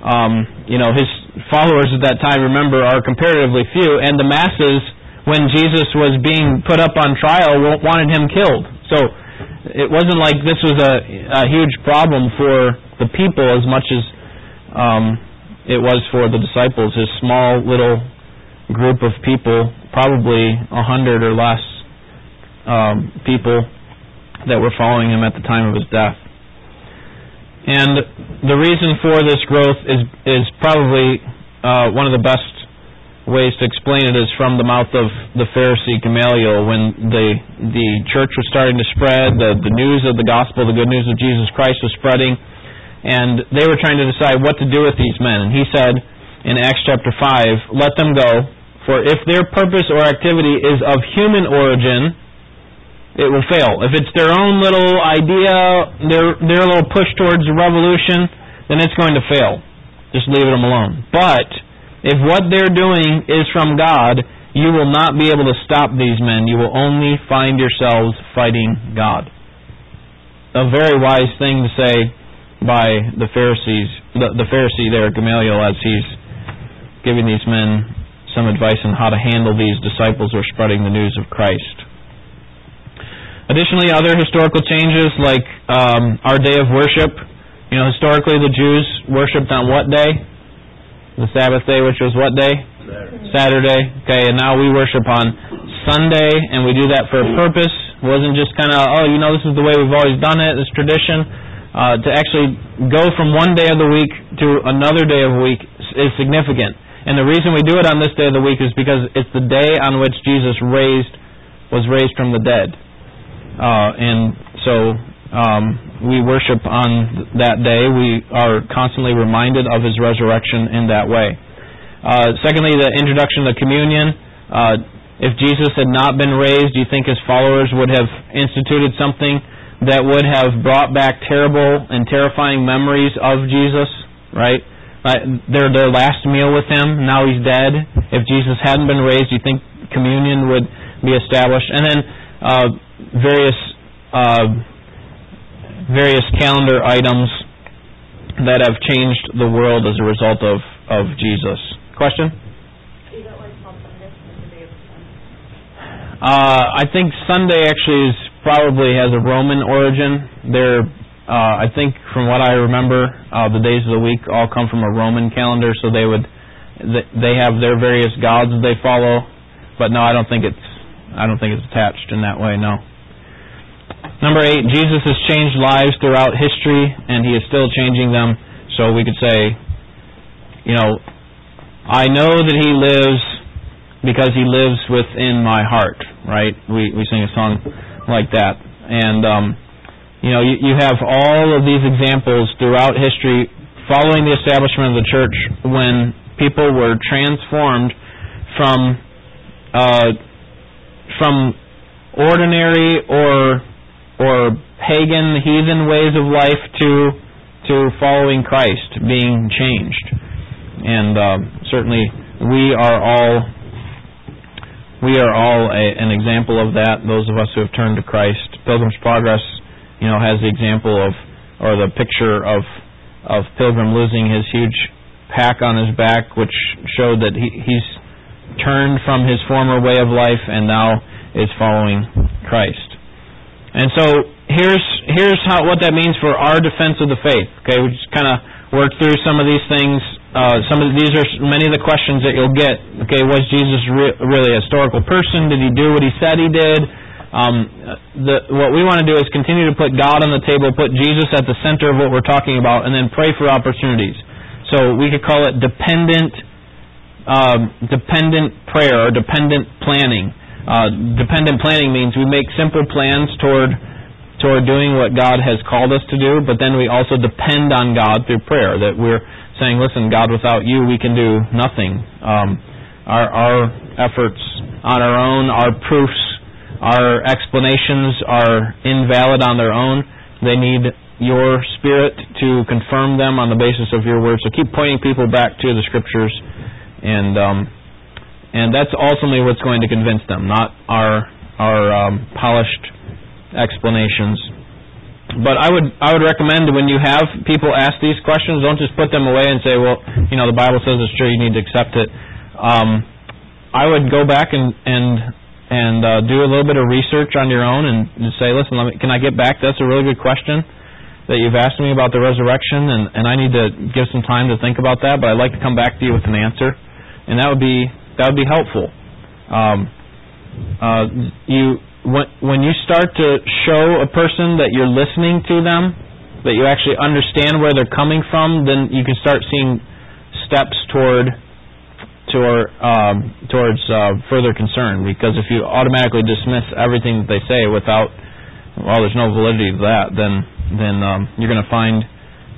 Um, 0.00 0.64
you 0.70 0.78
know, 0.78 0.94
his 0.94 1.10
followers 1.50 1.90
at 1.90 2.00
that 2.06 2.22
time, 2.22 2.46
remember, 2.46 2.86
are 2.86 3.02
comparatively 3.02 3.66
few, 3.74 3.98
and 3.98 4.14
the 4.14 4.24
masses 4.24 4.78
when 5.26 5.50
Jesus 5.50 5.90
was 5.98 6.22
being 6.22 6.62
put 6.62 6.78
up 6.78 6.94
on 6.94 7.18
trial 7.18 7.58
wanted 7.82 8.14
him 8.14 8.30
killed. 8.30 8.62
So 8.94 9.10
it 9.74 9.90
wasn't 9.90 10.22
like 10.22 10.38
this 10.46 10.62
was 10.62 10.78
a, 10.78 10.92
a 11.42 11.50
huge 11.50 11.74
problem 11.82 12.30
for 12.38 12.78
the 13.02 13.10
people 13.10 13.42
as 13.42 13.66
much 13.66 13.84
as 13.90 14.02
um, 14.70 15.18
it 15.66 15.82
was 15.82 15.98
for 16.14 16.30
the 16.30 16.38
disciples. 16.38 16.94
His 16.94 17.10
small 17.18 17.58
little 17.58 17.98
group 18.72 19.02
of 19.02 19.12
people, 19.22 19.72
probably 19.92 20.58
a 20.70 20.82
hundred 20.82 21.22
or 21.22 21.34
less 21.34 21.62
um, 22.66 23.12
people 23.24 23.62
that 24.48 24.58
were 24.58 24.72
following 24.76 25.10
him 25.10 25.22
at 25.22 25.34
the 25.34 25.42
time 25.46 25.70
of 25.70 25.74
his 25.74 25.86
death. 25.90 26.16
And 27.66 27.98
the 28.46 28.54
reason 28.54 28.94
for 29.02 29.18
this 29.26 29.42
growth 29.50 29.80
is 29.90 30.00
is 30.22 30.44
probably 30.62 31.18
uh, 31.66 31.90
one 31.90 32.06
of 32.06 32.14
the 32.14 32.22
best 32.22 32.54
ways 33.26 33.50
to 33.58 33.66
explain 33.66 34.06
it 34.06 34.14
is 34.14 34.30
from 34.38 34.54
the 34.54 34.62
mouth 34.62 34.86
of 34.94 35.10
the 35.34 35.50
Pharisee 35.50 35.98
Gamaliel 35.98 36.62
when 36.62 37.10
the 37.10 37.26
the 37.74 37.88
church 38.14 38.30
was 38.38 38.46
starting 38.54 38.78
to 38.78 38.86
spread, 38.94 39.34
the 39.34 39.58
the 39.58 39.74
news 39.74 40.06
of 40.06 40.14
the 40.14 40.22
gospel, 40.22 40.62
the 40.62 40.78
good 40.78 40.86
news 40.86 41.10
of 41.10 41.18
Jesus 41.18 41.50
Christ 41.58 41.82
was 41.82 41.90
spreading, 41.98 42.38
and 43.02 43.42
they 43.50 43.66
were 43.66 43.78
trying 43.82 43.98
to 43.98 44.06
decide 44.14 44.38
what 44.46 44.54
to 44.62 44.66
do 44.70 44.86
with 44.86 44.94
these 44.94 45.18
men. 45.18 45.50
And 45.50 45.50
he 45.50 45.66
said 45.74 45.94
in 46.46 46.62
Acts 46.62 46.86
chapter 46.86 47.10
five, 47.18 47.66
"Let 47.74 47.98
them 47.98 48.14
go, 48.14 48.46
for 48.86 49.02
if 49.02 49.18
their 49.26 49.44
purpose 49.50 49.90
or 49.90 50.00
activity 50.06 50.62
is 50.62 50.80
of 50.80 51.02
human 51.18 51.46
origin." 51.46 52.14
It 53.16 53.32
will 53.32 53.48
fail. 53.48 53.80
If 53.80 53.96
it's 53.96 54.12
their 54.12 54.28
own 54.28 54.60
little 54.60 55.00
idea, 55.00 55.56
their 56.04 56.36
their 56.36 56.68
little 56.68 56.84
push 56.92 57.08
towards 57.16 57.48
revolution, 57.48 58.28
then 58.68 58.76
it's 58.76 58.92
going 58.92 59.16
to 59.16 59.24
fail. 59.32 59.64
Just 60.12 60.28
leave 60.28 60.44
them 60.44 60.60
alone. 60.60 61.00
But 61.10 61.48
if 62.04 62.20
what 62.28 62.44
they're 62.52 62.68
doing 62.68 63.24
is 63.24 63.48
from 63.56 63.80
God, 63.80 64.20
you 64.52 64.68
will 64.68 64.92
not 64.92 65.16
be 65.16 65.32
able 65.32 65.48
to 65.48 65.56
stop 65.64 65.96
these 65.96 66.20
men. 66.20 66.44
You 66.44 66.60
will 66.60 66.76
only 66.76 67.16
find 67.28 67.56
yourselves 67.56 68.16
fighting 68.34 68.92
God. 68.94 69.32
A 70.52 70.68
very 70.68 71.00
wise 71.00 71.32
thing 71.40 71.64
to 71.64 71.70
say 71.72 71.94
by 72.60 73.16
the 73.16 73.32
Pharisees, 73.32 73.88
the, 74.12 74.28
the 74.36 74.44
Pharisee 74.52 74.92
there, 74.92 75.08
Gamaliel, 75.08 75.56
as 75.64 75.76
he's 75.80 76.08
giving 77.04 77.24
these 77.24 77.44
men 77.48 77.95
some 78.36 78.46
advice 78.46 78.78
on 78.84 78.92
how 78.92 79.08
to 79.08 79.16
handle 79.16 79.56
these 79.56 79.80
disciples 79.80 80.30
who 80.30 80.38
are 80.44 80.50
spreading 80.52 80.84
the 80.84 80.92
news 80.92 81.16
of 81.16 81.26
Christ. 81.32 81.76
Additionally, 83.48 83.88
other 83.88 84.12
historical 84.12 84.60
changes 84.60 85.08
like 85.16 85.46
um, 85.72 86.20
our 86.28 86.36
day 86.36 86.60
of 86.60 86.68
worship. 86.68 87.16
You 87.72 87.80
know, 87.80 87.88
historically 87.88 88.36
the 88.36 88.52
Jews 88.52 88.86
worshipped 89.08 89.48
on 89.48 89.72
what 89.72 89.88
day? 89.88 90.36
the 91.16 91.32
Sabbath 91.32 91.64
day, 91.64 91.80
which 91.80 91.96
was 91.96 92.12
what 92.12 92.36
day? 92.36 92.52
Saturday. 92.84 93.32
Saturday. 93.32 93.80
Okay, 94.04 94.22
and 94.28 94.36
now 94.36 94.52
we 94.52 94.68
worship 94.68 95.02
on 95.08 95.32
Sunday, 95.88 96.28
and 96.52 96.68
we 96.68 96.76
do 96.76 96.92
that 96.92 97.08
for 97.08 97.24
a 97.24 97.28
purpose. 97.32 97.72
It 97.72 98.04
wasn't 98.04 98.36
just 98.36 98.52
kind 98.52 98.68
of, 98.68 98.84
oh, 98.84 99.08
you 99.08 99.16
know, 99.16 99.32
this 99.32 99.40
is 99.48 99.56
the 99.56 99.64
way 99.64 99.72
we've 99.80 99.96
always 99.96 100.20
done 100.20 100.38
it, 100.44 100.60
this 100.60 100.68
tradition. 100.76 101.24
Uh, 101.72 101.96
to 102.00 102.08
actually 102.08 102.56
go 102.88 103.04
from 103.16 103.36
one 103.36 103.56
day 103.56 103.68
of 103.68 103.76
the 103.76 103.88
week 103.88 104.12
to 104.40 104.64
another 104.64 105.04
day 105.04 105.24
of 105.24 105.36
the 105.36 105.42
week 105.44 105.60
is 105.96 106.08
significant. 106.20 106.76
And 107.06 107.14
the 107.14 107.22
reason 107.22 107.54
we 107.54 107.62
do 107.62 107.78
it 107.78 107.86
on 107.86 108.02
this 108.02 108.10
day 108.18 108.26
of 108.26 108.34
the 108.34 108.42
week 108.42 108.58
is 108.58 108.74
because 108.74 109.06
it's 109.14 109.30
the 109.30 109.46
day 109.46 109.78
on 109.78 110.02
which 110.02 110.14
Jesus 110.26 110.58
raised 110.58 111.14
was 111.70 111.86
raised 111.86 112.14
from 112.18 112.34
the 112.34 112.42
dead. 112.42 112.74
Uh, 113.56 113.90
and 113.94 114.34
so 114.66 114.74
um, 115.30 115.64
we 116.10 116.18
worship 116.18 116.66
on 116.66 117.30
that 117.38 117.62
day. 117.62 117.86
We 117.86 118.26
are 118.34 118.62
constantly 118.74 119.14
reminded 119.14 119.70
of 119.70 119.86
his 119.86 119.98
resurrection 120.02 120.66
in 120.74 120.90
that 120.90 121.06
way. 121.06 121.38
Uh, 122.02 122.34
secondly, 122.42 122.74
the 122.74 122.90
introduction 122.98 123.46
of 123.46 123.54
the 123.54 123.58
communion. 123.58 124.06
Uh, 124.50 124.74
if 125.18 125.32
Jesus 125.40 125.72
had 125.74 125.88
not 125.88 126.18
been 126.18 126.36
raised, 126.36 126.74
do 126.74 126.78
you 126.82 126.90
think 126.90 127.06
his 127.06 127.18
followers 127.26 127.72
would 127.72 127.88
have 127.88 128.10
instituted 128.34 128.92
something 128.98 129.40
that 129.88 130.04
would 130.04 130.26
have 130.26 130.62
brought 130.62 130.92
back 130.92 131.22
terrible 131.26 131.86
and 131.88 132.06
terrifying 132.06 132.66
memories 132.66 133.14
of 133.16 133.48
Jesus? 133.48 133.88
Right? 134.34 134.60
Their 135.52 135.70
their 135.72 135.90
last 135.90 136.26
meal 136.26 136.50
with 136.52 136.66
him. 136.66 137.06
Now 137.06 137.26
he's 137.26 137.44
dead. 137.44 137.72
If 138.10 138.26
Jesus 138.26 138.58
hadn't 138.62 138.86
been 138.86 139.02
raised, 139.04 139.30
do 139.30 139.38
you 139.38 139.44
think 139.44 139.62
communion 139.92 140.48
would 140.50 140.66
be 141.04 141.12
established? 141.14 141.70
And 141.70 141.82
then 141.86 141.98
uh, 142.42 142.68
various 143.22 143.58
uh, 144.12 144.46
various 145.90 146.26
calendar 146.38 146.82
items 146.82 147.30
that 148.44 148.60
have 148.60 148.76
changed 148.84 149.38
the 149.38 149.48
world 149.48 149.86
as 149.86 149.96
a 150.00 150.04
result 150.04 150.42
of, 150.42 150.60
of 150.90 151.06
Jesus. 151.16 151.60
Question? 151.96 152.28
Uh, 156.20 156.64
I 156.80 156.84
think 156.92 157.12
Sunday 157.28 157.68
actually 157.68 158.10
is 158.10 158.18
probably 158.42 158.92
has 158.96 159.12
a 159.12 159.20
Roman 159.20 159.62
origin. 159.62 160.52
There, 160.52 160.82
uh, 161.26 161.66
I 161.66 161.66
think 161.74 161.94
from 162.14 162.30
what 162.30 162.40
I 162.40 162.54
remember, 162.54 163.10
uh, 163.34 163.50
the 163.50 163.58
days 163.58 163.82
of 163.82 163.98
the 163.98 164.02
week 164.02 164.22
all 164.30 164.46
come 164.46 164.70
from 164.70 164.86
a 164.86 164.90
Roman 164.94 165.30
calendar, 165.34 165.74
so 165.82 165.90
they 165.90 166.06
would 166.06 166.22
they 167.18 167.34
have 167.34 167.58
their 167.58 167.80
various 167.80 168.14
gods 168.22 168.54
they 168.62 168.78
follow. 168.78 169.26
But 169.78 169.90
no, 169.90 170.00
I 170.00 170.12
don't 170.14 170.28
think 170.30 170.44
it's 170.46 170.66
I 171.18 171.26
don't 171.26 171.38
think 171.42 171.58
it's 171.58 171.66
attached 171.66 172.14
in 172.14 172.22
that 172.22 172.38
way. 172.38 172.54
No. 172.54 172.78
Number 174.22 174.40
eight, 174.40 174.64
Jesus 174.70 175.02
has 175.02 175.18
changed 175.26 175.58
lives 175.58 175.98
throughout 176.00 176.38
history, 176.38 176.88
and 176.88 177.26
he 177.26 177.34
is 177.34 177.42
still 177.50 177.68
changing 177.74 178.12
them. 178.12 178.38
So 178.78 178.92
we 178.92 179.02
could 179.02 179.18
say, 179.18 179.56
you 180.64 180.78
know, 180.78 181.00
I 181.90 182.06
know 182.06 182.38
that 182.38 182.56
he 182.56 182.70
lives 182.70 183.22
because 184.06 184.30
he 184.30 184.46
lives 184.46 184.78
within 184.86 185.42
my 185.42 185.66
heart, 185.66 185.98
right? 186.22 186.54
We 186.70 186.94
we 186.94 187.02
sing 187.10 187.26
a 187.26 187.32
song 187.34 187.58
like 188.06 188.30
that, 188.30 188.62
and 188.62 189.26
um, 189.26 189.44
you 190.22 190.30
know, 190.30 190.40
you, 190.40 190.56
you 190.60 190.74
have 190.78 190.96
all 191.02 191.56
of 191.56 191.64
these 191.64 191.82
examples 191.84 192.48
throughout 192.58 192.96
history 192.96 193.50
following 193.88 194.26
the 194.26 194.34
establishment 194.34 194.96
of 194.96 195.04
the 195.04 195.08
church 195.10 195.36
when 195.62 196.14
people 196.38 196.74
were 196.74 196.96
transformed 197.08 197.92
from 198.56 198.98
uh, 199.74 200.10
from 201.18 201.54
ordinary 202.16 203.04
or 203.08 203.60
or 204.18 204.56
pagan, 204.80 205.40
heathen 205.44 205.86
ways 205.86 206.12
of 206.16 206.24
life 206.26 206.62
to 206.80 207.10
to 207.68 207.90
following 208.00 208.42
Christ, 208.42 209.02
being 209.06 209.50
changed. 209.50 210.06
And 210.86 211.18
uh, 211.18 211.38
certainly, 211.70 212.04
we 212.40 212.74
are 212.74 212.98
all 213.00 213.42
we 215.02 215.18
are 215.18 215.32
all 215.32 215.70
a, 215.70 215.84
an 216.00 216.10
example 216.10 216.56
of 216.56 216.74
that. 216.74 217.04
Those 217.06 217.28
of 217.28 217.36
us 217.36 217.48
who 217.54 217.60
have 217.60 217.72
turned 217.74 217.96
to 217.96 218.02
Christ, 218.02 218.48
Pilgrim's 218.64 218.96
Progress, 219.02 219.40
you 220.00 220.08
know, 220.08 220.20
has 220.20 220.40
the 220.40 220.48
example 220.48 220.94
of 220.94 221.12
or 221.60 221.76
the 221.76 221.88
picture 221.96 222.44
of 222.44 222.62
of 223.26 223.42
Pilgrim 223.58 223.92
losing 223.92 224.30
his 224.30 224.46
huge 224.52 224.76
pack 225.34 225.60
on 225.60 225.74
his 225.74 225.96
back, 225.96 226.36
which 226.36 226.52
showed 226.94 227.18
that 227.20 227.34
he, 227.34 227.50
he's 227.50 227.86
turned 228.62 229.02
from 229.04 229.26
his 229.26 229.42
former 229.48 229.82
way 229.82 229.98
of 229.98 230.08
life 230.08 230.42
and 230.46 230.66
now 230.66 231.02
is 231.34 231.50
following 231.58 232.06
Christ. 232.46 232.88
And 233.74 233.90
so 233.92 234.04
here's 234.48 234.86
here's 235.12 235.40
how 235.44 235.66
what 235.66 235.82
that 235.82 235.92
means 235.92 236.16
for 236.22 236.32
our 236.32 236.62
defense 236.62 236.96
of 237.02 237.10
the 237.12 237.20
faith. 237.20 237.48
Okay, 237.66 237.76
we 237.82 237.92
just 237.92 238.08
kind 238.14 238.24
of 238.30 238.40
work 238.72 238.94
through 238.96 239.16
some 239.26 239.36
of 239.36 239.44
these 239.44 239.62
things. 239.68 240.00
Uh, 240.32 240.60
some 240.68 240.80
of 240.84 240.92
these 240.96 241.12
are 241.16 241.26
many 241.44 241.64
of 241.64 241.72
the 241.72 241.80
questions 241.80 242.20
that 242.24 242.36
you'll 242.36 242.56
get. 242.56 242.76
Okay, 243.08 243.24
was 243.24 243.40
Jesus 243.48 243.80
re- 243.88 244.16
really 244.20 244.52
a 244.52 244.60
historical 244.60 245.00
person? 245.04 245.48
Did 245.48 245.60
he 245.60 245.70
do 245.72 245.92
what 245.92 246.04
he 246.04 246.12
said 246.20 246.40
he 246.40 246.48
did? 246.48 246.80
Um, 247.36 247.68
the, 248.16 248.48
what 248.48 248.72
we 248.72 248.80
want 248.80 249.04
to 249.04 249.06
do 249.06 249.12
is 249.20 249.28
continue 249.28 249.68
to 249.68 249.76
put 249.76 249.92
God 249.92 250.24
on 250.24 250.32
the 250.32 250.40
table, 250.48 250.72
put 250.72 250.88
Jesus 250.96 251.28
at 251.36 251.44
the 251.44 251.52
center 251.60 251.92
of 251.92 252.00
what 252.00 252.08
we're 252.08 252.24
talking 252.24 252.56
about, 252.56 252.88
and 252.88 252.96
then 252.96 253.12
pray 253.12 253.36
for 253.36 253.44
opportunities. 253.52 254.16
So 254.72 254.96
we 254.96 255.12
could 255.12 255.20
call 255.20 255.44
it 255.44 255.60
dependent, 255.60 256.32
um, 257.28 257.60
dependent 257.92 258.56
prayer 258.72 259.04
or 259.06 259.10
dependent 259.12 259.68
planning. 259.84 260.32
Uh, 260.64 260.88
dependent 261.20 261.60
planning 261.60 261.92
means 261.92 262.16
we 262.16 262.24
make 262.24 262.48
simple 262.56 262.82
plans 262.88 263.28
toward 263.38 263.70
toward 264.40 264.68
doing 264.68 264.96
what 264.96 265.16
God 265.16 265.40
has 265.40 265.56
called 265.64 265.92
us 265.96 266.04
to 266.12 266.16
do, 266.20 266.44
but 266.44 266.60
then 266.60 266.76
we 266.76 266.88
also 266.88 267.16
depend 267.16 267.72
on 267.72 267.96
God 267.96 268.24
through 268.28 268.40
prayer. 268.44 268.76
That 268.76 268.96
we're 268.98 269.20
saying, 269.60 269.78
"Listen, 269.78 270.10
God, 270.10 270.28
without 270.32 270.64
you, 270.64 270.84
we 270.84 270.98
can 270.98 271.14
do 271.14 271.40
nothing. 271.56 272.04
Um, 272.20 272.60
our 273.06 273.28
our 273.30 273.58
efforts 273.96 274.40
on 274.84 275.00
our 275.00 275.16
own, 275.16 275.48
our 275.48 275.72
proofs, 275.88 276.20
our 276.80 277.22
explanations 277.24 278.22
are 278.26 278.74
invalid 278.84 279.42
on 279.42 279.56
their 279.56 279.72
own. 279.72 280.04
They 280.42 280.56
need 280.56 280.92
your 281.18 281.64
Spirit 281.80 282.12
to 282.40 282.62
confirm 282.68 283.16
them 283.16 283.40
on 283.40 283.48
the 283.48 283.56
basis 283.56 283.88
of 283.96 284.04
your 284.04 284.20
word. 284.20 284.38
So 284.44 284.50
keep 284.52 284.68
pointing 284.72 285.00
people 285.00 285.26
back 285.30 285.56
to 285.60 285.68
the 285.74 285.82
Scriptures 285.88 286.32
and." 287.02 287.38
Um, 287.38 287.58
and 288.56 288.72
that's 288.72 288.88
ultimately 288.96 289.44
what's 289.44 289.60
going 289.60 289.84
to 289.84 289.90
convince 289.90 290.24
them, 290.32 290.48
not 290.48 290.72
our 290.88 291.28
our 291.60 291.92
um, 291.92 292.24
polished 292.40 292.84
explanations. 293.52 294.40
But 295.44 295.60
I 295.60 295.68
would 295.68 295.92
I 296.00 296.16
would 296.16 296.24
recommend 296.24 296.72
when 296.72 296.88
you 296.88 296.96
have 296.96 297.28
people 297.44 297.68
ask 297.76 298.00
these 298.00 298.16
questions, 298.24 298.64
don't 298.64 298.80
just 298.80 298.96
put 298.96 299.12
them 299.12 299.28
away 299.28 299.44
and 299.44 299.60
say, 299.60 299.76
well, 299.76 300.00
you 300.32 300.40
know, 300.40 300.48
the 300.48 300.56
Bible 300.56 300.80
says 300.80 300.96
it's 300.96 301.12
true, 301.20 301.28
you 301.28 301.36
need 301.36 301.52
to 301.52 301.60
accept 301.60 301.92
it. 302.00 302.08
Um, 302.56 303.04
I 303.76 303.84
would 303.84 304.08
go 304.08 304.24
back 304.24 304.56
and 304.56 304.72
and 304.86 305.36
and 305.70 305.98
uh, 306.04 306.20
do 306.22 306.42
a 306.42 306.48
little 306.48 306.66
bit 306.66 306.78
of 306.78 306.86
research 306.86 307.34
on 307.34 307.50
your 307.50 307.66
own 307.66 307.86
and, 307.86 308.06
and 308.22 308.30
say, 308.38 308.54
listen, 308.54 308.78
me, 308.78 308.98
can 309.02 309.10
I 309.10 309.18
get 309.18 309.34
back? 309.34 309.58
That's 309.58 309.78
a 309.82 309.86
really 309.86 310.06
good 310.06 310.22
question 310.22 310.62
that 311.26 311.42
you've 311.42 311.58
asked 311.58 311.82
me 311.82 311.90
about 311.90 312.14
the 312.14 312.22
resurrection, 312.22 312.86
and, 312.86 313.02
and 313.10 313.24
I 313.26 313.34
need 313.34 313.50
to 313.50 313.90
give 313.90 314.06
some 314.14 314.22
time 314.22 314.46
to 314.46 314.56
think 314.62 314.78
about 314.78 315.02
that. 315.02 315.18
But 315.18 315.34
I'd 315.34 315.42
like 315.42 315.50
to 315.58 315.62
come 315.62 315.74
back 315.74 315.98
to 315.98 316.02
you 316.06 316.14
with 316.14 316.22
an 316.22 316.38
answer, 316.38 316.70
and 317.26 317.42
that 317.42 317.50
would 317.50 317.62
be 317.62 317.86
that 318.18 318.30
would 318.30 318.38
be 318.38 318.46
helpful. 318.46 318.86
Um, 319.50 319.78
uh, 320.78 321.04
you 321.50 321.82
when 322.06 322.26
when 322.38 322.60
you 322.62 322.70
start 322.86 323.10
to 323.10 323.28
show 323.66 324.06
a 324.06 324.08
person 324.14 324.62
that 324.62 324.70
you're 324.70 324.90
listening 324.90 325.42
to 325.50 325.66
them, 325.66 325.82
that 326.46 326.54
you 326.54 326.62
actually 326.62 326.94
understand 327.02 327.58
where 327.58 327.74
they're 327.74 327.90
coming 327.90 328.22
from, 328.30 328.62
then 328.62 328.94
you 328.94 329.02
can 329.02 329.18
start 329.18 329.42
seeing 329.50 329.82
steps 330.46 330.78
toward 330.94 331.34
toward 332.32 332.66
um, 332.82 333.34
towards 333.50 333.78
uh, 333.90 334.18
further 334.28 334.52
concern 334.54 335.04
because 335.06 335.34
if 335.38 335.46
you 335.50 335.62
automatically 335.62 336.22
dismiss 336.26 336.64
everything 336.76 337.22
that 337.22 337.28
they 337.30 337.42
say 337.46 337.66
without 337.70 338.10
well, 338.76 339.00
there's 339.00 339.16
no 339.16 339.32
validity 339.32 339.72
to 339.72 339.78
that, 339.88 340.12
then 340.16 340.44
then 340.76 341.00
um, 341.02 341.28
you're 341.38 341.48
going 341.48 341.62
to 341.62 341.70
find 341.70 342.04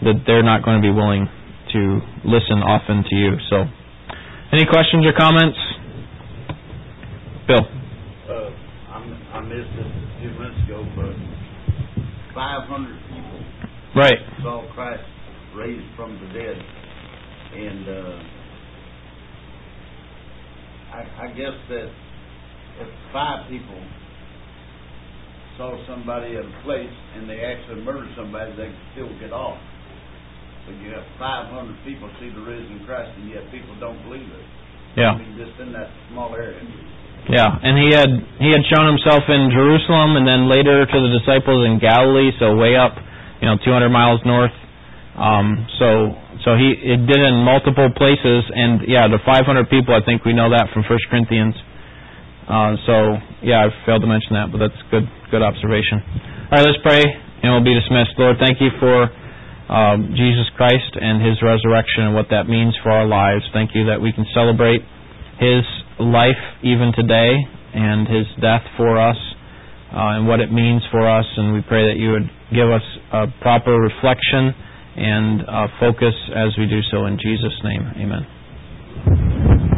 that 0.02 0.24
they're 0.26 0.42
not 0.42 0.64
going 0.64 0.80
to 0.80 0.84
be 0.84 0.90
willing 0.90 1.28
to 1.72 1.80
listen 2.24 2.58
often 2.64 3.04
to 3.04 3.14
you. 3.14 3.32
So, 3.50 3.64
any 4.50 4.64
questions 4.66 5.04
or 5.06 5.12
comments? 5.12 5.58
Bill. 7.46 7.60
Uh, 7.60 8.50
I'm, 8.92 9.06
I 9.32 9.40
missed 9.46 9.74
it 9.78 9.86
a 9.86 10.20
few 10.20 10.30
minutes 10.30 10.58
ago, 10.64 10.82
but 10.96 11.12
five 12.34 12.66
hundred 12.68 12.98
people 13.08 13.38
Right. 13.96 14.18
saw 14.42 14.66
Christ 14.74 15.02
raised 15.54 15.86
from 15.96 16.12
the 16.20 16.28
dead. 16.38 16.56
And, 17.54 17.88
uh, 17.88 18.22
I, 20.98 21.06
I 21.24 21.26
guess 21.30 21.54
that 21.70 21.86
if 22.82 22.88
five 23.14 23.46
people 23.46 23.78
saw 25.54 25.78
somebody 25.86 26.34
at 26.34 26.42
a 26.42 26.54
place 26.66 26.90
and 27.14 27.30
they 27.30 27.38
actually 27.46 27.82
murdered 27.86 28.10
somebody, 28.18 28.50
they 28.58 28.66
could 28.74 28.86
still 28.94 29.12
get 29.22 29.30
off. 29.30 29.58
But 30.66 30.74
you 30.82 30.90
have 30.90 31.06
five 31.18 31.46
hundred 31.54 31.78
people 31.86 32.10
see 32.18 32.30
the 32.34 32.42
risen 32.42 32.82
Christ 32.84 33.14
and 33.14 33.30
yet 33.30 33.46
people 33.54 33.78
don't 33.78 34.02
believe 34.02 34.26
it. 34.26 34.46
Yeah. 34.98 35.14
I 35.14 35.22
mean, 35.22 35.38
just 35.38 35.54
in 35.62 35.70
that 35.72 35.90
small 36.10 36.34
area. 36.34 36.58
Yeah, 37.30 37.46
and 37.46 37.76
he 37.78 37.94
had 37.94 38.10
he 38.40 38.48
had 38.50 38.64
shown 38.72 38.88
himself 38.88 39.22
in 39.28 39.52
Jerusalem, 39.52 40.16
and 40.16 40.24
then 40.26 40.48
later 40.48 40.86
to 40.86 40.98
the 40.98 41.10
disciples 41.20 41.66
in 41.66 41.78
Galilee, 41.78 42.32
so 42.40 42.56
way 42.56 42.74
up, 42.74 42.96
you 43.42 43.46
know, 43.46 43.60
200 43.60 43.90
miles 43.90 44.20
north. 44.24 44.54
Um, 45.18 45.66
so 45.78 46.14
so 46.48 46.56
he 46.56 46.72
it 46.80 47.04
did 47.04 47.20
in 47.20 47.44
multiple 47.44 47.92
places, 47.92 48.40
and 48.48 48.88
yeah, 48.88 49.04
the 49.04 49.20
500 49.20 49.68
people. 49.68 49.92
I 49.92 50.00
think 50.00 50.24
we 50.24 50.32
know 50.32 50.48
that 50.48 50.72
from 50.72 50.80
First 50.88 51.04
Corinthians. 51.12 51.52
Uh, 52.48 52.72
so 52.88 53.20
yeah, 53.44 53.68
I 53.68 53.84
failed 53.84 54.00
to 54.00 54.08
mention 54.08 54.32
that, 54.32 54.48
but 54.48 54.64
that's 54.64 54.80
good 54.88 55.04
good 55.28 55.44
observation. 55.44 56.00
All 56.48 56.56
right, 56.56 56.64
let's 56.64 56.80
pray, 56.80 57.04
and 57.04 57.52
we'll 57.52 57.68
be 57.68 57.76
dismissed. 57.76 58.16
Lord, 58.16 58.40
thank 58.40 58.64
you 58.64 58.72
for 58.80 59.12
um, 59.68 60.16
Jesus 60.16 60.48
Christ 60.56 60.96
and 60.96 61.20
His 61.20 61.36
resurrection 61.44 62.08
and 62.08 62.16
what 62.16 62.32
that 62.32 62.48
means 62.48 62.72
for 62.80 62.96
our 62.96 63.04
lives. 63.04 63.44
Thank 63.52 63.76
you 63.76 63.92
that 63.92 64.00
we 64.00 64.16
can 64.16 64.24
celebrate 64.32 64.80
His 65.36 65.68
life 66.00 66.40
even 66.64 66.96
today 66.96 67.44
and 67.76 68.08
His 68.08 68.24
death 68.40 68.64
for 68.80 68.96
us 68.96 69.20
uh, 69.92 70.16
and 70.16 70.24
what 70.24 70.40
it 70.40 70.48
means 70.48 70.80
for 70.88 71.04
us. 71.04 71.28
And 71.36 71.52
we 71.52 71.60
pray 71.60 71.92
that 71.92 72.00
you 72.00 72.16
would 72.16 72.32
give 72.56 72.72
us 72.72 72.86
a 73.12 73.28
proper 73.44 73.76
reflection 73.76 74.56
and 74.98 75.42
uh, 75.46 75.68
focus 75.78 76.14
as 76.34 76.58
we 76.58 76.66
do 76.66 76.80
so 76.90 77.06
in 77.06 77.18
Jesus' 77.18 77.58
name. 77.62 77.86
Amen. 77.96 79.37